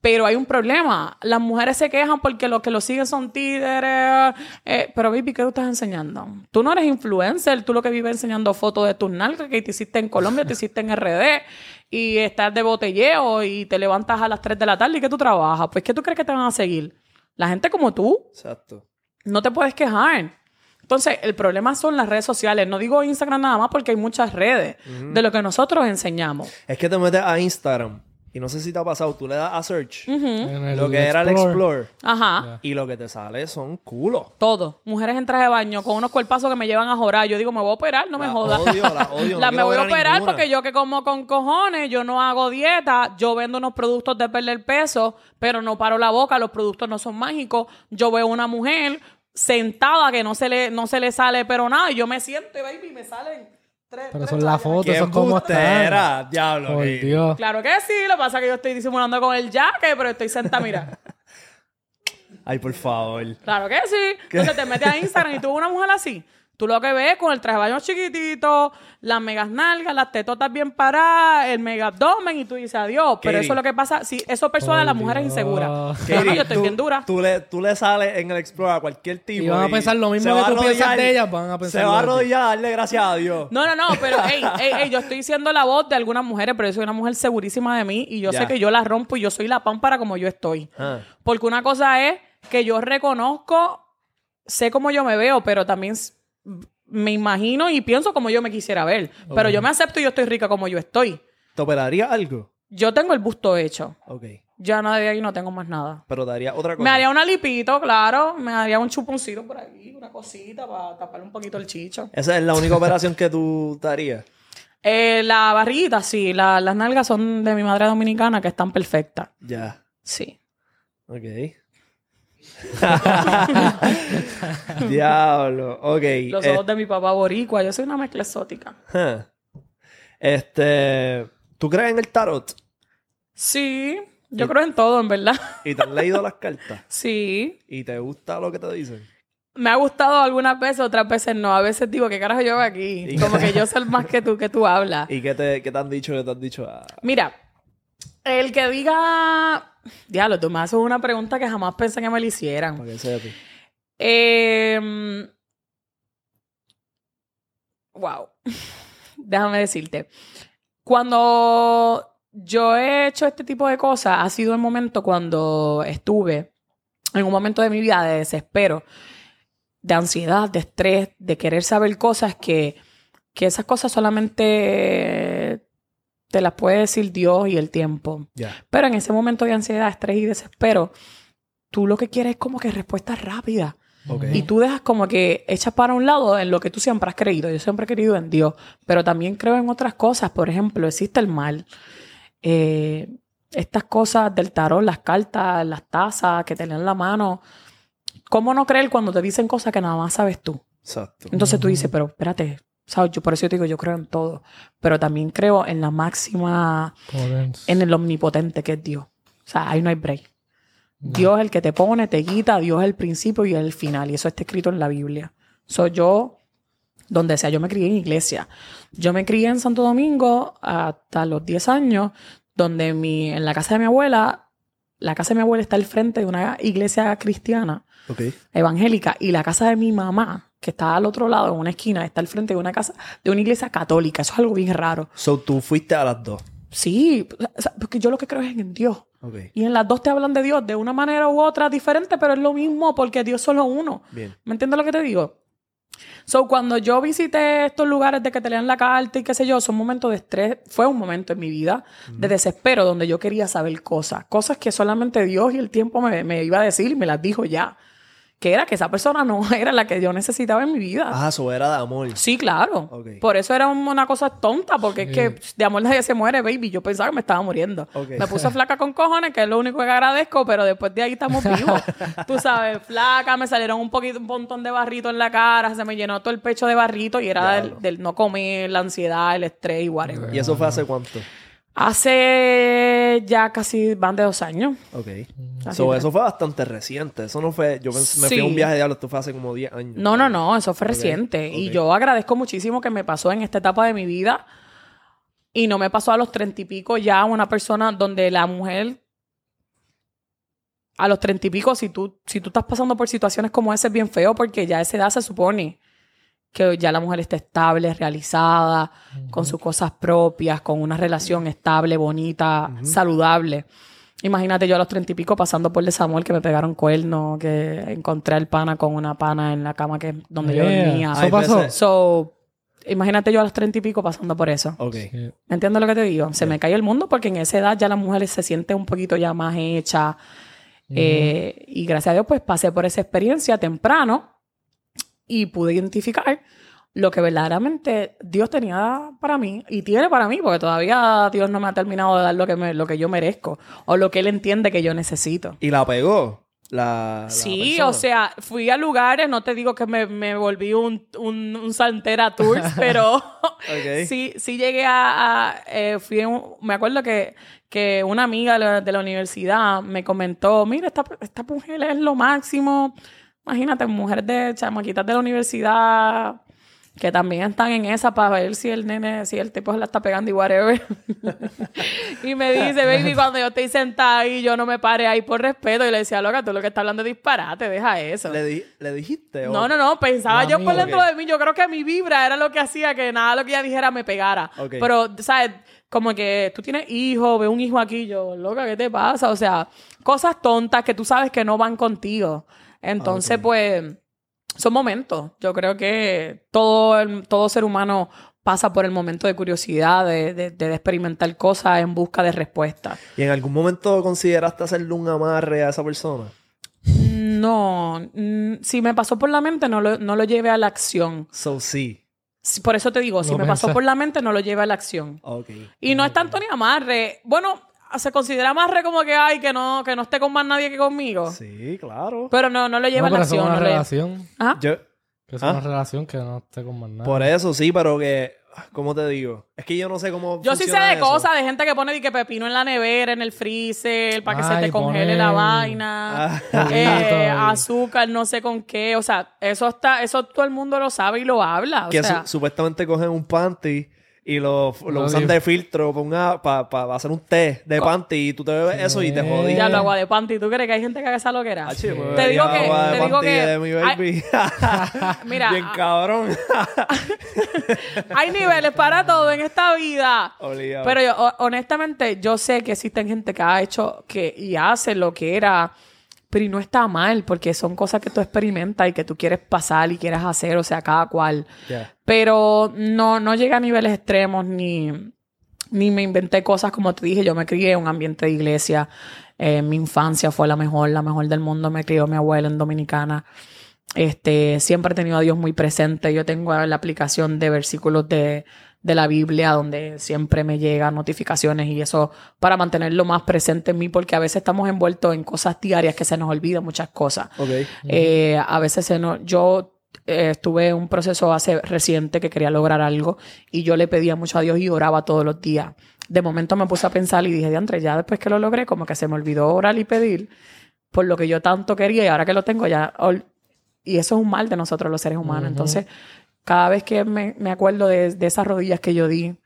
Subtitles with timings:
[0.00, 1.18] Pero hay un problema.
[1.22, 4.32] Las mujeres se quejan porque los que lo siguen son títeres.
[4.64, 6.28] Eh, pero, baby, ¿qué tú estás enseñando?
[6.52, 7.64] Tú no eres influencer.
[7.64, 10.52] Tú lo que vives enseñando fotos de tus nalgas que te hiciste en Colombia, te
[10.52, 11.42] hiciste en RD.
[11.90, 15.08] Y estás de botelleo y te levantas a las 3 de la tarde y que
[15.08, 15.68] tú trabajas.
[15.72, 16.94] Pues, ¿qué tú crees que te van a seguir?
[17.36, 18.26] La gente como tú.
[18.30, 18.86] Exacto.
[19.24, 20.38] No te puedes quejar.
[20.82, 22.66] Entonces, el problema son las redes sociales.
[22.66, 26.52] No digo Instagram nada más porque hay muchas redes de lo que nosotros enseñamos.
[26.66, 28.00] Es que te metes a Instagram
[28.32, 31.22] y no sé si te ha pasado, tú le das a search, lo que era
[31.22, 32.58] el Explore, Ajá.
[32.62, 34.38] y lo que te sale son culos.
[34.38, 34.80] Todo.
[34.84, 37.26] Mujeres en traje de baño con unos cuerpazos que me llevan a jorar.
[37.26, 38.60] Yo digo, me voy a operar, no me La jodas.
[38.60, 40.32] odio, la odio, no La- me voy a operar ninguna.
[40.32, 44.28] porque yo que como con cojones, yo no hago dieta, yo vendo unos productos de
[44.28, 47.66] perder peso, pero no paro la boca, los productos no son mágicos.
[47.90, 49.00] Yo veo una mujer
[49.34, 52.58] sentada que no se le, no se le sale pero nada, y yo me siento
[52.58, 53.48] y baby, me salen
[53.88, 54.06] tres.
[54.12, 56.30] Pero tres son las fotos, ¡Qué eso es como están.
[56.30, 56.74] Diablo.
[56.74, 57.36] Por que- Dios.
[57.36, 60.10] Claro que sí, lo que pasa es que yo estoy disimulando con el jaque, pero
[60.10, 60.98] estoy sentada, mira.
[62.44, 63.24] Ay, por favor.
[63.44, 64.18] Claro que sí.
[64.30, 66.24] Entonces te metes a Instagram y tú ves una mujer así.
[66.58, 70.52] Tú lo que ves con el traje de baño chiquitito, las megas nalgas, las tetotas
[70.52, 73.20] bien paradas, el mega abdomen y tú dices adiós.
[73.22, 73.44] Pero Katie.
[73.44, 74.02] eso es lo que pasa.
[74.02, 75.96] Si eso persuade a las mujeres inseguras.
[76.00, 77.04] Katie, No, yo estoy tú- bien dura.
[77.06, 79.44] Tú le, tú le sales en el Explore a cualquier tipo.
[79.44, 81.86] Y van a pensar lo mismo que tú piensas de ellas, van a pensar Se
[81.86, 83.46] va a arrodillar a darle gracias a Dios.
[83.52, 86.56] No, no, no, pero ey, ey, ey, yo estoy siendo la voz de algunas mujeres,
[86.56, 89.16] pero yo soy una mujer segurísima de mí y yo sé que yo la rompo
[89.16, 90.68] y yo soy la pámpara como yo estoy.
[90.76, 90.98] Ah.
[91.22, 92.18] Porque una cosa es
[92.50, 93.84] que yo reconozco,
[94.44, 95.94] sé cómo yo me veo, pero también
[96.86, 99.10] me imagino y pienso como yo me quisiera ver.
[99.34, 101.20] Pero yo me acepto y yo estoy rica como yo estoy.
[101.54, 102.50] ¿Te operaría algo?
[102.70, 103.96] Yo tengo el busto hecho.
[104.06, 104.24] Ok.
[104.58, 106.04] Ya no de ahí no tengo más nada.
[106.08, 106.82] Pero te haría otra cosa.
[106.84, 108.34] Me haría una lipito, claro.
[108.34, 112.10] Me haría un chuponcito por ahí, una cosita para taparle un poquito el chicho.
[112.12, 114.24] Esa es la única operación que tú te harías.
[114.80, 116.32] Eh, la barriguita, sí.
[116.32, 119.28] La- las nalgas son de mi madre dominicana que están perfectas.
[119.40, 119.84] Ya.
[120.04, 120.40] Sí.
[121.08, 121.24] Ok.
[124.88, 125.78] Diablo.
[125.82, 126.02] Ok.
[126.30, 127.62] Los eh, ojos de mi papá boricua.
[127.62, 128.74] Yo soy una mezcla exótica.
[128.92, 129.22] huh.
[130.18, 131.26] Este.
[131.58, 132.54] ¿Tú crees en el tarot?
[133.34, 134.00] Sí.
[134.30, 135.36] Yo creo en todo, en verdad.
[135.64, 136.82] ¿Y te has leído las cartas?
[136.88, 137.58] Sí.
[137.66, 139.06] ¿Y te gusta lo que te dicen?
[139.54, 141.54] Me ha gustado algunas veces, otras veces no.
[141.56, 143.16] A veces digo, ¿qué carajo yo hago aquí?
[143.18, 145.10] Como que yo sé más que tú, que tú hablas.
[145.10, 146.12] ¿Y qué te, qué te han dicho?
[146.12, 146.66] ¿Qué te han dicho?
[146.68, 147.32] Ah, Mira,
[148.28, 149.74] el que diga...
[150.06, 152.76] Diablo, tú me haces una pregunta que jamás pensé que me la hicieran.
[152.76, 153.32] para que sepas.
[153.98, 155.28] Eh,
[157.94, 158.28] wow.
[159.16, 160.08] Déjame decirte.
[160.84, 166.52] Cuando yo he hecho este tipo de cosas, ha sido el momento cuando estuve
[167.14, 168.84] en un momento de mi vida de desespero,
[169.82, 172.76] de ansiedad, de estrés, de querer saber cosas que,
[173.34, 175.67] que esas cosas solamente
[176.30, 178.28] te las puede decir Dios y el tiempo.
[178.70, 180.92] Pero en ese momento de ansiedad, estrés y desespero,
[181.70, 183.74] tú lo que quieres es como que respuestas rápidas.
[184.08, 184.24] Ok.
[184.32, 187.16] Y tú dejas como que echas para un lado en lo que tú siempre has
[187.16, 187.50] creído.
[187.50, 188.54] Yo siempre he creído en Dios,
[188.86, 190.30] pero también creo en otras cosas.
[190.30, 191.66] Por ejemplo, existe el mal.
[192.42, 193.08] Eh,
[193.50, 197.40] estas cosas del tarot, las cartas, las tazas que te leen la mano.
[198.30, 200.60] ¿Cómo no creer cuando te dicen cosas que nada más sabes tú?
[200.80, 201.28] Exacto.
[201.32, 202.58] Entonces tú dices, pero espérate,
[202.88, 203.10] ¿sabes?
[203.12, 204.42] Yo por eso te digo, yo creo en todo.
[204.80, 209.04] Pero también creo en la máxima, en el omnipotente que es Dios.
[209.04, 210.32] O sea, ahí no hay break.
[210.98, 214.10] Dios es el que te pone, te quita, Dios es el principio y el final.
[214.10, 215.32] Y eso está escrito en la Biblia.
[215.66, 216.38] Soy yo,
[217.08, 218.48] donde sea, yo me crié en iglesia.
[218.90, 222.12] Yo me crié en Santo Domingo hasta los 10 años,
[222.54, 224.48] donde mi, en la casa de mi abuela,
[224.98, 227.84] la casa de mi abuela está al frente de una iglesia cristiana
[228.52, 232.04] Evangélica y la casa de mi mamá, que está al otro lado, en una esquina,
[232.04, 234.22] está al frente de una casa, de una iglesia católica.
[234.22, 235.08] Eso es algo bien raro.
[235.14, 236.42] So, tú fuiste a las dos.
[236.70, 239.04] Sí, o sea, porque yo lo que creo es en Dios.
[239.20, 239.34] Ok.
[239.54, 242.34] Y en las dos te hablan de Dios de una manera u otra diferente, pero
[242.34, 244.02] es lo mismo porque Dios solo uno.
[244.12, 244.36] Bien.
[244.44, 245.38] ¿Me entiendes lo que te digo?
[246.24, 249.46] So, cuando yo visité estos lugares de que te lean la carta y qué sé
[249.46, 250.58] yo, son momentos de estrés.
[250.68, 254.26] Fue un momento en mi vida de desespero donde yo quería saber cosas.
[254.26, 257.20] Cosas que solamente Dios y el tiempo me, me iba a decir y me las
[257.20, 257.76] dijo ya.
[258.40, 261.10] Que era que esa persona no era la que yo necesitaba en mi vida.
[261.12, 262.16] Ah, eso era de amor.
[262.16, 262.88] Sí, claro.
[263.20, 266.40] Por eso era un- una cosa tonta, porque es que de amor nadie se muere,
[266.40, 266.70] baby.
[266.70, 267.88] Yo pensaba que me estaba muriendo.
[268.08, 271.12] Me puse flaca con cojones, que es lo único que agradezco, pero después de ahí
[271.14, 271.82] estamos vivos.
[272.28, 275.84] Tú sabes, flaca, me salieron un poquito, un montón de barrito en la cara, se
[275.84, 279.34] me llenó todo el pecho de barrito y era del, del no comer, la ansiedad,
[279.34, 280.32] el estrés y whatever.
[280.32, 281.18] ¿Y eso fue hace cuánto?
[281.80, 284.76] Hace ya casi van de dos años.
[284.92, 285.06] Ok.
[285.72, 287.24] So, eso fue bastante reciente.
[287.24, 287.78] Eso no fue.
[287.80, 288.56] Yo me fui a un Sí.
[288.56, 288.94] viaje de diablo.
[288.94, 289.96] Esto fue hace como 10 años.
[289.96, 291.48] No, no, no, eso fue reciente.
[291.48, 294.44] Y yo agradezco muchísimo que me pasó en esta etapa de mi vida.
[295.52, 299.00] Y no me pasó a los treinta y pico ya una persona donde la mujer.
[300.96, 303.86] A los treinta y pico, si tú, si tú estás pasando por situaciones como esa,
[303.86, 305.78] es bien feo porque ya a esa edad se supone
[306.52, 308.90] que ya la mujer está estable, realizada,
[309.30, 313.64] con sus cosas propias, con una relación estable, bonita, saludable.
[314.22, 317.78] Imagínate yo a los treinta y pico pasando por desamor que me pegaron cuernos, que
[317.92, 320.86] encontré al pana con una pana en la cama que donde yo Yeah.
[320.86, 321.12] dormía.
[321.12, 321.70] Eso pasó.
[321.70, 322.34] So,
[322.86, 324.74] imagínate yo a los treinta y pico pasando por eso.
[324.78, 324.94] Ok.
[324.94, 325.10] Sí.
[325.46, 326.32] ¿Me entiendes lo que te digo?
[326.32, 328.86] Se me cae el mundo porque en esa edad ya la mujer se siente un
[328.86, 330.16] poquito ya más hecha.
[330.90, 334.37] Eh, y gracias a Dios, pues pasé por esa experiencia temprano
[335.28, 336.42] y pude identificar
[336.94, 341.60] lo que verdaderamente Dios tenía para mí y tiene para mí, porque todavía Dios no
[341.60, 344.18] me ha terminado de dar lo que, me- lo que yo merezco o lo que
[344.20, 345.56] Él entiende que yo necesito.
[345.60, 346.48] Y la pegó.
[346.70, 347.86] La, la Sí, persona.
[347.88, 351.72] o sea, fui a lugares, no te digo que me, me volví un, un, un
[351.72, 354.04] Santera Tours, pero Ok.
[354.06, 355.50] sí, sí llegué a...
[355.50, 357.34] a, eh, fui un- me acuerdo que,
[357.70, 361.96] que una amiga de la, de la universidad me comentó, mira, esta, esta mujer es
[361.96, 362.94] lo máximo.
[363.48, 366.36] Imagínate, mujer de chamaquitas de la universidad
[367.00, 369.84] que también están en esa para ver si el nene, si el tipo se la
[369.84, 370.82] está pegando y whatever.
[372.24, 375.40] y me dice, baby, cuando yo estoy sentada ahí, yo no me pare ahí por
[375.40, 375.86] respeto.
[375.86, 378.32] Y le decía, loca, tú lo que estás hablando es disparate, deja eso.
[378.32, 379.46] ¿Le, di- ¿Le dijiste?
[379.46, 382.26] No, no, no, pensaba No, yo por dentro de mí, yo creo que mi vibra
[382.26, 384.50] era lo que hacía que nada lo que ella dijera me pegara.
[384.80, 385.52] Pero, ¿sabes?
[385.88, 389.30] Como que tú tienes hijo, ve un hijo aquí, yo, loca, ¿qué te pasa?
[389.30, 389.68] O sea,
[390.02, 392.44] cosas tontas que tú sabes que no van contigo.
[392.82, 393.84] Entonces, pues,
[394.56, 395.32] son momentos.
[395.40, 398.08] Yo creo que todo, el- todo ser humano
[398.42, 402.98] pasa por el momento de curiosidad, de, de- de experimentar cosas en busca de respuestas.
[403.16, 406.24] ¿Y en algún momento consideraste hacerle un amarre a esa persona?
[406.84, 410.66] No, mm, si me pasó por la mente, no lo, no lo llevé a la
[410.66, 411.28] acción.
[411.30, 412.04] So, sí.
[412.42, 414.66] Si- Por eso te digo, si me pasó por la mente, no lo lleva a
[414.66, 415.20] la acción.
[415.22, 415.50] Ok.
[415.80, 417.20] Y no es tanto ni amarre.
[417.24, 417.60] Bueno,
[417.96, 420.76] se considera amarre como que ay, que no, que no esté con más nadie que
[420.76, 421.30] conmigo.
[421.32, 422.28] Sí, claro.
[422.30, 423.46] Pero no, no lo lleva No, a la pero eso es acción.
[423.46, 424.28] una no le- relación.
[424.38, 424.56] Ajá.
[424.60, 424.76] Yo,
[425.26, 425.50] Que es ¿Ah?
[425.50, 427.04] una relación que no esté con más nada.
[427.04, 428.36] por eso sí, pero que...
[428.72, 429.46] ¿Cómo te digo?
[429.56, 431.04] Es que yo no sé cómo Yo sí sé de eso.
[431.04, 434.38] cosas, de gente que pone de que pepino en la nevera, en el freezer, para
[434.38, 436.40] que se te congele la vaina.
[436.52, 436.68] Ah.
[436.72, 438.96] Eh, azúcar, no sé con qué.
[438.96, 441.86] O sea, eso está, eso todo el mundo lo sabe y lo habla.
[441.86, 443.88] O que sea, su- supuestamente cogen un panty
[444.30, 445.90] y lo, lo usan de filtro
[446.42, 449.54] para hacer un té de panty y tú te bebes eso y te jodí.
[449.54, 450.38] ya lo agua de panty.
[450.38, 451.66] ¿Tú crees que hay gente que haga esa loquera?
[451.70, 454.22] Ah, chico, me Te digo que- agua de te digo que- de mi baby.
[455.24, 456.28] Mira, Bien cabrón.
[458.14, 460.34] Hay niveles para todo en esta vida.
[460.40, 460.84] Obligado.
[460.84, 464.94] Pero yo, ho- honestamente, yo sé que existen gente que ha hecho que y hace
[464.94, 465.72] lo que era,
[466.30, 469.38] pero y no está mal, porque son cosas que tú experimentas y que tú quieres
[469.38, 471.46] pasar y quieres hacer, o sea, cada cual.
[472.04, 474.92] Pero no, no llega a niveles extremos ni,
[475.70, 477.24] ni me inventé cosas como te dije.
[477.24, 478.88] Yo me crié en un ambiente de iglesia.
[479.38, 481.70] Eh, mi infancia fue la mejor, la mejor del mundo.
[481.70, 483.24] Me crió mi abuela en Dominicana.
[483.94, 486.12] Este, siempre he tenido a Dios muy presente.
[486.12, 488.44] Yo tengo la aplicación de versículos de,
[488.88, 492.10] de la Biblia donde siempre me llegan notificaciones y eso
[492.40, 496.06] para mantenerlo más presente en mí porque a veces estamos envueltos en cosas diarias que
[496.06, 497.28] se nos olvidan muchas cosas.
[497.84, 502.48] Eh, a veces se no, yo eh, estuve en un proceso hace reciente que quería
[502.50, 503.18] lograr algo
[503.50, 505.74] y yo le pedía mucho a Dios y oraba todos los días.
[506.08, 508.86] De momento me puse a pensar y dije, diantre, ya después que lo logré, como
[508.86, 510.30] que se me olvidó orar y pedir
[510.90, 512.94] por lo que yo tanto quería y ahora que lo tengo ya...
[513.84, 515.48] Y eso es un mal de nosotros los seres humanos.
[515.48, 515.86] Entonces,
[516.48, 519.36] cada vez que me, me acuerdo de, de esas rodillas que yo di,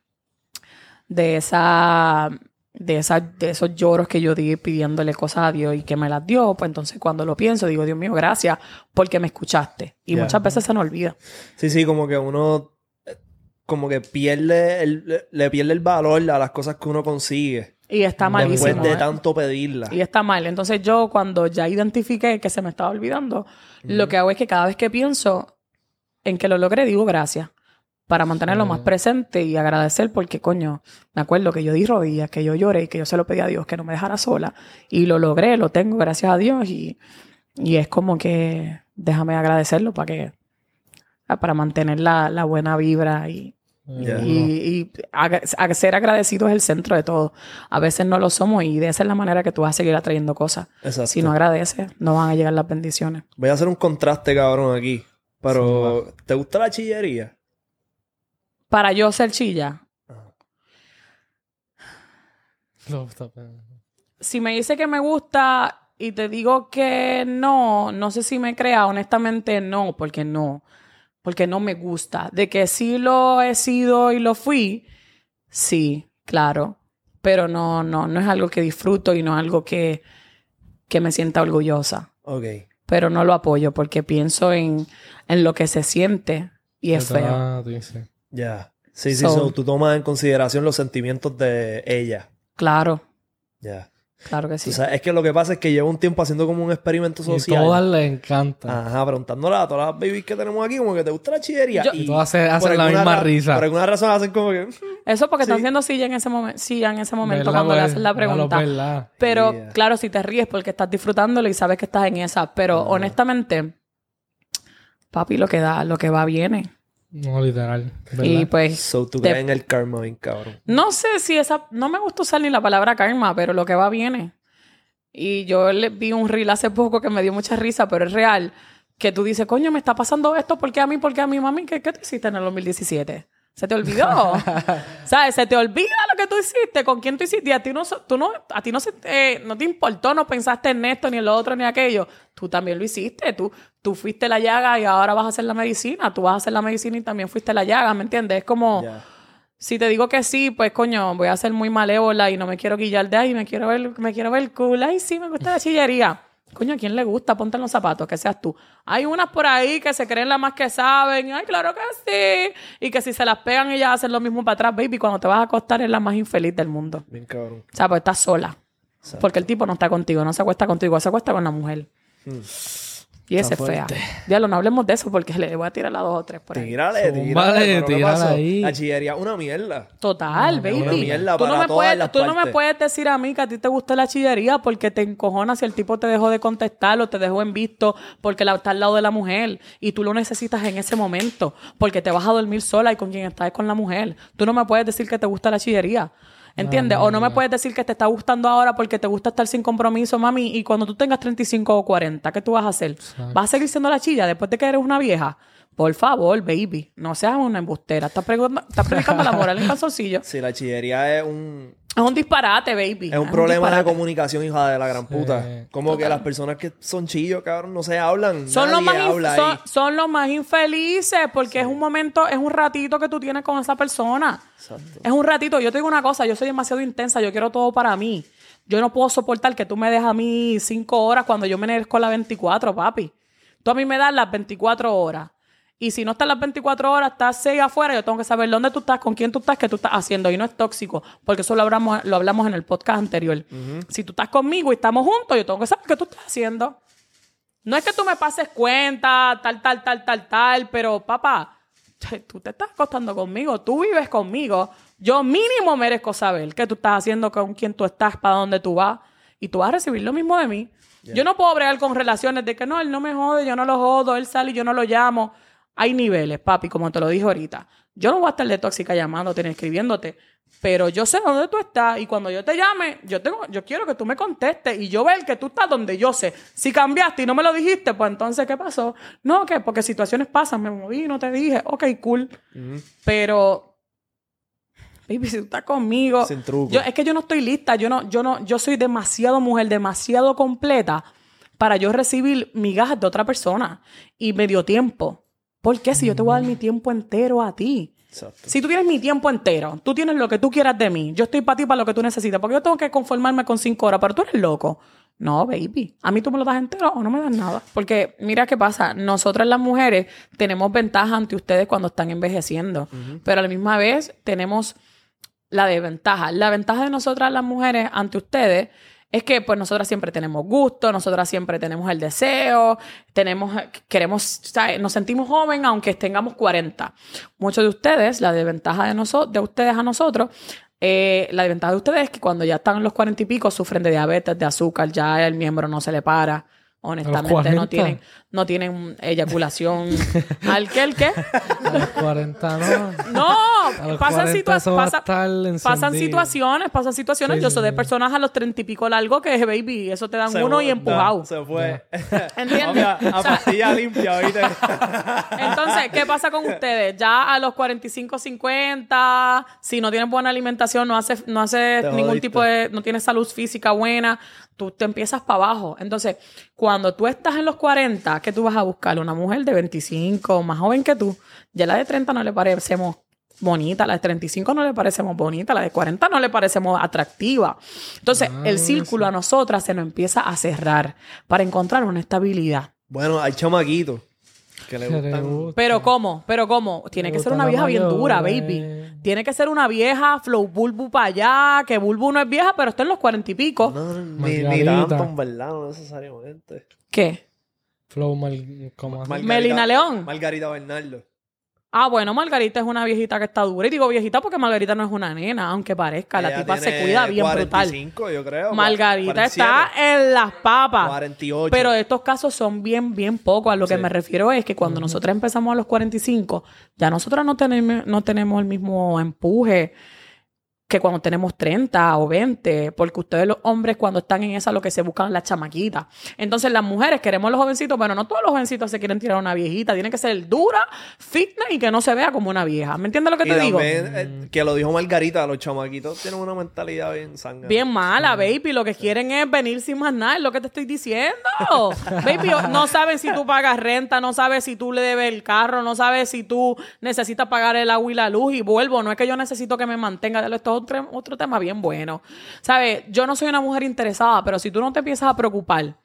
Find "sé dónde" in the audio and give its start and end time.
271.07-271.49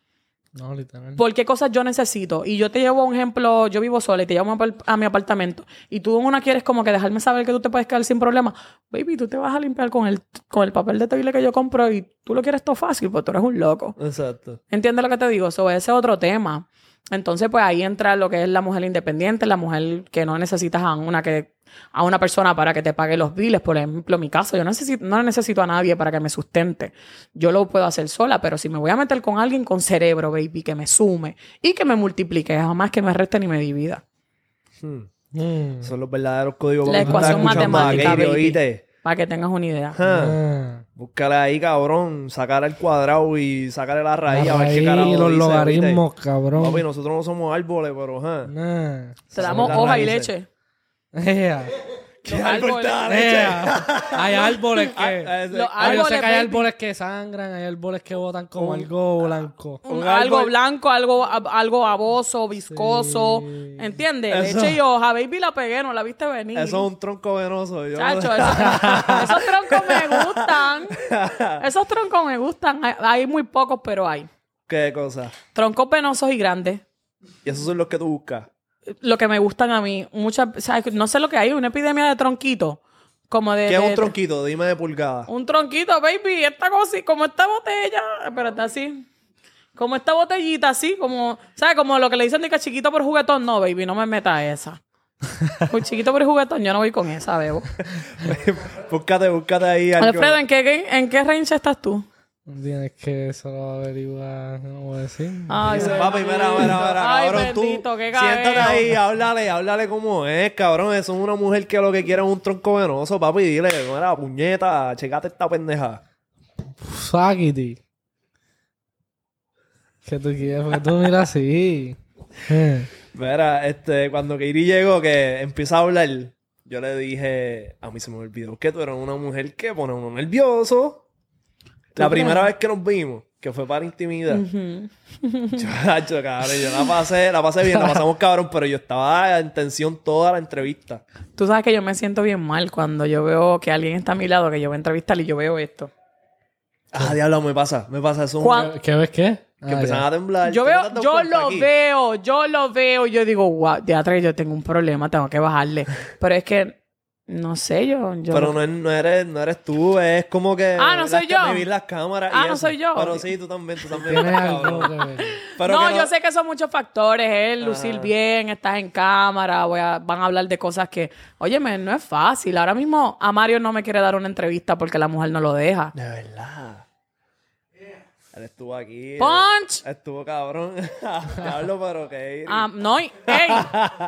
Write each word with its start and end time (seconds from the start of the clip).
No, 0.53 0.73
literal. 0.73 1.15
por 1.15 1.33
qué 1.33 1.45
cosas 1.45 1.71
yo 1.71 1.83
necesito 1.83 2.43
y 2.45 2.57
yo 2.57 2.71
te 2.71 2.79
llevo 2.79 3.03
un 3.03 3.13
ejemplo, 3.13 3.67
yo 3.67 3.81
vivo 3.81 4.01
sola 4.01 4.23
y 4.23 4.25
te 4.25 4.33
llevo 4.33 4.57
a, 4.85 4.97
mi 4.97 5.05
apartamento 5.05 5.65
y 5.89 5.99
tú 5.99 6.17
una 6.17 6.41
quieres 6.41 6.63
como 6.63 6.83
que 6.83 6.91
dejarme 6.91 7.19
saber 7.19 7.45
que 7.45 7.51
tú 7.51 7.59
te 7.59 7.69
puedes 7.69 7.87
quedar 7.87 8.03
sin 8.05 8.19
problema, 8.19 8.53
baby, 8.89 9.17
tú 9.17 9.27
te 9.27 9.37
vas 9.37 9.55
a 9.55 9.59
limpiar 9.59 9.89
con 9.89 10.07
el, 10.07 10.21
con 10.47 10.63
el 10.63 10.71
papel 10.71 10.99
de 10.99 11.07
toile 11.07 11.31
que 11.31 11.43
yo 11.43 11.51
compro 11.51 11.91
y 11.91 12.07
tú 12.23 12.33
lo 12.33 12.41
quieres 12.41 12.63
todo 12.63 12.75
fácil, 12.75 13.11
pues 13.11 13.23
tú 13.23 13.31
eres 13.31 13.43
un 13.43 13.59
loco. 13.59 13.95
Exacto. 13.99 14.61
¿Entiendes 14.69 15.03
lo 15.03 15.09
que 15.09 15.17
te 15.17 15.27
digo? 15.27 15.51
Sobre 15.51 15.75
ese 15.75 15.91
otro 15.91 16.17
tema. 16.17 16.69
Entonces, 17.09 17.49
pues 17.49 17.63
ahí 17.63 17.83
entra 17.83 18.15
lo 18.15 18.29
que 18.29 18.43
es 18.43 18.49
la 18.49 18.61
mujer 18.61 18.83
independiente, 18.83 19.45
la 19.45 19.57
mujer 19.57 20.03
que 20.11 20.25
no 20.25 20.37
necesitas 20.37 20.83
a 20.83 20.95
una 20.95 21.21
que 21.21 21.56
a 21.91 22.03
una 22.03 22.19
persona 22.19 22.55
para 22.55 22.73
que 22.73 22.81
te 22.81 22.93
pague 22.93 23.17
los 23.17 23.33
biles. 23.33 23.61
Por 23.61 23.77
ejemplo, 23.77 24.15
en 24.15 24.21
mi 24.21 24.29
caso, 24.29 24.57
yo 24.57 24.63
necesito, 24.63 25.03
no 25.05 25.21
necesito 25.23 25.61
a 25.61 25.67
nadie 25.67 25.95
para 25.95 26.11
que 26.11 26.19
me 26.19 26.29
sustente. 26.29 26.93
Yo 27.33 27.51
lo 27.51 27.67
puedo 27.67 27.85
hacer 27.85 28.09
sola, 28.09 28.41
pero 28.41 28.57
si 28.57 28.69
me 28.69 28.77
voy 28.77 28.91
a 28.91 28.95
meter 28.95 29.21
con 29.21 29.39
alguien 29.39 29.63
con 29.63 29.81
cerebro, 29.81 30.31
baby, 30.31 30.63
que 30.63 30.75
me 30.75 30.87
sume 30.87 31.35
y 31.61 31.73
que 31.73 31.85
me 31.85 31.95
multiplique, 31.95 32.57
jamás 32.57 32.91
que 32.91 33.01
me 33.01 33.13
reste 33.13 33.39
ni 33.39 33.47
me 33.47 33.59
divida. 33.59 34.05
Hmm. 34.81 35.05
Mm. 35.31 35.83
Son 35.83 35.99
los 35.99 36.09
verdaderos 36.09 36.55
códigos 36.57 36.87
La 36.87 37.01
ecuación 37.01 37.43
matemática. 37.43 38.15
Para 39.03 39.15
que 39.15 39.27
tengas 39.27 39.49
una 39.49 39.65
idea. 39.65 40.85
Búscale 40.93 41.35
ahí, 41.35 41.59
cabrón. 41.59 42.29
Sacar 42.29 42.63
el 42.63 42.75
cuadrado 42.75 43.37
y 43.37 43.71
sacarle 43.71 44.03
la 44.03 44.15
raíz 44.15 44.45
La 44.45 44.53
a 44.53 44.57
ver 44.57 44.67
qué 44.67 44.73
raíz, 44.73 44.85
carajo 44.85 45.09
los 45.11 45.29
dice, 45.29 45.37
logaritmos, 45.37 46.11
¿oíste? 46.11 46.21
cabrón. 46.23 46.63
Papi, 46.63 46.83
nosotros 46.83 47.15
no 47.15 47.23
somos 47.23 47.55
árboles, 47.55 47.93
pero. 47.95 48.19
Nah. 48.19 49.13
Te 49.33 49.41
damos 49.41 49.71
hoja 49.73 49.99
y 49.99 50.05
leche. 50.05 50.47
Los 52.29 52.41
árbol 52.41 52.85
árboles. 52.85 53.23
Ea. 53.23 54.03
Hay 54.11 54.33
árboles 54.35 54.89
que... 54.93 55.21
Ese- 55.21 55.47
Los 55.57 55.59
yo 55.59 55.65
sé 55.67 55.71
árboles, 55.73 56.19
que 56.19 56.25
hay 56.25 56.35
árboles 56.35 56.75
que 56.75 56.93
sangran, 56.93 57.53
hay 57.53 57.63
árboles 57.63 58.03
que 58.03 58.15
botan 58.15 58.47
como 58.47 58.73
algo 58.73 59.23
blanco. 59.23 59.79
Un- 59.85 59.99
Un 59.99 60.07
algo 60.07 60.43
blanco, 60.43 60.89
algo, 60.89 61.25
algo 61.25 61.79
baboso, 61.79 62.49
viscoso. 62.49 63.39
Sí. 63.45 63.77
¿Entiendes? 63.79 64.55
Leche 64.55 64.71
y 64.73 64.79
hoja. 64.81 65.13
Baby 65.13 65.39
la 65.39 65.53
pegué, 65.53 65.81
no 65.83 65.93
la 65.93 66.03
viste 66.03 66.25
venir. 66.25 66.57
Eso 66.57 66.65
es 66.85 66.91
un 66.91 66.99
tronco 66.99 67.35
venoso. 67.35 67.87
Yo 67.87 67.97
Chacho, 67.97 68.33
eso- 68.33 69.23
esos 69.23 69.45
troncos 69.45 69.87
me 69.87 70.17
gustan. 70.25 70.87
Esos 71.63 71.87
troncos 71.87 72.25
me 72.25 72.37
gustan. 72.37 72.83
Hay, 72.83 72.93
hay 72.99 73.27
muy 73.27 73.43
pocos, 73.43 73.79
pero 73.81 74.05
hay. 74.05 74.27
¿Qué 74.67 74.91
cosa? 74.93 75.31
Troncos 75.53 75.89
venosos 75.89 76.29
y 76.29 76.37
grandes. 76.37 76.81
Y 77.45 77.49
esos 77.49 77.63
son 77.63 77.77
los 77.77 77.87
que 77.87 77.97
tú 77.97 78.05
buscas. 78.09 78.49
Lo 79.01 79.17
que 79.17 79.27
me 79.27 79.39
gustan 79.39 79.71
a 79.71 79.81
mí. 79.81 80.07
Muchas. 80.11 80.49
No 80.93 81.07
sé 81.07 81.19
lo 81.19 81.29
que 81.29 81.37
hay, 81.37 81.51
una 81.53 81.67
epidemia 81.67 82.05
de 82.05 82.15
tronquitos. 82.15 82.77
Como 83.29 83.53
de. 83.53 83.67
¿Qué 83.67 83.75
es 83.75 83.81
de- 83.81 83.89
un 83.89 83.95
tronquito? 83.95 84.45
Dime 84.45 84.65
de 84.65 84.75
pulgada. 84.75 85.25
Un 85.27 85.45
tronquito, 85.45 85.99
baby. 85.99 86.45
Esta 86.45 86.69
cosa, 86.69 86.97
como 87.05 87.25
esta 87.25 87.45
botella. 87.47 88.01
Espérate, 88.25 88.61
así. 88.61 89.07
Como 89.75 89.95
esta 89.95 90.13
botellita, 90.13 90.69
así, 90.69 90.95
como, 90.97 91.37
¿sabes? 91.53 91.75
Como 91.75 91.99
lo 91.99 92.09
que 92.09 92.15
le 92.15 92.23
dicen 92.23 92.41
de 92.41 92.49
que 92.49 92.57
chiquito 92.59 92.91
por 92.91 93.03
juguetón. 93.03 93.45
No, 93.45 93.59
baby, 93.59 93.85
no 93.85 93.93
me 93.95 94.05
meta 94.05 94.43
esa. 94.45 94.81
Pues 95.71 95.83
chiquito 95.83 96.11
por 96.11 96.23
juguetón, 96.23 96.63
yo 96.63 96.73
no 96.73 96.79
voy 96.79 96.91
con 96.91 97.09
esa, 97.09 97.37
bebo. 97.37 97.61
búscate, 98.91 99.29
búscate 99.29 99.65
ahí 99.65 99.91
algo. 99.93 100.07
Alfredo, 100.07 100.37
¿en 100.37 100.47
qué, 100.47 100.87
en 100.89 101.09
qué 101.09 101.23
range 101.23 101.55
estás 101.55 101.81
tú? 101.81 102.03
Tienes 102.63 102.93
que 102.93 103.27
eso 103.27 103.51
lo 103.51 103.71
averiguar, 103.71 104.61
no 104.61 104.79
voy 104.79 104.99
a 104.99 105.01
decir. 105.01 105.29
Ay, 105.49 105.79
Dice, 105.79 105.91
papi, 105.91 106.19
mira, 106.19 106.49
mira, 106.57 106.61
mira, 106.61 107.17
Ay, 107.17 107.29
cabrón, 107.29 107.53
tú 107.53 107.97
qué 107.97 108.13
siéntate 108.17 108.59
ahí, 108.59 108.93
háblale, 108.93 109.49
háblale 109.49 109.89
como 109.89 110.25
es, 110.25 110.53
cabrón. 110.53 110.95
Eso 110.95 111.13
es 111.13 111.19
una 111.19 111.35
mujer 111.35 111.67
que 111.67 111.77
lo 111.79 111.91
que 111.91 112.05
quiere 112.05 112.21
es 112.21 112.27
un 112.27 112.39
tronco 112.39 112.75
venoso, 112.75 113.19
papi. 113.19 113.43
Dile, 113.43 113.69
mira, 113.93 114.15
puñeta, 114.15 114.93
checate 114.95 115.27
esta 115.27 115.49
pendeja. 115.49 116.03
Sakiti. 116.93 117.77
¿Qué 120.05 120.17
tú 120.17 120.29
quieres? 120.29 120.63
Porque 120.63 120.79
tú 120.79 120.91
miras 120.95 121.29
así. 121.29 121.95
Eh. 122.49 122.85
Mira, 123.13 123.67
este, 123.67 124.11
cuando 124.11 124.35
Katie 124.35 124.63
llegó, 124.63 125.01
que 125.01 125.41
empieza 125.41 125.77
a 125.77 125.79
hablar, 125.79 126.07
yo 126.65 126.81
le 126.81 126.95
dije, 126.95 127.75
a 127.81 127.89
mí 127.89 127.99
se 127.99 128.11
me 128.11 128.17
olvidó 128.17 128.57
que 128.57 128.71
tú 128.71 128.79
eras 128.79 128.95
una 128.95 129.15
mujer 129.15 129.55
que 129.55 129.73
pone 129.73 129.93
a 129.93 129.95
uno 129.95 130.11
nervioso. 130.11 131.06
La 131.97 132.09
primera 132.09 132.43
vez 132.43 132.55
que 132.55 132.67
nos 132.67 132.83
vimos, 132.83 133.23
que 133.39 133.51
fue 133.51 133.65
para 133.67 133.85
intimidad. 133.85 134.37
Chacho, 135.57 136.21
cabrón, 136.21 136.57
yo 136.61 136.69
la 136.71 136.85
pasé, 136.87 137.31
la 137.31 137.41
pasé 137.41 137.63
bien, 137.63 137.79
la 137.79 137.87
pasamos 137.93 138.17
cabrón, 138.17 138.49
pero 138.51 138.65
yo 138.65 138.77
estaba 138.77 139.39
en 139.39 139.53
tensión 139.53 139.97
toda 140.03 140.31
la 140.31 140.37
entrevista. 140.37 141.03
Tú 141.35 141.47
sabes 141.47 141.63
que 141.63 141.73
yo 141.73 141.81
me 141.81 141.93
siento 141.95 142.23
bien 142.23 142.39
mal 142.39 142.71
cuando 142.71 143.05
yo 143.05 143.23
veo 143.23 143.59
que 143.59 143.71
alguien 143.71 143.95
está 143.95 144.13
a 144.13 144.15
mi 144.15 144.27
lado, 144.27 144.49
que 144.51 144.59
yo 144.59 144.69
voy 144.69 144.75
a 144.75 144.77
entrevistar 144.77 145.19
y 145.19 145.25
yo 145.25 145.35
veo 145.35 145.57
esto. 145.57 145.91
Ah, 146.91 147.13
diablo, 147.13 147.41
me 147.41 147.53
pasa, 147.53 147.87
me 147.89 148.01
pasa 148.01 148.23
eso. 148.23 148.43
¿Qué, 148.73 148.79
qué 148.79 148.95
ves 148.95 149.09
qué? 149.09 149.47
Que 149.59 149.73
Ah, 149.73 149.83
ya. 149.83 150.07
a 150.07 150.11
temblar. 150.11 150.51
Yo 150.51 150.63
¿Tú 150.63 150.69
no 150.69 150.83
te 151.01 151.01
veo, 151.01 151.01
yo 151.01 151.23
lo 151.23 151.47
aquí? 151.47 151.59
veo, 151.59 152.15
yo 152.15 152.47
lo 152.47 152.71
veo, 152.71 153.07
yo 153.07 153.25
digo, 153.25 153.49
wow, 153.49 153.83
teatro, 153.83 154.15
yo 154.19 154.35
tengo 154.35 154.53
un 154.53 154.61
problema, 154.61 155.09
tengo 155.09 155.27
que 155.29 155.39
bajarle. 155.39 155.85
Pero 156.19 156.35
es 156.35 156.43
que, 156.43 156.79
no 157.27 157.55
sé, 157.57 157.85
yo... 157.87 158.13
yo 158.15 158.33
Pero 158.33 158.53
no, 158.53 158.61
es- 158.61 158.69
no 158.69 158.89
eres, 158.89 159.25
no 159.25 159.41
eres 159.41 159.61
tú, 159.63 159.99
es 159.99 160.25
como 160.25 160.55
que... 160.55 160.77
Ah, 160.79 160.95
¿no 160.95 161.07
soy 161.07 161.27
yo? 161.27 161.37
Vivir 161.51 161.67
las 161.67 161.83
cámaras 161.83 162.31
y 162.33 162.35
Ah, 162.37 162.47
¿no 162.47 162.53
eso. 162.53 162.67
soy 162.67 162.77
yo? 162.77 162.93
Pero 162.95 163.19
sí, 163.19 163.37
tú 163.37 163.47
también, 163.47 163.77
tú 163.79 163.87
también. 163.89 164.15
Pero 165.57 165.73
no, 165.79 165.87
que 165.89 165.95
yo 165.95 166.07
sé 166.07 166.21
que 166.21 166.31
son 166.31 166.45
muchos 166.45 166.69
factores, 166.71 167.29
el 167.29 167.65
lucir 167.65 167.91
Ajá. 167.95 168.01
bien, 168.01 168.49
estás 168.49 168.77
en 168.77 168.89
cámara, 168.91 169.65
voy 169.65 169.79
a- 169.79 169.99
van 169.99 170.21
a 170.21 170.25
hablar 170.25 170.47
de 170.47 170.57
cosas 170.57 170.87
que, 170.89 171.11
óyeme, 171.37 171.77
no 171.77 171.93
es 171.93 172.03
fácil. 172.03 172.57
Ahora 172.57 172.73
mismo 172.73 173.17
a 173.19 173.31
Mario 173.31 173.59
no 173.59 173.73
me 173.73 173.83
quiere 173.83 173.99
dar 173.99 174.15
una 174.15 174.27
entrevista 174.27 174.77
porque 174.77 174.97
la 174.97 175.07
mujer 175.07 175.31
no 175.31 175.41
lo 175.41 175.53
deja. 175.53 175.91
De 175.95 176.03
verdad. 176.07 176.85
Él 178.37 178.43
estuvo 178.43 178.75
aquí. 178.75 179.17
Punch. 179.17 179.83
Estuvo 179.83 180.23
cabrón. 180.23 180.75
Diablo, 181.35 181.79
pero 181.79 182.07
que... 182.07 182.45
Ah, 182.47 182.69
no, 182.71 182.99
ey, 182.99 183.11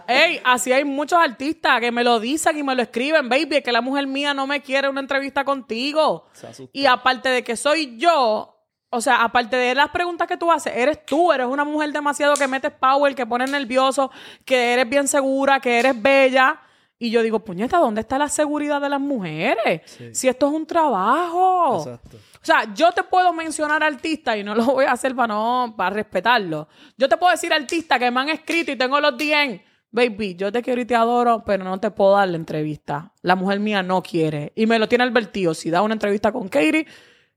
ey, 0.07 0.39
así 0.43 0.71
hay 0.71 0.85
muchos 0.85 1.17
artistas 1.17 1.79
que 1.79 1.91
me 1.91 2.03
lo 2.03 2.19
dicen 2.19 2.55
y 2.55 2.61
me 2.61 2.75
lo 2.75 2.83
escriben, 2.83 3.27
baby, 3.27 3.57
es 3.57 3.63
que 3.63 3.71
la 3.71 3.81
mujer 3.81 4.05
mía 4.05 4.35
no 4.35 4.45
me 4.45 4.61
quiere 4.61 4.87
una 4.87 5.01
entrevista 5.01 5.43
contigo. 5.43 6.27
Se. 6.33 6.69
Y 6.73 6.85
aparte 6.85 7.29
de 7.29 7.43
que 7.43 7.55
soy 7.55 7.97
yo, 7.97 8.55
o 8.91 9.01
sea, 9.01 9.23
aparte 9.23 9.55
de 9.55 9.73
las 9.73 9.89
preguntas 9.89 10.27
que 10.27 10.37
tú 10.37 10.51
haces, 10.51 10.73
eres 10.75 11.03
tú, 11.07 11.31
eres 11.31 11.47
una 11.47 11.63
mujer 11.65 11.91
demasiado 11.91 12.35
que 12.35 12.47
metes 12.47 12.71
power, 12.71 13.15
que 13.15 13.25
pones 13.25 13.49
nervioso, 13.49 14.11
que 14.45 14.73
eres 14.73 14.87
bien 14.87 15.07
segura, 15.07 15.59
que 15.59 15.79
eres 15.79 15.99
bella. 15.99 16.61
Y 16.99 17.09
yo 17.09 17.23
digo, 17.23 17.39
puñeta, 17.39 17.79
¿dónde 17.79 18.01
está 18.01 18.19
la 18.19 18.29
seguridad 18.29 18.79
de 18.79 18.89
las 18.89 18.99
mujeres? 18.99 19.81
Si 20.13 20.27
esto 20.27 20.47
es 20.47 20.53
un 20.53 20.67
trabajo. 20.67 21.77
Exacto. 21.77 22.17
O 22.41 22.45
sea, 22.45 22.73
yo 22.73 22.91
te 22.91 23.03
puedo 23.03 23.33
mencionar 23.33 23.83
artistas 23.83 24.37
y 24.37 24.43
no 24.43 24.55
lo 24.55 24.65
voy 24.65 24.85
a 24.85 24.93
hacer 24.93 25.15
para 25.15 25.33
no, 25.33 25.73
para 25.75 25.89
respetarlo. 25.91 26.67
Yo 26.97 27.09
te 27.09 27.17
puedo 27.17 27.31
decir 27.31 27.51
artistas 27.51 27.99
que 27.99 28.09
me 28.11 28.21
han 28.21 28.29
escrito 28.29 28.71
y 28.71 28.75
tengo 28.75 28.99
los 28.99 29.17
DM. 29.17 29.61
Baby, 29.91 30.35
yo 30.35 30.51
te 30.51 30.61
quiero 30.61 30.81
y 30.81 30.85
te 30.85 30.95
adoro, 30.95 31.43
pero 31.43 31.63
no 31.63 31.79
te 31.79 31.89
puedo 31.91 32.15
dar 32.15 32.29
la 32.29 32.37
entrevista. 32.37 33.13
La 33.23 33.35
mujer 33.35 33.59
mía 33.59 33.81
no 33.81 34.03
quiere. 34.03 34.53
Y 34.55 34.67
me 34.67 34.77
lo 34.77 34.87
tiene 34.87 35.03
advertido. 35.03 35.53
Si 35.53 35.69
da 35.69 35.81
una 35.81 35.95
entrevista 35.95 36.31
con 36.31 36.47
Katie, 36.47 36.85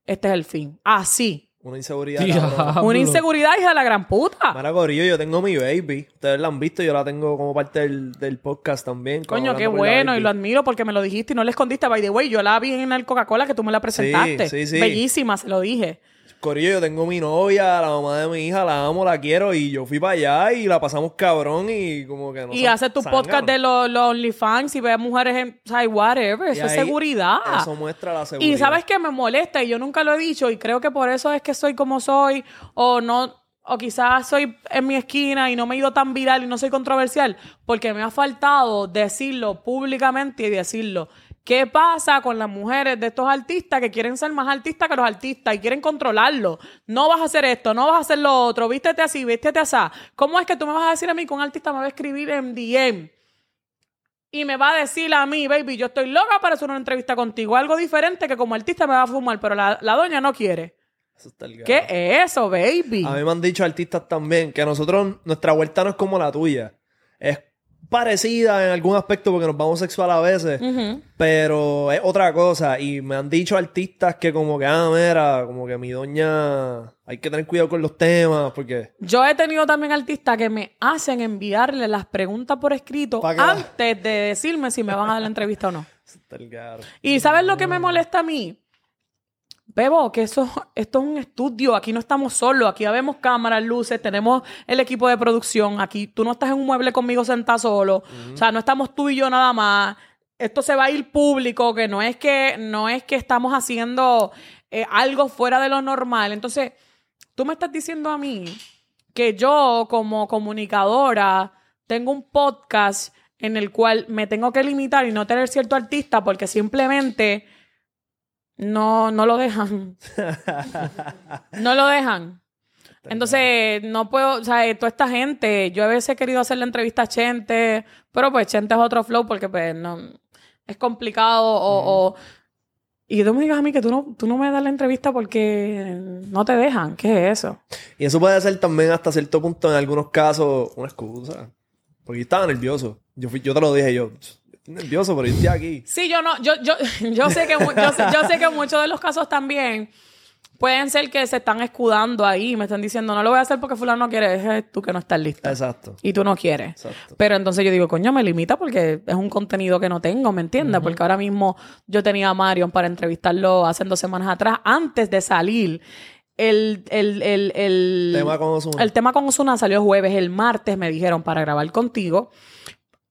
este 0.04 0.28
es 0.28 0.34
el 0.34 0.44
fin. 0.44 0.78
Así. 0.84 1.51
Una 1.64 1.76
inseguridad. 1.76 2.26
Cabrón. 2.26 2.84
Una 2.84 2.98
inseguridad, 2.98 3.50
hija 3.58 3.68
de 3.68 3.74
la 3.74 3.84
gran 3.84 4.08
puta. 4.08 4.52
Mara 4.52 4.72
Corillo, 4.72 5.04
yo 5.04 5.16
tengo 5.16 5.40
mi 5.40 5.56
baby. 5.56 6.08
Ustedes 6.12 6.40
la 6.40 6.48
han 6.48 6.58
visto, 6.58 6.82
yo 6.82 6.92
la 6.92 7.04
tengo 7.04 7.36
como 7.36 7.54
parte 7.54 7.80
del, 7.80 8.12
del 8.12 8.38
podcast 8.38 8.84
también. 8.84 9.24
Coño, 9.24 9.54
qué 9.54 9.68
bueno, 9.68 10.16
y 10.16 10.20
lo 10.20 10.28
admiro 10.28 10.64
porque 10.64 10.84
me 10.84 10.92
lo 10.92 11.00
dijiste 11.02 11.34
y 11.34 11.36
no 11.36 11.44
le 11.44 11.50
escondiste. 11.50 11.86
By 11.86 12.02
the 12.02 12.10
way, 12.10 12.28
yo 12.28 12.42
la 12.42 12.58
vi 12.58 12.72
en 12.72 12.92
el 12.92 13.04
Coca-Cola 13.04 13.46
que 13.46 13.54
tú 13.54 13.62
me 13.62 13.70
la 13.70 13.80
presentaste. 13.80 14.48
sí, 14.48 14.66
sí. 14.66 14.80
Bellísima, 14.80 15.36
se 15.36 15.48
lo 15.48 15.60
dije. 15.60 16.00
Corillo, 16.42 16.72
yo 16.72 16.80
tengo 16.80 17.06
mi 17.06 17.20
novia, 17.20 17.80
la 17.80 17.88
mamá 17.88 18.18
de 18.18 18.28
mi 18.28 18.40
hija, 18.48 18.64
la 18.64 18.84
amo, 18.84 19.04
la 19.04 19.18
quiero. 19.20 19.54
Y 19.54 19.70
yo 19.70 19.86
fui 19.86 20.00
para 20.00 20.14
allá 20.14 20.52
y 20.52 20.66
la 20.66 20.80
pasamos 20.80 21.12
cabrón 21.14 21.68
y 21.70 22.04
como 22.04 22.32
que 22.32 22.44
no 22.44 22.52
y 22.52 22.64
son 22.64 22.68
hace 22.68 22.90
tu 22.90 23.00
podcast 23.02 23.46
de 23.46 23.58
los, 23.58 23.88
los 23.88 24.10
OnlyFans 24.10 24.74
y 24.74 24.80
ve 24.80 24.92
a 24.92 24.98
mujeres 24.98 25.36
en. 25.36 25.60
O 25.64 25.68
sea, 25.68 25.88
whatever. 25.88 26.48
Eso 26.48 26.66
es 26.66 26.72
ahí, 26.72 26.78
seguridad. 26.80 27.38
Eso 27.60 27.76
muestra 27.76 28.12
la 28.12 28.26
seguridad. 28.26 28.54
Y 28.54 28.58
sabes 28.58 28.84
que 28.84 28.98
me 28.98 29.10
molesta 29.10 29.62
y 29.62 29.68
yo 29.68 29.78
nunca 29.78 30.02
lo 30.02 30.14
he 30.14 30.18
dicho 30.18 30.50
y 30.50 30.58
creo 30.58 30.80
que 30.80 30.90
por 30.90 31.08
eso 31.08 31.32
es 31.32 31.40
que 31.42 31.54
soy 31.54 31.74
como 31.74 32.00
soy 32.00 32.44
o 32.74 33.00
no 33.00 33.36
o 33.64 33.78
quizás 33.78 34.28
soy 34.28 34.58
en 34.70 34.86
mi 34.86 34.96
esquina 34.96 35.50
y 35.50 35.56
no 35.56 35.66
me 35.66 35.76
he 35.76 35.78
ido 35.78 35.92
tan 35.92 36.12
viral 36.12 36.42
y 36.42 36.46
no 36.48 36.58
soy 36.58 36.70
controversial 36.70 37.36
porque 37.64 37.94
me 37.94 38.02
ha 38.02 38.10
faltado 38.10 38.88
decirlo 38.88 39.62
públicamente 39.62 40.42
y 40.44 40.50
decirlo. 40.50 41.08
¿Qué 41.44 41.66
pasa 41.66 42.20
con 42.20 42.38
las 42.38 42.48
mujeres 42.48 43.00
de 43.00 43.08
estos 43.08 43.28
artistas 43.28 43.80
que 43.80 43.90
quieren 43.90 44.16
ser 44.16 44.32
más 44.32 44.46
artistas 44.48 44.88
que 44.88 44.96
los 44.96 45.04
artistas 45.04 45.54
y 45.54 45.58
quieren 45.58 45.80
controlarlo? 45.80 46.58
No 46.86 47.08
vas 47.08 47.20
a 47.20 47.24
hacer 47.24 47.44
esto, 47.44 47.74
no 47.74 47.86
vas 47.86 47.96
a 47.96 48.00
hacer 48.00 48.18
lo 48.18 48.32
otro, 48.46 48.68
vístete 48.68 49.02
así, 49.02 49.24
vístete 49.24 49.58
así. 49.58 49.76
¿Cómo 50.14 50.38
es 50.38 50.46
que 50.46 50.56
tú 50.56 50.66
me 50.66 50.72
vas 50.72 50.88
a 50.88 50.90
decir 50.90 51.10
a 51.10 51.14
mí 51.14 51.26
que 51.26 51.34
un 51.34 51.40
artista 51.40 51.72
me 51.72 51.78
va 51.80 51.84
a 51.84 51.88
escribir 51.88 52.30
en 52.30 52.54
DM? 52.54 53.10
y 54.34 54.46
me 54.46 54.56
va 54.56 54.70
a 54.70 54.76
decir 54.78 55.12
a 55.12 55.26
mí, 55.26 55.46
baby, 55.46 55.76
yo 55.76 55.86
estoy 55.86 56.06
loca 56.06 56.38
para 56.40 56.54
hacer 56.54 56.68
una 56.68 56.78
entrevista 56.78 57.14
contigo. 57.14 57.54
Algo 57.54 57.76
diferente 57.76 58.26
que 58.26 58.36
como 58.36 58.54
artista 58.54 58.86
me 58.86 58.94
va 58.94 59.02
a 59.02 59.06
fumar, 59.06 59.38
pero 59.38 59.54
la, 59.54 59.78
la 59.82 59.94
doña 59.94 60.22
no 60.22 60.32
quiere. 60.32 60.74
Eso 61.14 61.28
está 61.28 61.44
el 61.44 61.62
¿Qué 61.62 61.84
es 61.88 62.32
eso, 62.32 62.48
baby? 62.48 63.04
A 63.06 63.10
mí 63.10 63.22
me 63.22 63.30
han 63.30 63.42
dicho 63.42 63.62
artistas 63.62 64.08
también 64.08 64.50
que 64.50 64.64
nosotros, 64.64 65.18
nuestra 65.24 65.52
vuelta 65.52 65.84
no 65.84 65.90
es 65.90 65.96
como 65.96 66.18
la 66.18 66.32
tuya. 66.32 66.74
Es 67.18 67.40
parecida 67.88 68.64
en 68.66 68.72
algún 68.72 68.96
aspecto 68.96 69.30
porque 69.30 69.46
nos 69.46 69.56
vamos 69.56 69.78
sexual 69.78 70.10
a 70.10 70.20
veces, 70.20 70.60
pero 71.16 71.92
es 71.92 72.00
otra 72.02 72.32
cosa. 72.32 72.80
Y 72.80 73.00
me 73.00 73.16
han 73.16 73.28
dicho 73.28 73.56
artistas 73.56 74.16
que 74.16 74.32
como 74.32 74.58
que, 74.58 74.66
ah, 74.66 74.88
mira, 74.92 75.44
como 75.46 75.66
que 75.66 75.76
mi 75.78 75.90
doña, 75.90 76.82
hay 77.04 77.18
que 77.18 77.30
tener 77.30 77.46
cuidado 77.46 77.68
con 77.68 77.82
los 77.82 77.96
temas 77.96 78.52
porque... 78.52 78.92
Yo 78.98 79.24
he 79.24 79.34
tenido 79.34 79.66
también 79.66 79.92
artistas 79.92 80.36
que 80.36 80.48
me 80.48 80.76
hacen 80.80 81.20
enviarle 81.20 81.88
las 81.88 82.06
preguntas 82.06 82.58
por 82.58 82.72
escrito 82.72 83.20
antes 83.24 84.02
de 84.02 84.10
decirme 84.10 84.70
si 84.70 84.82
me 84.82 84.94
van 84.94 85.10
a 85.10 85.12
dar 85.14 85.22
la 85.22 85.28
entrevista 85.28 85.68
o 85.68 85.72
no. 85.72 85.86
¿Y 87.02 87.20
sabes 87.20 87.44
lo 87.44 87.56
que 87.56 87.66
me 87.66 87.78
molesta 87.78 88.20
a 88.20 88.22
mí? 88.22 88.61
Bebo, 89.74 90.12
que 90.12 90.22
eso, 90.22 90.50
esto 90.74 90.98
es 90.98 91.04
un 91.04 91.16
estudio, 91.16 91.74
aquí 91.74 91.92
no 91.92 92.00
estamos 92.00 92.34
solos, 92.34 92.68
aquí 92.68 92.84
vemos 92.84 93.16
cámaras, 93.16 93.62
luces, 93.62 94.00
tenemos 94.02 94.42
el 94.66 94.80
equipo 94.80 95.08
de 95.08 95.16
producción, 95.16 95.80
aquí 95.80 96.06
tú 96.06 96.24
no 96.24 96.32
estás 96.32 96.50
en 96.50 96.56
un 96.56 96.66
mueble 96.66 96.92
conmigo 96.92 97.24
sentado 97.24 97.58
solo, 97.58 98.02
o 98.32 98.36
sea, 98.36 98.52
no 98.52 98.58
estamos 98.58 98.94
tú 98.94 99.08
y 99.08 99.16
yo 99.16 99.30
nada 99.30 99.52
más, 99.54 99.96
esto 100.38 100.60
se 100.60 100.74
va 100.74 100.84
a 100.84 100.90
ir 100.90 101.10
público, 101.10 101.74
que 101.74 101.88
no 101.88 102.02
es 102.02 102.16
que, 102.16 102.56
no 102.58 102.90
es 102.90 103.02
que 103.04 103.16
estamos 103.16 103.54
haciendo 103.54 104.32
eh, 104.70 104.84
algo 104.90 105.28
fuera 105.28 105.58
de 105.58 105.70
lo 105.70 105.80
normal, 105.80 106.32
entonces, 106.32 106.72
tú 107.34 107.46
me 107.46 107.54
estás 107.54 107.72
diciendo 107.72 108.10
a 108.10 108.18
mí 108.18 108.44
que 109.14 109.34
yo 109.34 109.86
como 109.88 110.28
comunicadora 110.28 111.54
tengo 111.86 112.12
un 112.12 112.22
podcast 112.22 113.14
en 113.38 113.56
el 113.56 113.70
cual 113.70 114.06
me 114.08 114.26
tengo 114.26 114.52
que 114.52 114.62
limitar 114.62 115.06
y 115.06 115.12
no 115.12 115.26
tener 115.26 115.48
cierto 115.48 115.76
artista 115.76 116.22
porque 116.22 116.46
simplemente 116.46 117.46
no, 118.56 119.10
no 119.10 119.26
lo 119.26 119.36
dejan. 119.36 119.96
no 121.58 121.74
lo 121.74 121.86
dejan. 121.86 122.40
Entonces, 123.04 123.82
no 123.82 124.08
puedo, 124.10 124.40
o 124.40 124.44
sea, 124.44 124.78
toda 124.78 124.88
esta 124.88 125.08
gente, 125.08 125.72
yo 125.72 125.82
a 125.84 125.88
veces 125.88 126.10
he 126.10 126.16
querido 126.16 126.40
hacer 126.40 126.58
la 126.58 126.64
entrevista 126.64 127.02
a 127.02 127.06
Chente, 127.08 127.84
pero 128.12 128.30
pues 128.30 128.46
Chente 128.46 128.74
es 128.74 128.80
otro 128.80 129.02
flow 129.02 129.26
porque 129.26 129.48
pues 129.48 129.74
no, 129.74 129.98
es 130.66 130.76
complicado 130.76 131.44
o, 131.44 132.06
o- 132.10 132.14
y 133.08 133.24
tú 133.24 133.34
me 133.34 133.42
digas 133.42 133.58
a 133.58 133.62
mí 133.62 133.72
que 133.72 133.82
tú 133.82 133.90
no, 133.90 134.14
tú 134.16 134.26
no 134.26 134.38
me 134.38 134.50
das 134.50 134.62
la 134.62 134.70
entrevista 134.70 135.12
porque 135.12 135.98
no 136.28 136.44
te 136.44 136.56
dejan. 136.56 136.94
¿Qué 136.96 137.26
es 137.30 137.40
eso? 137.40 137.58
Y 137.98 138.06
eso 138.06 138.18
puede 138.20 138.40
ser 138.40 138.58
también 138.58 138.90
hasta 138.92 139.12
cierto 139.12 139.42
punto 139.42 139.68
en 139.68 139.76
algunos 139.76 140.10
casos 140.10 140.70
una 140.76 140.86
excusa. 140.86 141.50
Porque 142.04 142.20
yo 142.20 142.22
estaba 142.22 142.46
nervioso. 142.46 143.00
Yo, 143.14 143.28
fui- 143.28 143.40
yo 143.40 143.52
te 143.52 143.60
lo 143.60 143.74
dije 143.74 143.92
yo. 143.92 144.12
Estoy 144.62 144.74
nervioso, 144.74 145.16
pero 145.16 145.26
yo 145.26 145.34
estoy 145.34 145.48
aquí. 145.48 145.82
Sí, 145.86 146.08
yo 146.08 146.22
no, 146.22 146.40
yo, 146.40 146.52
yo, 146.62 146.74
yo 147.10 147.30
sé 147.30 147.48
que 147.48 147.54
yo 147.58 147.92
sé, 147.92 148.04
yo 148.12 148.28
sé 148.28 148.38
que 148.38 148.48
muchos 148.48 148.80
de 148.80 148.86
los 148.86 149.00
casos 149.00 149.28
también 149.28 149.90
pueden 150.56 150.88
ser 150.88 151.10
que 151.10 151.26
se 151.26 151.38
están 151.38 151.60
escudando 151.62 152.24
ahí, 152.24 152.54
me 152.56 152.66
están 152.66 152.80
diciendo, 152.80 153.12
no 153.16 153.24
lo 153.24 153.30
voy 153.30 153.40
a 153.40 153.42
hacer 153.42 153.58
porque 153.58 153.74
fulano 153.74 154.06
no 154.06 154.08
quiere, 154.08 154.58
es 154.58 154.70
tú 154.70 154.80
que 154.80 154.92
no 154.92 155.00
estás 155.00 155.18
lista. 155.18 155.50
Exacto. 155.50 155.96
Y 156.00 156.12
tú 156.12 156.22
no 156.22 156.36
quieres. 156.36 156.76
Exacto. 156.76 157.16
Pero 157.18 157.34
entonces 157.34 157.64
yo 157.64 157.72
digo, 157.72 157.88
coño, 157.88 158.12
me 158.12 158.22
limita 158.22 158.56
porque 158.56 159.02
es 159.04 159.14
un 159.16 159.28
contenido 159.28 159.80
que 159.80 159.88
no 159.88 160.00
tengo, 160.00 160.30
¿me 160.30 160.42
entiendes? 160.42 160.80
Porque 160.80 161.02
ahora 161.02 161.16
mismo 161.16 161.56
yo 161.88 162.04
tenía 162.04 162.28
a 162.28 162.34
Marion 162.34 162.70
para 162.70 162.86
entrevistarlo 162.86 163.66
hace 163.66 163.82
dos 163.82 163.98
semanas 163.98 164.28
atrás, 164.28 164.60
antes 164.62 165.10
de 165.10 165.20
salir. 165.20 165.80
El, 166.36 166.84
el, 166.90 167.22
el, 167.22 167.52
el 167.56 168.12
Tema 168.14 168.38
con 168.38 168.48
Ozuna. 168.50 168.82
El 168.82 168.92
tema 168.92 169.12
con 169.12 169.26
Ozuna 169.26 169.58
salió 169.58 169.82
jueves. 169.82 170.14
El 170.14 170.30
martes 170.30 170.78
me 170.78 170.90
dijeron 170.92 171.24
para 171.24 171.40
grabar 171.40 171.70
contigo, 171.72 172.30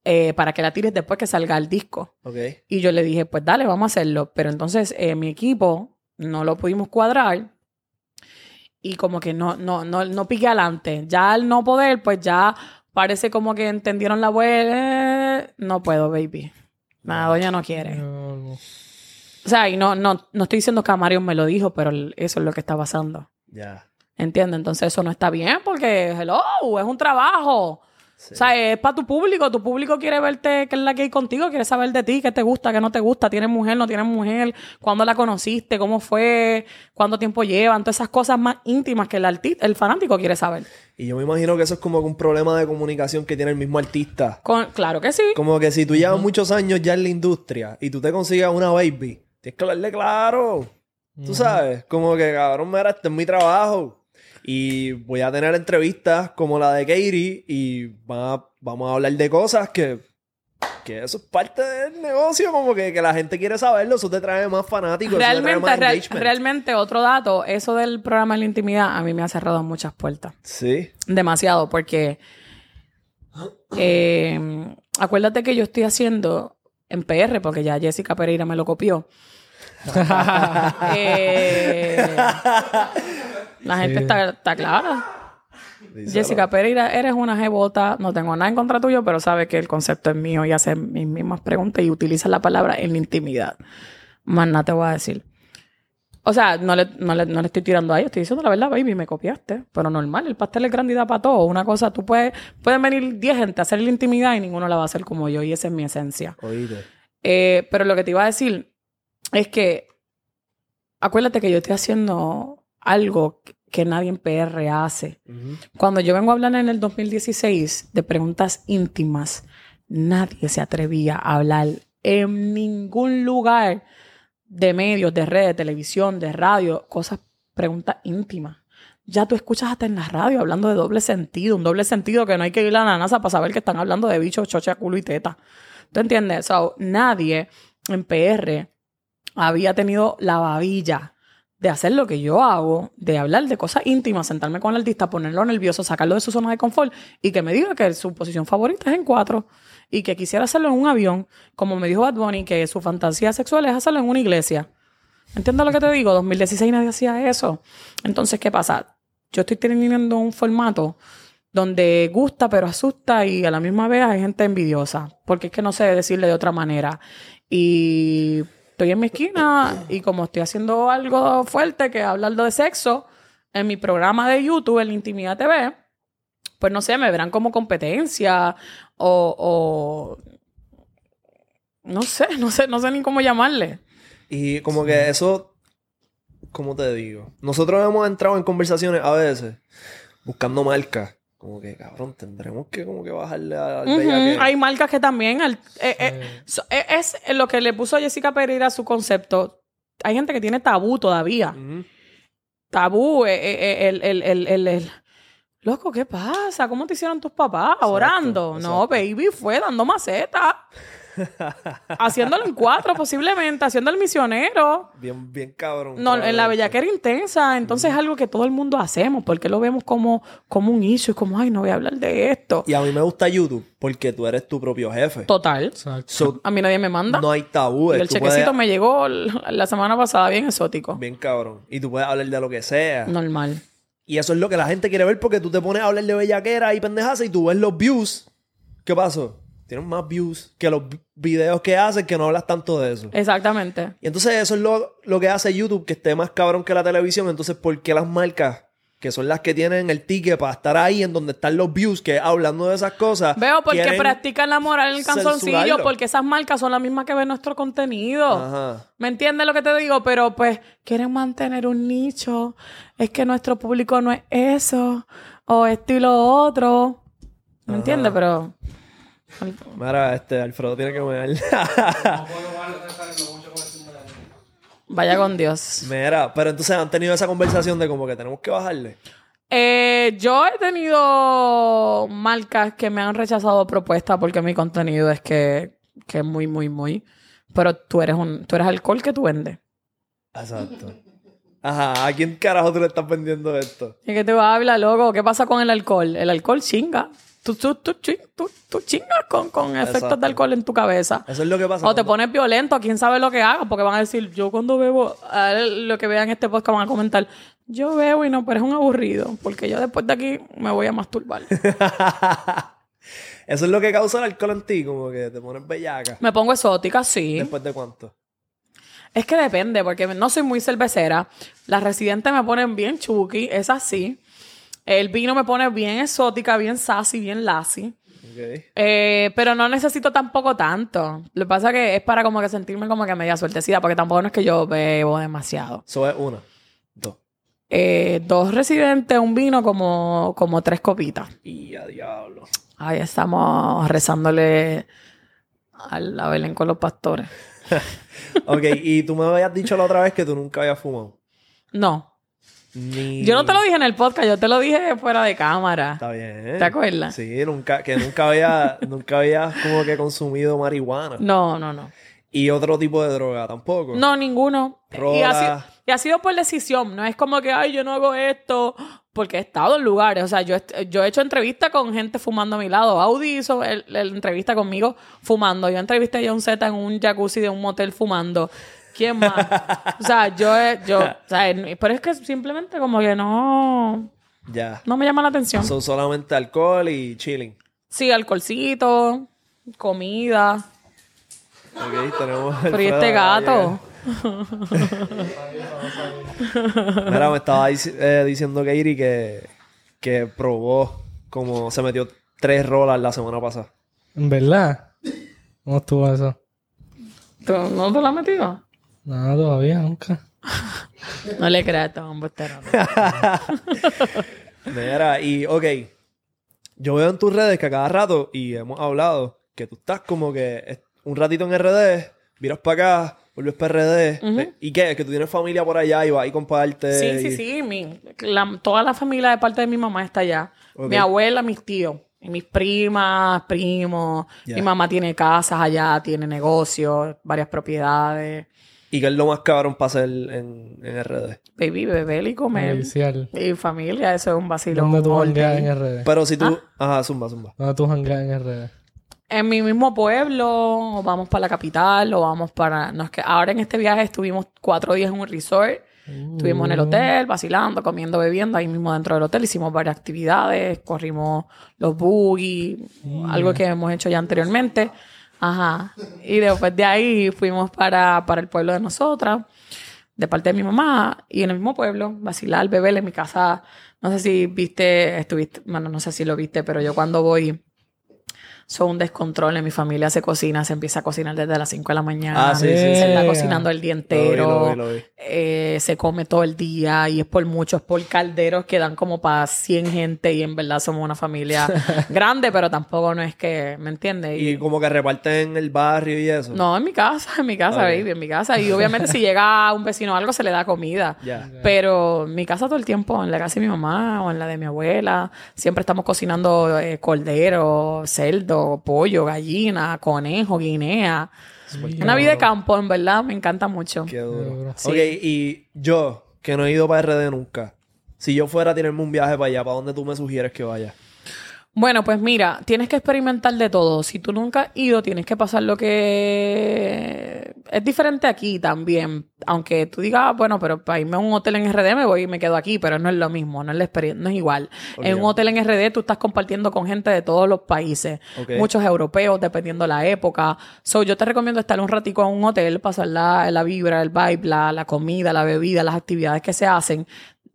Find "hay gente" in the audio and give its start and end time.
164.03-164.45, 200.03-200.33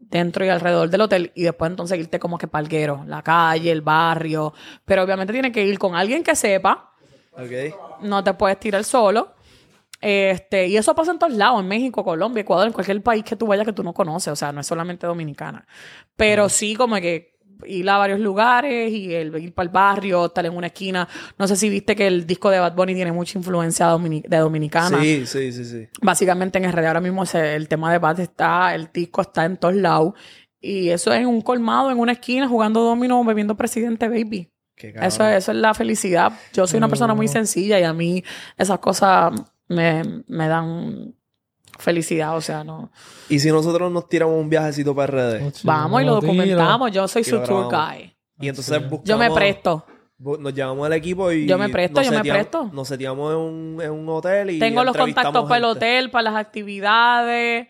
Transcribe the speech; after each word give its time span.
dentro 0.09 0.45
y 0.45 0.49
alrededor 0.49 0.89
del 0.89 1.01
hotel 1.01 1.33
y 1.35 1.43
después 1.43 1.71
entonces 1.71 1.99
irte 1.99 2.19
como 2.19 2.39
que 2.39 2.47
palguero, 2.49 3.05
la 3.07 3.23
calle, 3.23 3.71
el 3.73 3.83
barrio, 3.83 4.53
pero 4.85 5.03
obviamente 5.03 5.33
tienes 5.33 5.53
que 5.53 5.65
ir 5.65 5.79
con 5.79 5.95
alguien 5.95 6.23
que 6.23 6.35
sepa, 6.37 6.93
Ok. 7.33 8.01
no 8.03 8.23
te 8.25 8.35
puedes 8.35 8.59
tirar 8.59 8.85
solo. 8.85 9.35
Este, 10.01 10.69
y 10.69 10.77
eso 10.77 10.95
pasa 10.95 11.11
en 11.11 11.19
todos 11.19 11.33
lados, 11.33 11.61
en 11.61 11.69
México, 11.69 12.05
Colombia, 12.05 12.43
Ecuador, 12.43 12.67
en 12.67 12.73
cualquier 12.73 13.03
país 13.03 13.25
que 13.25 13.35
tú 13.35 13.47
vayas 13.47 13.65
que 13.65 13.73
tú 13.73 13.83
no 13.83 13.95
conoces, 13.95 14.33
o 14.33 14.37
sea, 14.37 14.53
no 14.53 14.61
es 14.61 14.67
solamente 14.67 15.07
dominicana. 15.07 15.67
Pero 16.17 16.49
sí 16.49 16.75
como 16.77 16.97
que 16.97 17.36
ir 17.65 17.89
a 17.89 17.99
varios 17.99 18.21
lugares 18.21 18.93
y 18.93 19.15
el 19.15 19.37
ir 19.39 19.53
para 19.53 19.67
el 19.67 19.73
barrio, 19.73 20.27
estar 20.27 20.45
en 20.45 20.55
una 20.55 20.69
esquina. 20.69 21.09
No 21.39 21.49
sé 21.49 21.57
si 21.57 21.69
viste 21.69 21.97
que 21.97 22.07
el 22.07 22.27
disco 22.27 22.51
de 22.51 22.59
Bad 22.59 22.75
Bunny 22.75 22.95
tiene 22.95 23.13
mucha 23.13 23.39
influencia 23.39 23.89
de 23.89 24.37
dominicana. 24.39 25.01
Sí, 25.01 25.27
sí, 25.27 25.53
sí, 25.53 25.65
sí. 25.65 25.89
Básicamente 26.01 26.59
en 26.59 26.71
RD 26.71 26.87
ahora 26.87 27.01
mismo 27.01 27.25
el 27.35 27.69
tema 27.69 27.93
de 27.93 27.99
Bad 27.99 28.21
está, 28.21 28.75
el 28.75 28.91
disco 28.93 29.23
está 29.23 29.45
en 29.45 29.57
todos 29.57 29.75
lados. 29.75 30.15
Y 30.61 30.89
eso 30.89 31.13
es 31.13 31.21
en 31.21 31.27
un 31.27 31.43
colmado, 31.43 31.91
en 31.91 31.99
una 31.99 32.13
esquina, 32.13 32.49
jugando 32.49 32.83
domino, 32.83 33.23
bebiendo 33.25 33.57
presidente, 33.57 34.09
baby. 34.09 34.51
Eso, 34.77 35.27
eso 35.27 35.53
es 35.53 35.59
la 35.59 35.73
felicidad. 35.75 36.33
Yo 36.53 36.67
soy 36.67 36.79
una 36.79 36.89
persona 36.89 37.15
muy 37.15 37.29
sencilla 37.29 37.81
y 37.81 37.85
a 37.85 37.93
mí 37.93 38.23
esas 38.59 38.79
cosas 38.79 39.33
me, 39.69 40.23
me 40.27 40.49
dan 40.49 41.15
felicidad. 41.79 42.37
O 42.37 42.41
sea, 42.41 42.65
no. 42.65 42.91
Y 43.29 43.39
si 43.39 43.51
nosotros 43.51 43.91
nos 43.91 44.09
tiramos 44.09 44.37
un 44.39 44.49
viajecito 44.49 44.95
para 44.95 45.37
RD. 45.39 45.53
Vamos 45.65 46.03
y 46.03 46.05
lo 46.05 46.15
documentamos. 46.17 46.93
Yo 46.93 47.07
soy 47.09 47.25
su 47.25 47.41
tour 47.41 47.67
guy. 47.67 48.15
Y 48.39 48.49
entonces 48.49 48.81
buscamos... 48.83 49.05
Yo 49.05 49.19
me 49.19 49.31
presto. 49.31 49.87
Nos 50.19 50.55
llevamos 50.55 50.87
al 50.87 50.95
equipo 50.95 51.31
y... 51.31 51.47
Yo 51.47 51.59
me 51.59 51.69
presto, 51.69 52.01
nos 52.01 52.11
yo 52.11 52.13
me 52.13 52.23
presto. 52.23 52.71
Nos 52.73 52.89
seteamos 52.89 53.33
en 53.33 53.39
un, 53.39 53.83
en 53.83 53.91
un 53.91 54.09
hotel 54.09 54.51
y 54.51 54.59
Tengo 54.59 54.83
los 54.83 54.97
contactos 54.97 55.45
para 55.45 55.59
el 55.59 55.65
hotel, 55.65 56.11
para 56.11 56.31
las 56.31 56.37
actividades. 56.37 57.69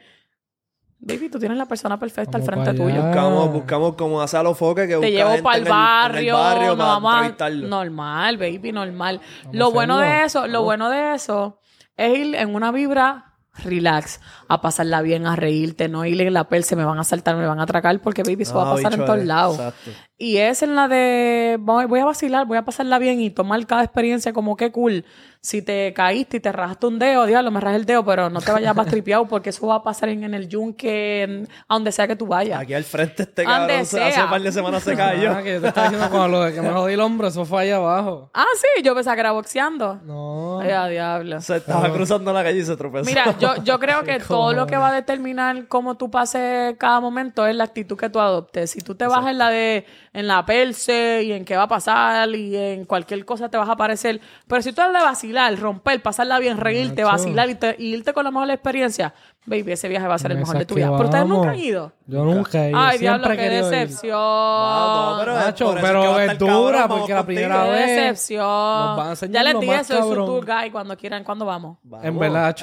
Baby, 0.98 1.28
tú 1.28 1.38
tienes 1.38 1.58
la 1.58 1.66
persona 1.66 1.98
perfecta 1.98 2.38
al 2.38 2.42
frente 2.44 2.72
tuyo. 2.72 3.02
Buscamos, 3.02 3.52
buscamos 3.52 3.94
como 3.94 4.20
hacer 4.20 4.40
a 4.40 4.42
los 4.42 4.56
foques 4.56 4.88
que 4.88 4.96
Te 4.96 5.10
llevo 5.10 5.30
gente 5.30 5.42
para 5.42 5.56
el 5.56 5.62
en 5.62 5.66
en 5.66 5.72
barrio, 5.72 6.34
barrio 6.36 6.76
vamos 6.76 7.14
a- 7.38 7.50
normal, 7.50 8.38
baby, 8.38 8.72
normal. 8.72 9.20
Vamos 9.44 9.56
Lo 9.56 9.70
bueno 9.70 9.98
de 9.98 10.24
eso, 10.24 10.46
lo 10.46 10.62
bueno 10.62 10.88
de 10.88 11.14
eso 11.14 11.60
es 11.96 12.18
ir 12.18 12.34
en 12.34 12.54
una 12.54 12.72
vibra 12.72 13.35
relax, 13.64 14.20
a 14.48 14.60
pasarla 14.60 15.02
bien, 15.02 15.26
a 15.26 15.36
reírte, 15.36 15.88
no 15.88 16.04
ir 16.04 16.20
en 16.20 16.34
la 16.34 16.48
pel, 16.48 16.64
se 16.64 16.76
me 16.76 16.84
van 16.84 16.98
a 16.98 17.04
saltar, 17.04 17.36
me 17.36 17.46
van 17.46 17.60
a 17.60 17.64
atracar, 17.64 18.00
porque 18.00 18.22
baby, 18.22 18.42
eso 18.42 18.54
va 18.54 18.64
a 18.64 18.72
Ah, 18.72 18.74
pasar 18.74 18.94
en 18.94 19.04
todos 19.04 19.18
eh, 19.20 19.24
lados. 19.24 19.56
Exacto. 19.56 19.90
Y 20.18 20.38
es 20.38 20.62
en 20.62 20.74
la 20.74 20.88
de 20.88 21.56
voy, 21.60 21.84
voy 21.86 22.00
a 22.00 22.04
vacilar, 22.06 22.46
voy 22.46 22.56
a 22.56 22.64
pasarla 22.64 22.98
bien 22.98 23.20
y 23.20 23.30
tomar 23.30 23.66
cada 23.66 23.84
experiencia 23.84 24.32
como 24.32 24.56
que 24.56 24.72
cool. 24.72 25.04
Si 25.46 25.62
te 25.62 25.92
caíste 25.94 26.38
y 26.38 26.40
te 26.40 26.50
rajaste 26.50 26.86
un 26.88 26.98
dedo, 26.98 27.24
diablo, 27.24 27.52
me 27.52 27.60
rajé 27.60 27.76
el 27.76 27.86
dedo, 27.86 28.04
pero 28.04 28.28
no 28.28 28.40
te 28.40 28.50
vayas 28.50 28.74
más 28.74 28.86
tripeado 28.90 29.28
porque 29.28 29.50
eso 29.50 29.64
va 29.68 29.76
a 29.76 29.82
pasar 29.84 30.08
en, 30.08 30.24
en 30.24 30.34
el 30.34 30.48
yunque, 30.48 31.22
en- 31.22 31.48
a 31.68 31.74
donde 31.74 31.92
sea 31.92 32.08
que 32.08 32.16
tú 32.16 32.26
vayas. 32.26 32.60
Aquí 32.60 32.74
al 32.74 32.82
frente 32.82 33.22
este 33.22 33.44
Donde 33.44 33.58
cabrón 33.58 33.80
hace 33.82 34.10
sea. 34.12 34.24
un 34.24 34.30
par 34.30 34.40
de 34.40 34.50
semanas 34.50 34.82
se 34.82 34.96
cayó. 34.96 35.30
Ah, 35.30 35.42
que 35.44 35.54
yo 35.54 35.60
te 35.60 35.68
estaba 35.68 35.88
diciendo 35.88 36.10
con 36.10 36.32
lo 36.32 36.40
de 36.40 36.52
que 36.52 36.60
me 36.60 36.70
jodí 36.70 36.94
el 36.94 37.00
hombro, 37.00 37.28
eso 37.28 37.44
fue 37.44 37.62
allá 37.62 37.76
abajo. 37.76 38.28
Ah, 38.34 38.44
sí, 38.60 38.82
yo 38.82 38.92
pensaba 38.96 39.14
que 39.14 39.20
era 39.20 39.30
boxeando. 39.30 40.00
No. 40.04 40.58
Ay, 40.58 40.70
a 40.72 40.86
diablo. 40.88 41.40
Se 41.40 41.58
estaba 41.58 41.92
cruzando 41.92 42.32
la 42.32 42.42
calle 42.42 42.58
y 42.58 42.64
se 42.64 42.76
tropezó. 42.76 43.04
Mira, 43.04 43.36
yo, 43.38 43.54
yo 43.62 43.78
creo 43.78 44.02
que 44.02 44.18
todo 44.18 44.52
lo 44.52 44.66
que 44.66 44.76
va 44.76 44.88
a 44.88 44.92
determinar 44.94 45.68
cómo 45.68 45.96
tú 45.96 46.10
pases 46.10 46.74
cada 46.76 46.98
momento 47.00 47.46
es 47.46 47.54
la 47.54 47.62
actitud 47.62 47.96
que 47.96 48.10
tú 48.10 48.18
adoptes. 48.18 48.72
Si 48.72 48.80
tú 48.80 48.96
te 48.96 49.06
vas 49.06 49.24
en 49.28 49.38
la 49.38 49.50
de 49.50 49.86
en 50.12 50.26
la 50.26 50.44
perse 50.46 51.22
y 51.24 51.32
en 51.32 51.44
qué 51.44 51.56
va 51.56 51.64
a 51.64 51.68
pasar 51.68 52.28
y 52.30 52.56
en 52.56 52.84
cualquier 52.86 53.24
cosa 53.26 53.48
te 53.50 53.58
vas 53.58 53.68
a 53.68 53.72
aparecer. 53.72 54.20
Pero 54.48 54.62
si 54.62 54.72
tú 54.72 54.80
eres 54.80 54.94
de 54.94 55.00
vacilar, 55.36 55.60
romper, 55.60 56.02
pasarla 56.02 56.38
bien, 56.38 56.56
reírte, 56.58 57.04
vacilar 57.04 57.48
y, 57.50 57.54
te- 57.54 57.76
y 57.78 57.94
irte 57.94 58.12
con 58.12 58.24
la 58.24 58.30
mejor 58.30 58.50
experiencia, 58.50 59.14
baby, 59.44 59.72
ese 59.72 59.88
viaje 59.88 60.06
va 60.06 60.14
a 60.14 60.18
ser 60.18 60.32
el 60.32 60.38
mejor 60.38 60.58
de 60.58 60.64
tu 60.66 60.74
vida. 60.74 60.90
Pero 60.92 61.04
ustedes 61.04 61.26
nunca 61.26 61.50
han 61.50 61.58
ido. 61.58 61.92
Yo 62.06 62.24
nunca 62.24 62.64
he 62.66 62.70
ido. 62.70 62.78
Ay, 62.78 62.98
diablo, 62.98 63.28
qué 63.28 63.48
decepción. 63.50 64.18
No, 64.18 65.16
pero, 65.20 66.18
es 66.20 66.38
dura, 66.38 66.78
cabrón, 66.78 66.98
porque 66.98 67.14
la 67.14 67.26
primera 67.26 67.64
Qué 67.64 67.70
vez- 67.70 67.86
decepción. 67.96 68.40
nos 68.44 68.96
van 68.96 69.06
a 69.06 69.10
enseñar 69.10 69.44
Ya 69.44 69.52
les 69.52 69.60
dije, 69.60 69.84
soy 69.84 70.02
su 70.02 70.14
tour 70.14 70.44
guy 70.46 70.70
cuando 70.70 70.96
quieran, 70.96 71.24
cuando 71.24 71.44
vamos. 71.44 71.78
Vamos, 71.82 72.04
En 72.06 72.18
verdad, 72.18 72.54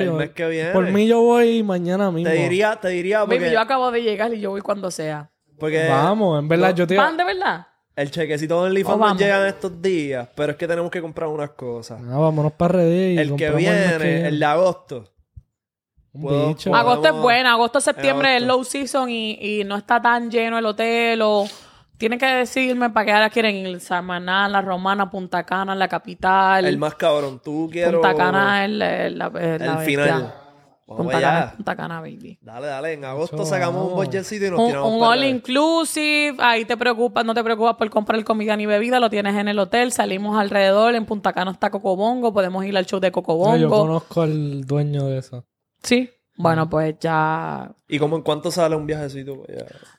viene. 0.50 0.72
Por 0.72 0.90
mí 0.91 1.08
yo 1.08 1.22
voy 1.22 1.64
mañana 1.64 2.12
mismo. 2.12 2.30
Te 2.30 2.36
diría, 2.38 2.76
te 2.76 2.90
diría 2.90 3.22
porque, 3.22 3.40
Baby, 3.40 3.52
yo 3.54 3.60
acabo 3.60 3.91
de 3.91 4.02
llegar 4.02 4.34
y 4.34 4.40
yo 4.40 4.52
voy 4.52 4.62
cuando 4.62 4.90
sea. 4.91 5.30
porque 5.60 5.88
Vamos, 5.88 6.40
en 6.40 6.48
verdad, 6.48 6.74
yo 6.76 6.88
te 6.88 6.98
¿Van 6.98 7.16
de 7.18 7.24
verdad? 7.24 7.68
El 7.95 8.11
chequecito 8.11 8.61
de 8.61 8.68
OnlyFans 8.70 8.98
nos 8.98 9.07
vamos. 9.07 9.22
llegan 9.22 9.45
estos 9.48 9.82
días, 9.82 10.28
pero 10.36 10.52
es 10.53 10.57
que 10.57 10.68
tenemos 10.68 10.90
que 10.91 11.02
comprar 11.02 11.30
unas 11.30 11.52
cosas. 11.52 12.02
Ah, 12.10 12.18
vámonos 12.18 12.52
para 12.53 12.74
Reddit. 12.80 13.20
el 13.20 13.36
que 13.36 13.49
viene, 13.52 14.28
el 14.28 14.40
de 14.40 14.45
agosto. 14.45 15.10
Puedo- 16.11 16.56
Agosto 16.76 17.07
es 17.07 17.14
buena, 17.15 17.53
agosto, 17.53 17.82
septiembre 17.82 18.38
es 18.38 18.44
low 18.44 18.64
season 18.64 19.10
y, 19.10 19.32
y 19.60 19.64
no 19.64 19.76
está 19.78 19.99
tan 19.99 20.30
lleno 20.30 20.60
el 20.60 20.65
hotel 20.68 21.22
o 21.24 21.45
tienen 21.98 22.20
que 22.20 22.26
decirme 22.28 22.91
para 22.91 23.06
qué 23.06 23.11
ahora 23.14 23.30
quieren 23.32 23.56
ir 23.56 23.80
Samaná, 23.80 24.48
La 24.48 24.61
Romana, 24.61 25.10
Punta 25.10 25.44
Cana, 25.44 25.74
la 25.74 25.88
capital. 25.88 26.65
El 26.65 26.78
más 26.78 26.94
cabrón. 26.95 27.41
Tú 27.44 27.68
quiero... 27.72 27.94
Punta 28.02 28.14
Cana 28.15 28.64
es 28.65 28.72
la, 28.72 29.06
El 29.28 29.30
bestia. 29.30 29.78
final. 29.80 30.34
Vamos 30.85 31.03
Punta 31.03 31.18
allá. 31.18 31.30
Cana, 31.31 31.53
Punta 31.55 31.76
Cana, 31.76 32.01
baby. 32.01 32.38
Dale, 32.41 32.68
dale. 32.68 32.93
En 32.93 33.05
agosto 33.05 33.35
Eso, 33.38 33.45
sacamos 33.45 33.88
un 33.88 33.93
budgetcito 33.95 34.45
y 34.45 34.49
nos 34.51 34.60
Un, 34.60 34.68
tiramos 34.68 34.91
un 34.93 35.01
all 35.03 35.19
allá. 35.19 35.27
inclusive, 35.30 36.35
ahí 36.39 36.65
te 36.65 36.76
preocupas, 36.77 37.23
no 37.26 37.34
te 37.34 37.43
preocupas 37.43 37.76
por 37.76 37.89
comprar 37.89 38.22
comida 38.23 38.55
ni 38.57 38.65
bebida, 38.65 38.99
lo 38.99 39.10
tienes 39.10 39.35
en 39.35 39.47
el 39.47 39.60
hotel, 39.60 39.91
salimos 39.91 40.38
alrededor, 40.38 40.95
en 40.95 41.05
Punta 41.05 41.31
Cana 41.34 41.51
está 41.51 41.69
Cocobongo, 41.69 42.34
podemos 42.34 42.65
ir 42.65 42.76
al 42.77 42.85
show 42.85 42.99
de 42.99 43.07
No, 43.07 43.11
yo 43.11 43.22
Cocobongo. 43.22 43.69
conozco 43.69 44.22
al 44.23 44.65
dueño 44.65 45.05
de 45.05 45.19
eso. 45.19 45.45
Sí, 45.81 46.10
bueno, 46.35 46.68
pues 46.69 46.95
ya 46.99 47.72
¿Y 47.88 47.99
cómo 47.99 48.15
en 48.18 48.23
cuánto 48.23 48.49
sale 48.51 48.76
un 48.76 48.85
viajecito? 48.88 49.43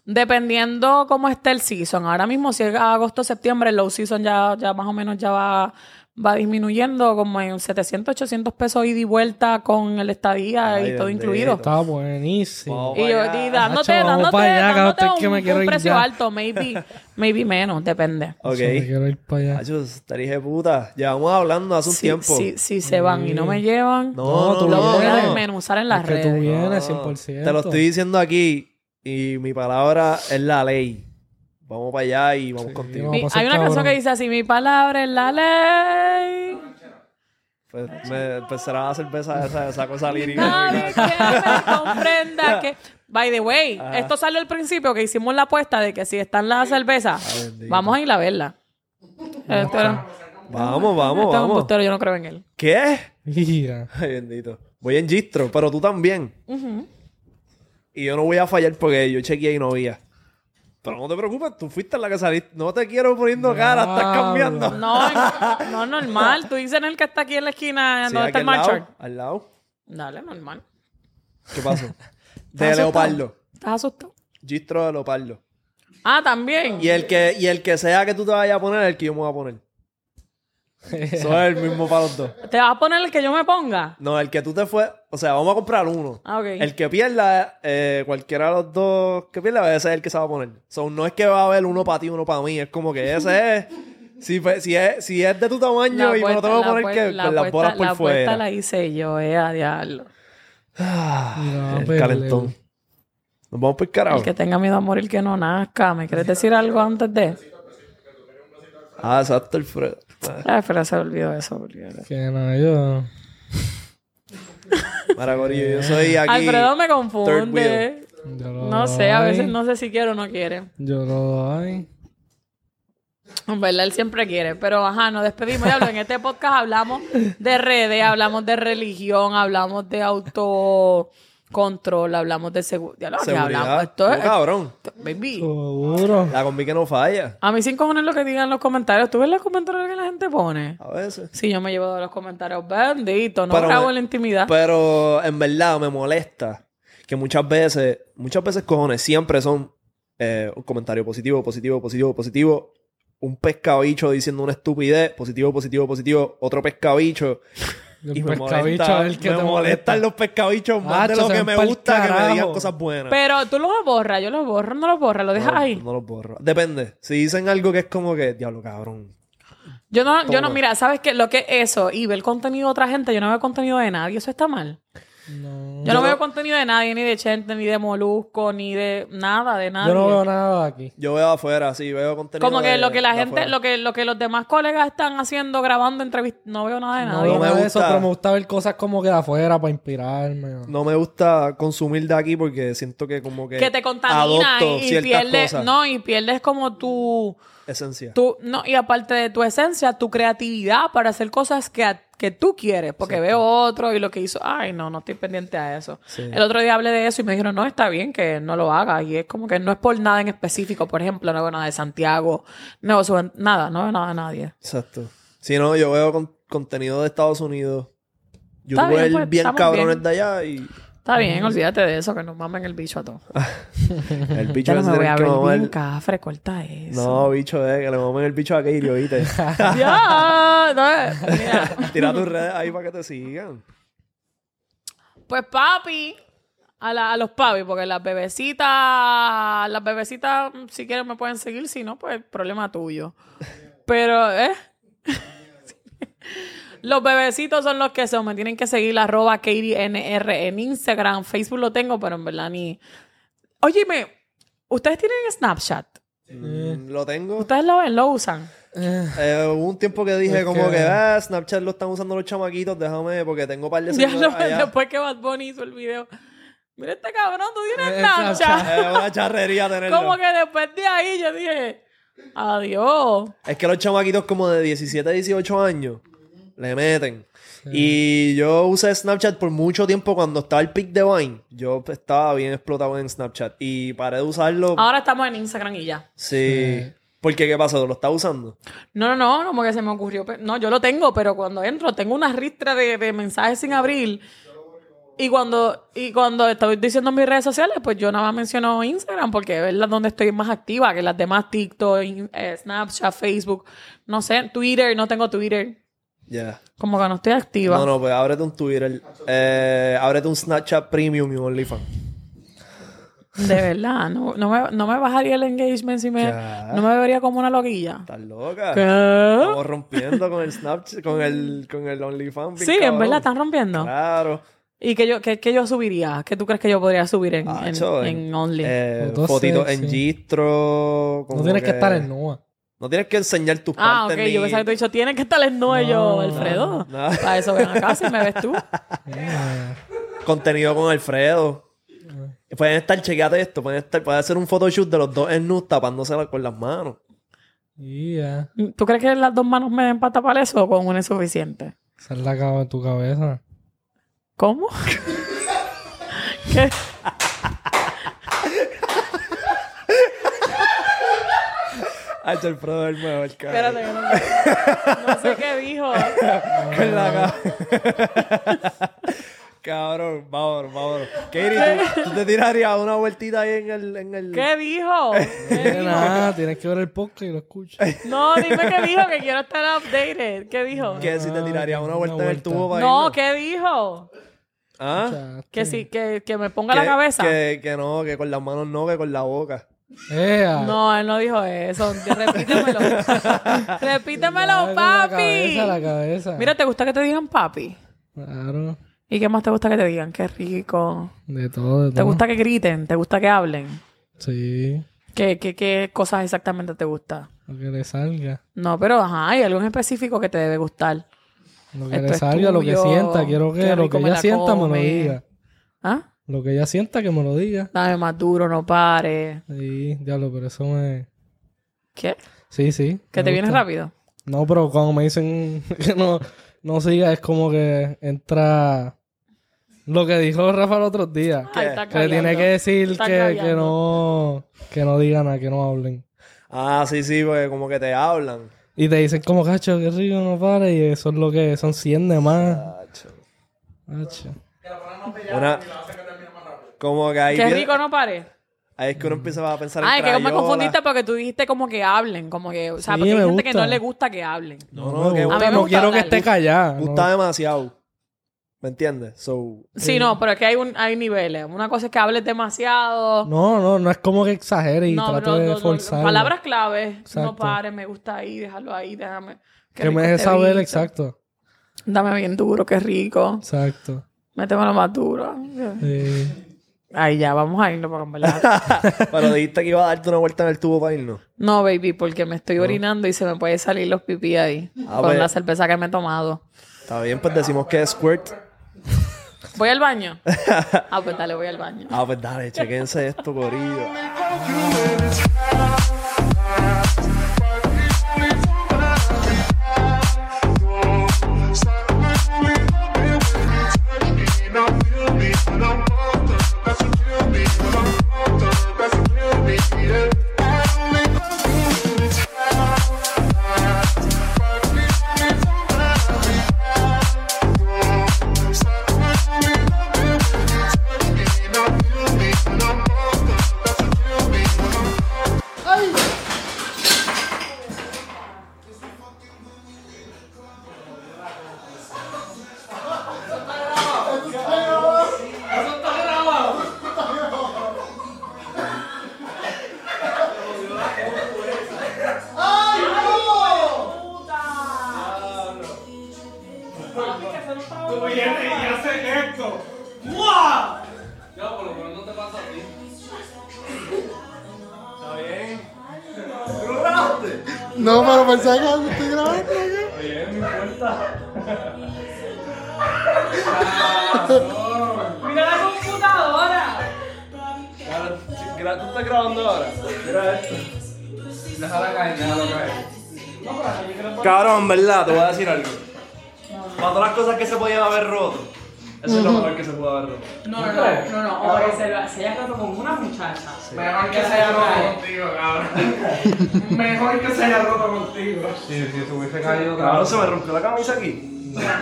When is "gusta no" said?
453.51-453.67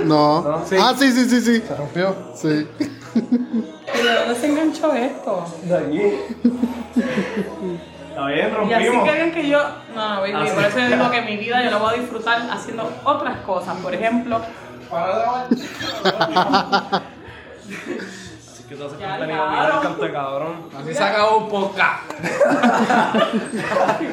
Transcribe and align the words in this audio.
No. 0.04 0.42
No, 0.42 0.66
sí. 0.66 0.76
Ah, 0.78 0.94
sí, 0.98 1.10
sí, 1.12 1.28
sí, 1.28 1.40
sí. 1.40 1.62
¿Se 1.66 1.74
rompió? 1.74 2.14
Sí. 2.34 2.68
¿Y 3.14 4.02
de 4.06 4.14
dónde 4.14 4.34
se 4.34 4.46
enganchó 4.46 4.92
esto? 4.94 5.44
De 5.64 5.76
aquí. 5.76 6.02
Está 8.10 8.26
bien, 8.26 8.38
Y 8.68 8.72
así 8.74 8.84
rompimos. 8.86 9.08
querían 9.08 9.32
que 9.32 9.48
yo. 9.48 9.58
No, 9.94 10.14
no, 10.16 10.20
baby, 10.20 10.32
Ah, 10.36 10.44
sí. 10.46 10.52
por 10.54 10.64
eso 10.64 10.78
yo 10.78 10.86
digo 10.88 11.10
que 11.10 11.22
mi 11.22 11.36
vida 11.38 11.64
yo 11.64 11.70
la 11.70 11.78
voy 11.78 11.94
a 11.94 11.98
disfrutar 11.98 12.42
haciendo 12.50 12.90
otras 13.04 13.38
cosas. 13.38 13.76
Por 13.78 13.94
ejemplo, 13.94 14.40
Para 14.90 15.18
de. 15.18 15.24
Así 15.24 15.68
que 18.72 18.78
tú 18.78 18.86
haces 18.86 18.98
Ya, 18.98 19.18
contenido, 19.18 19.44
el 19.44 19.80
canto 19.82 20.02
de 20.02 20.12
cabrón. 20.12 20.54
Así 20.78 20.94
se 20.94 21.04
acabó 21.04 21.36
un 21.38 21.48
podcast. 21.50 22.12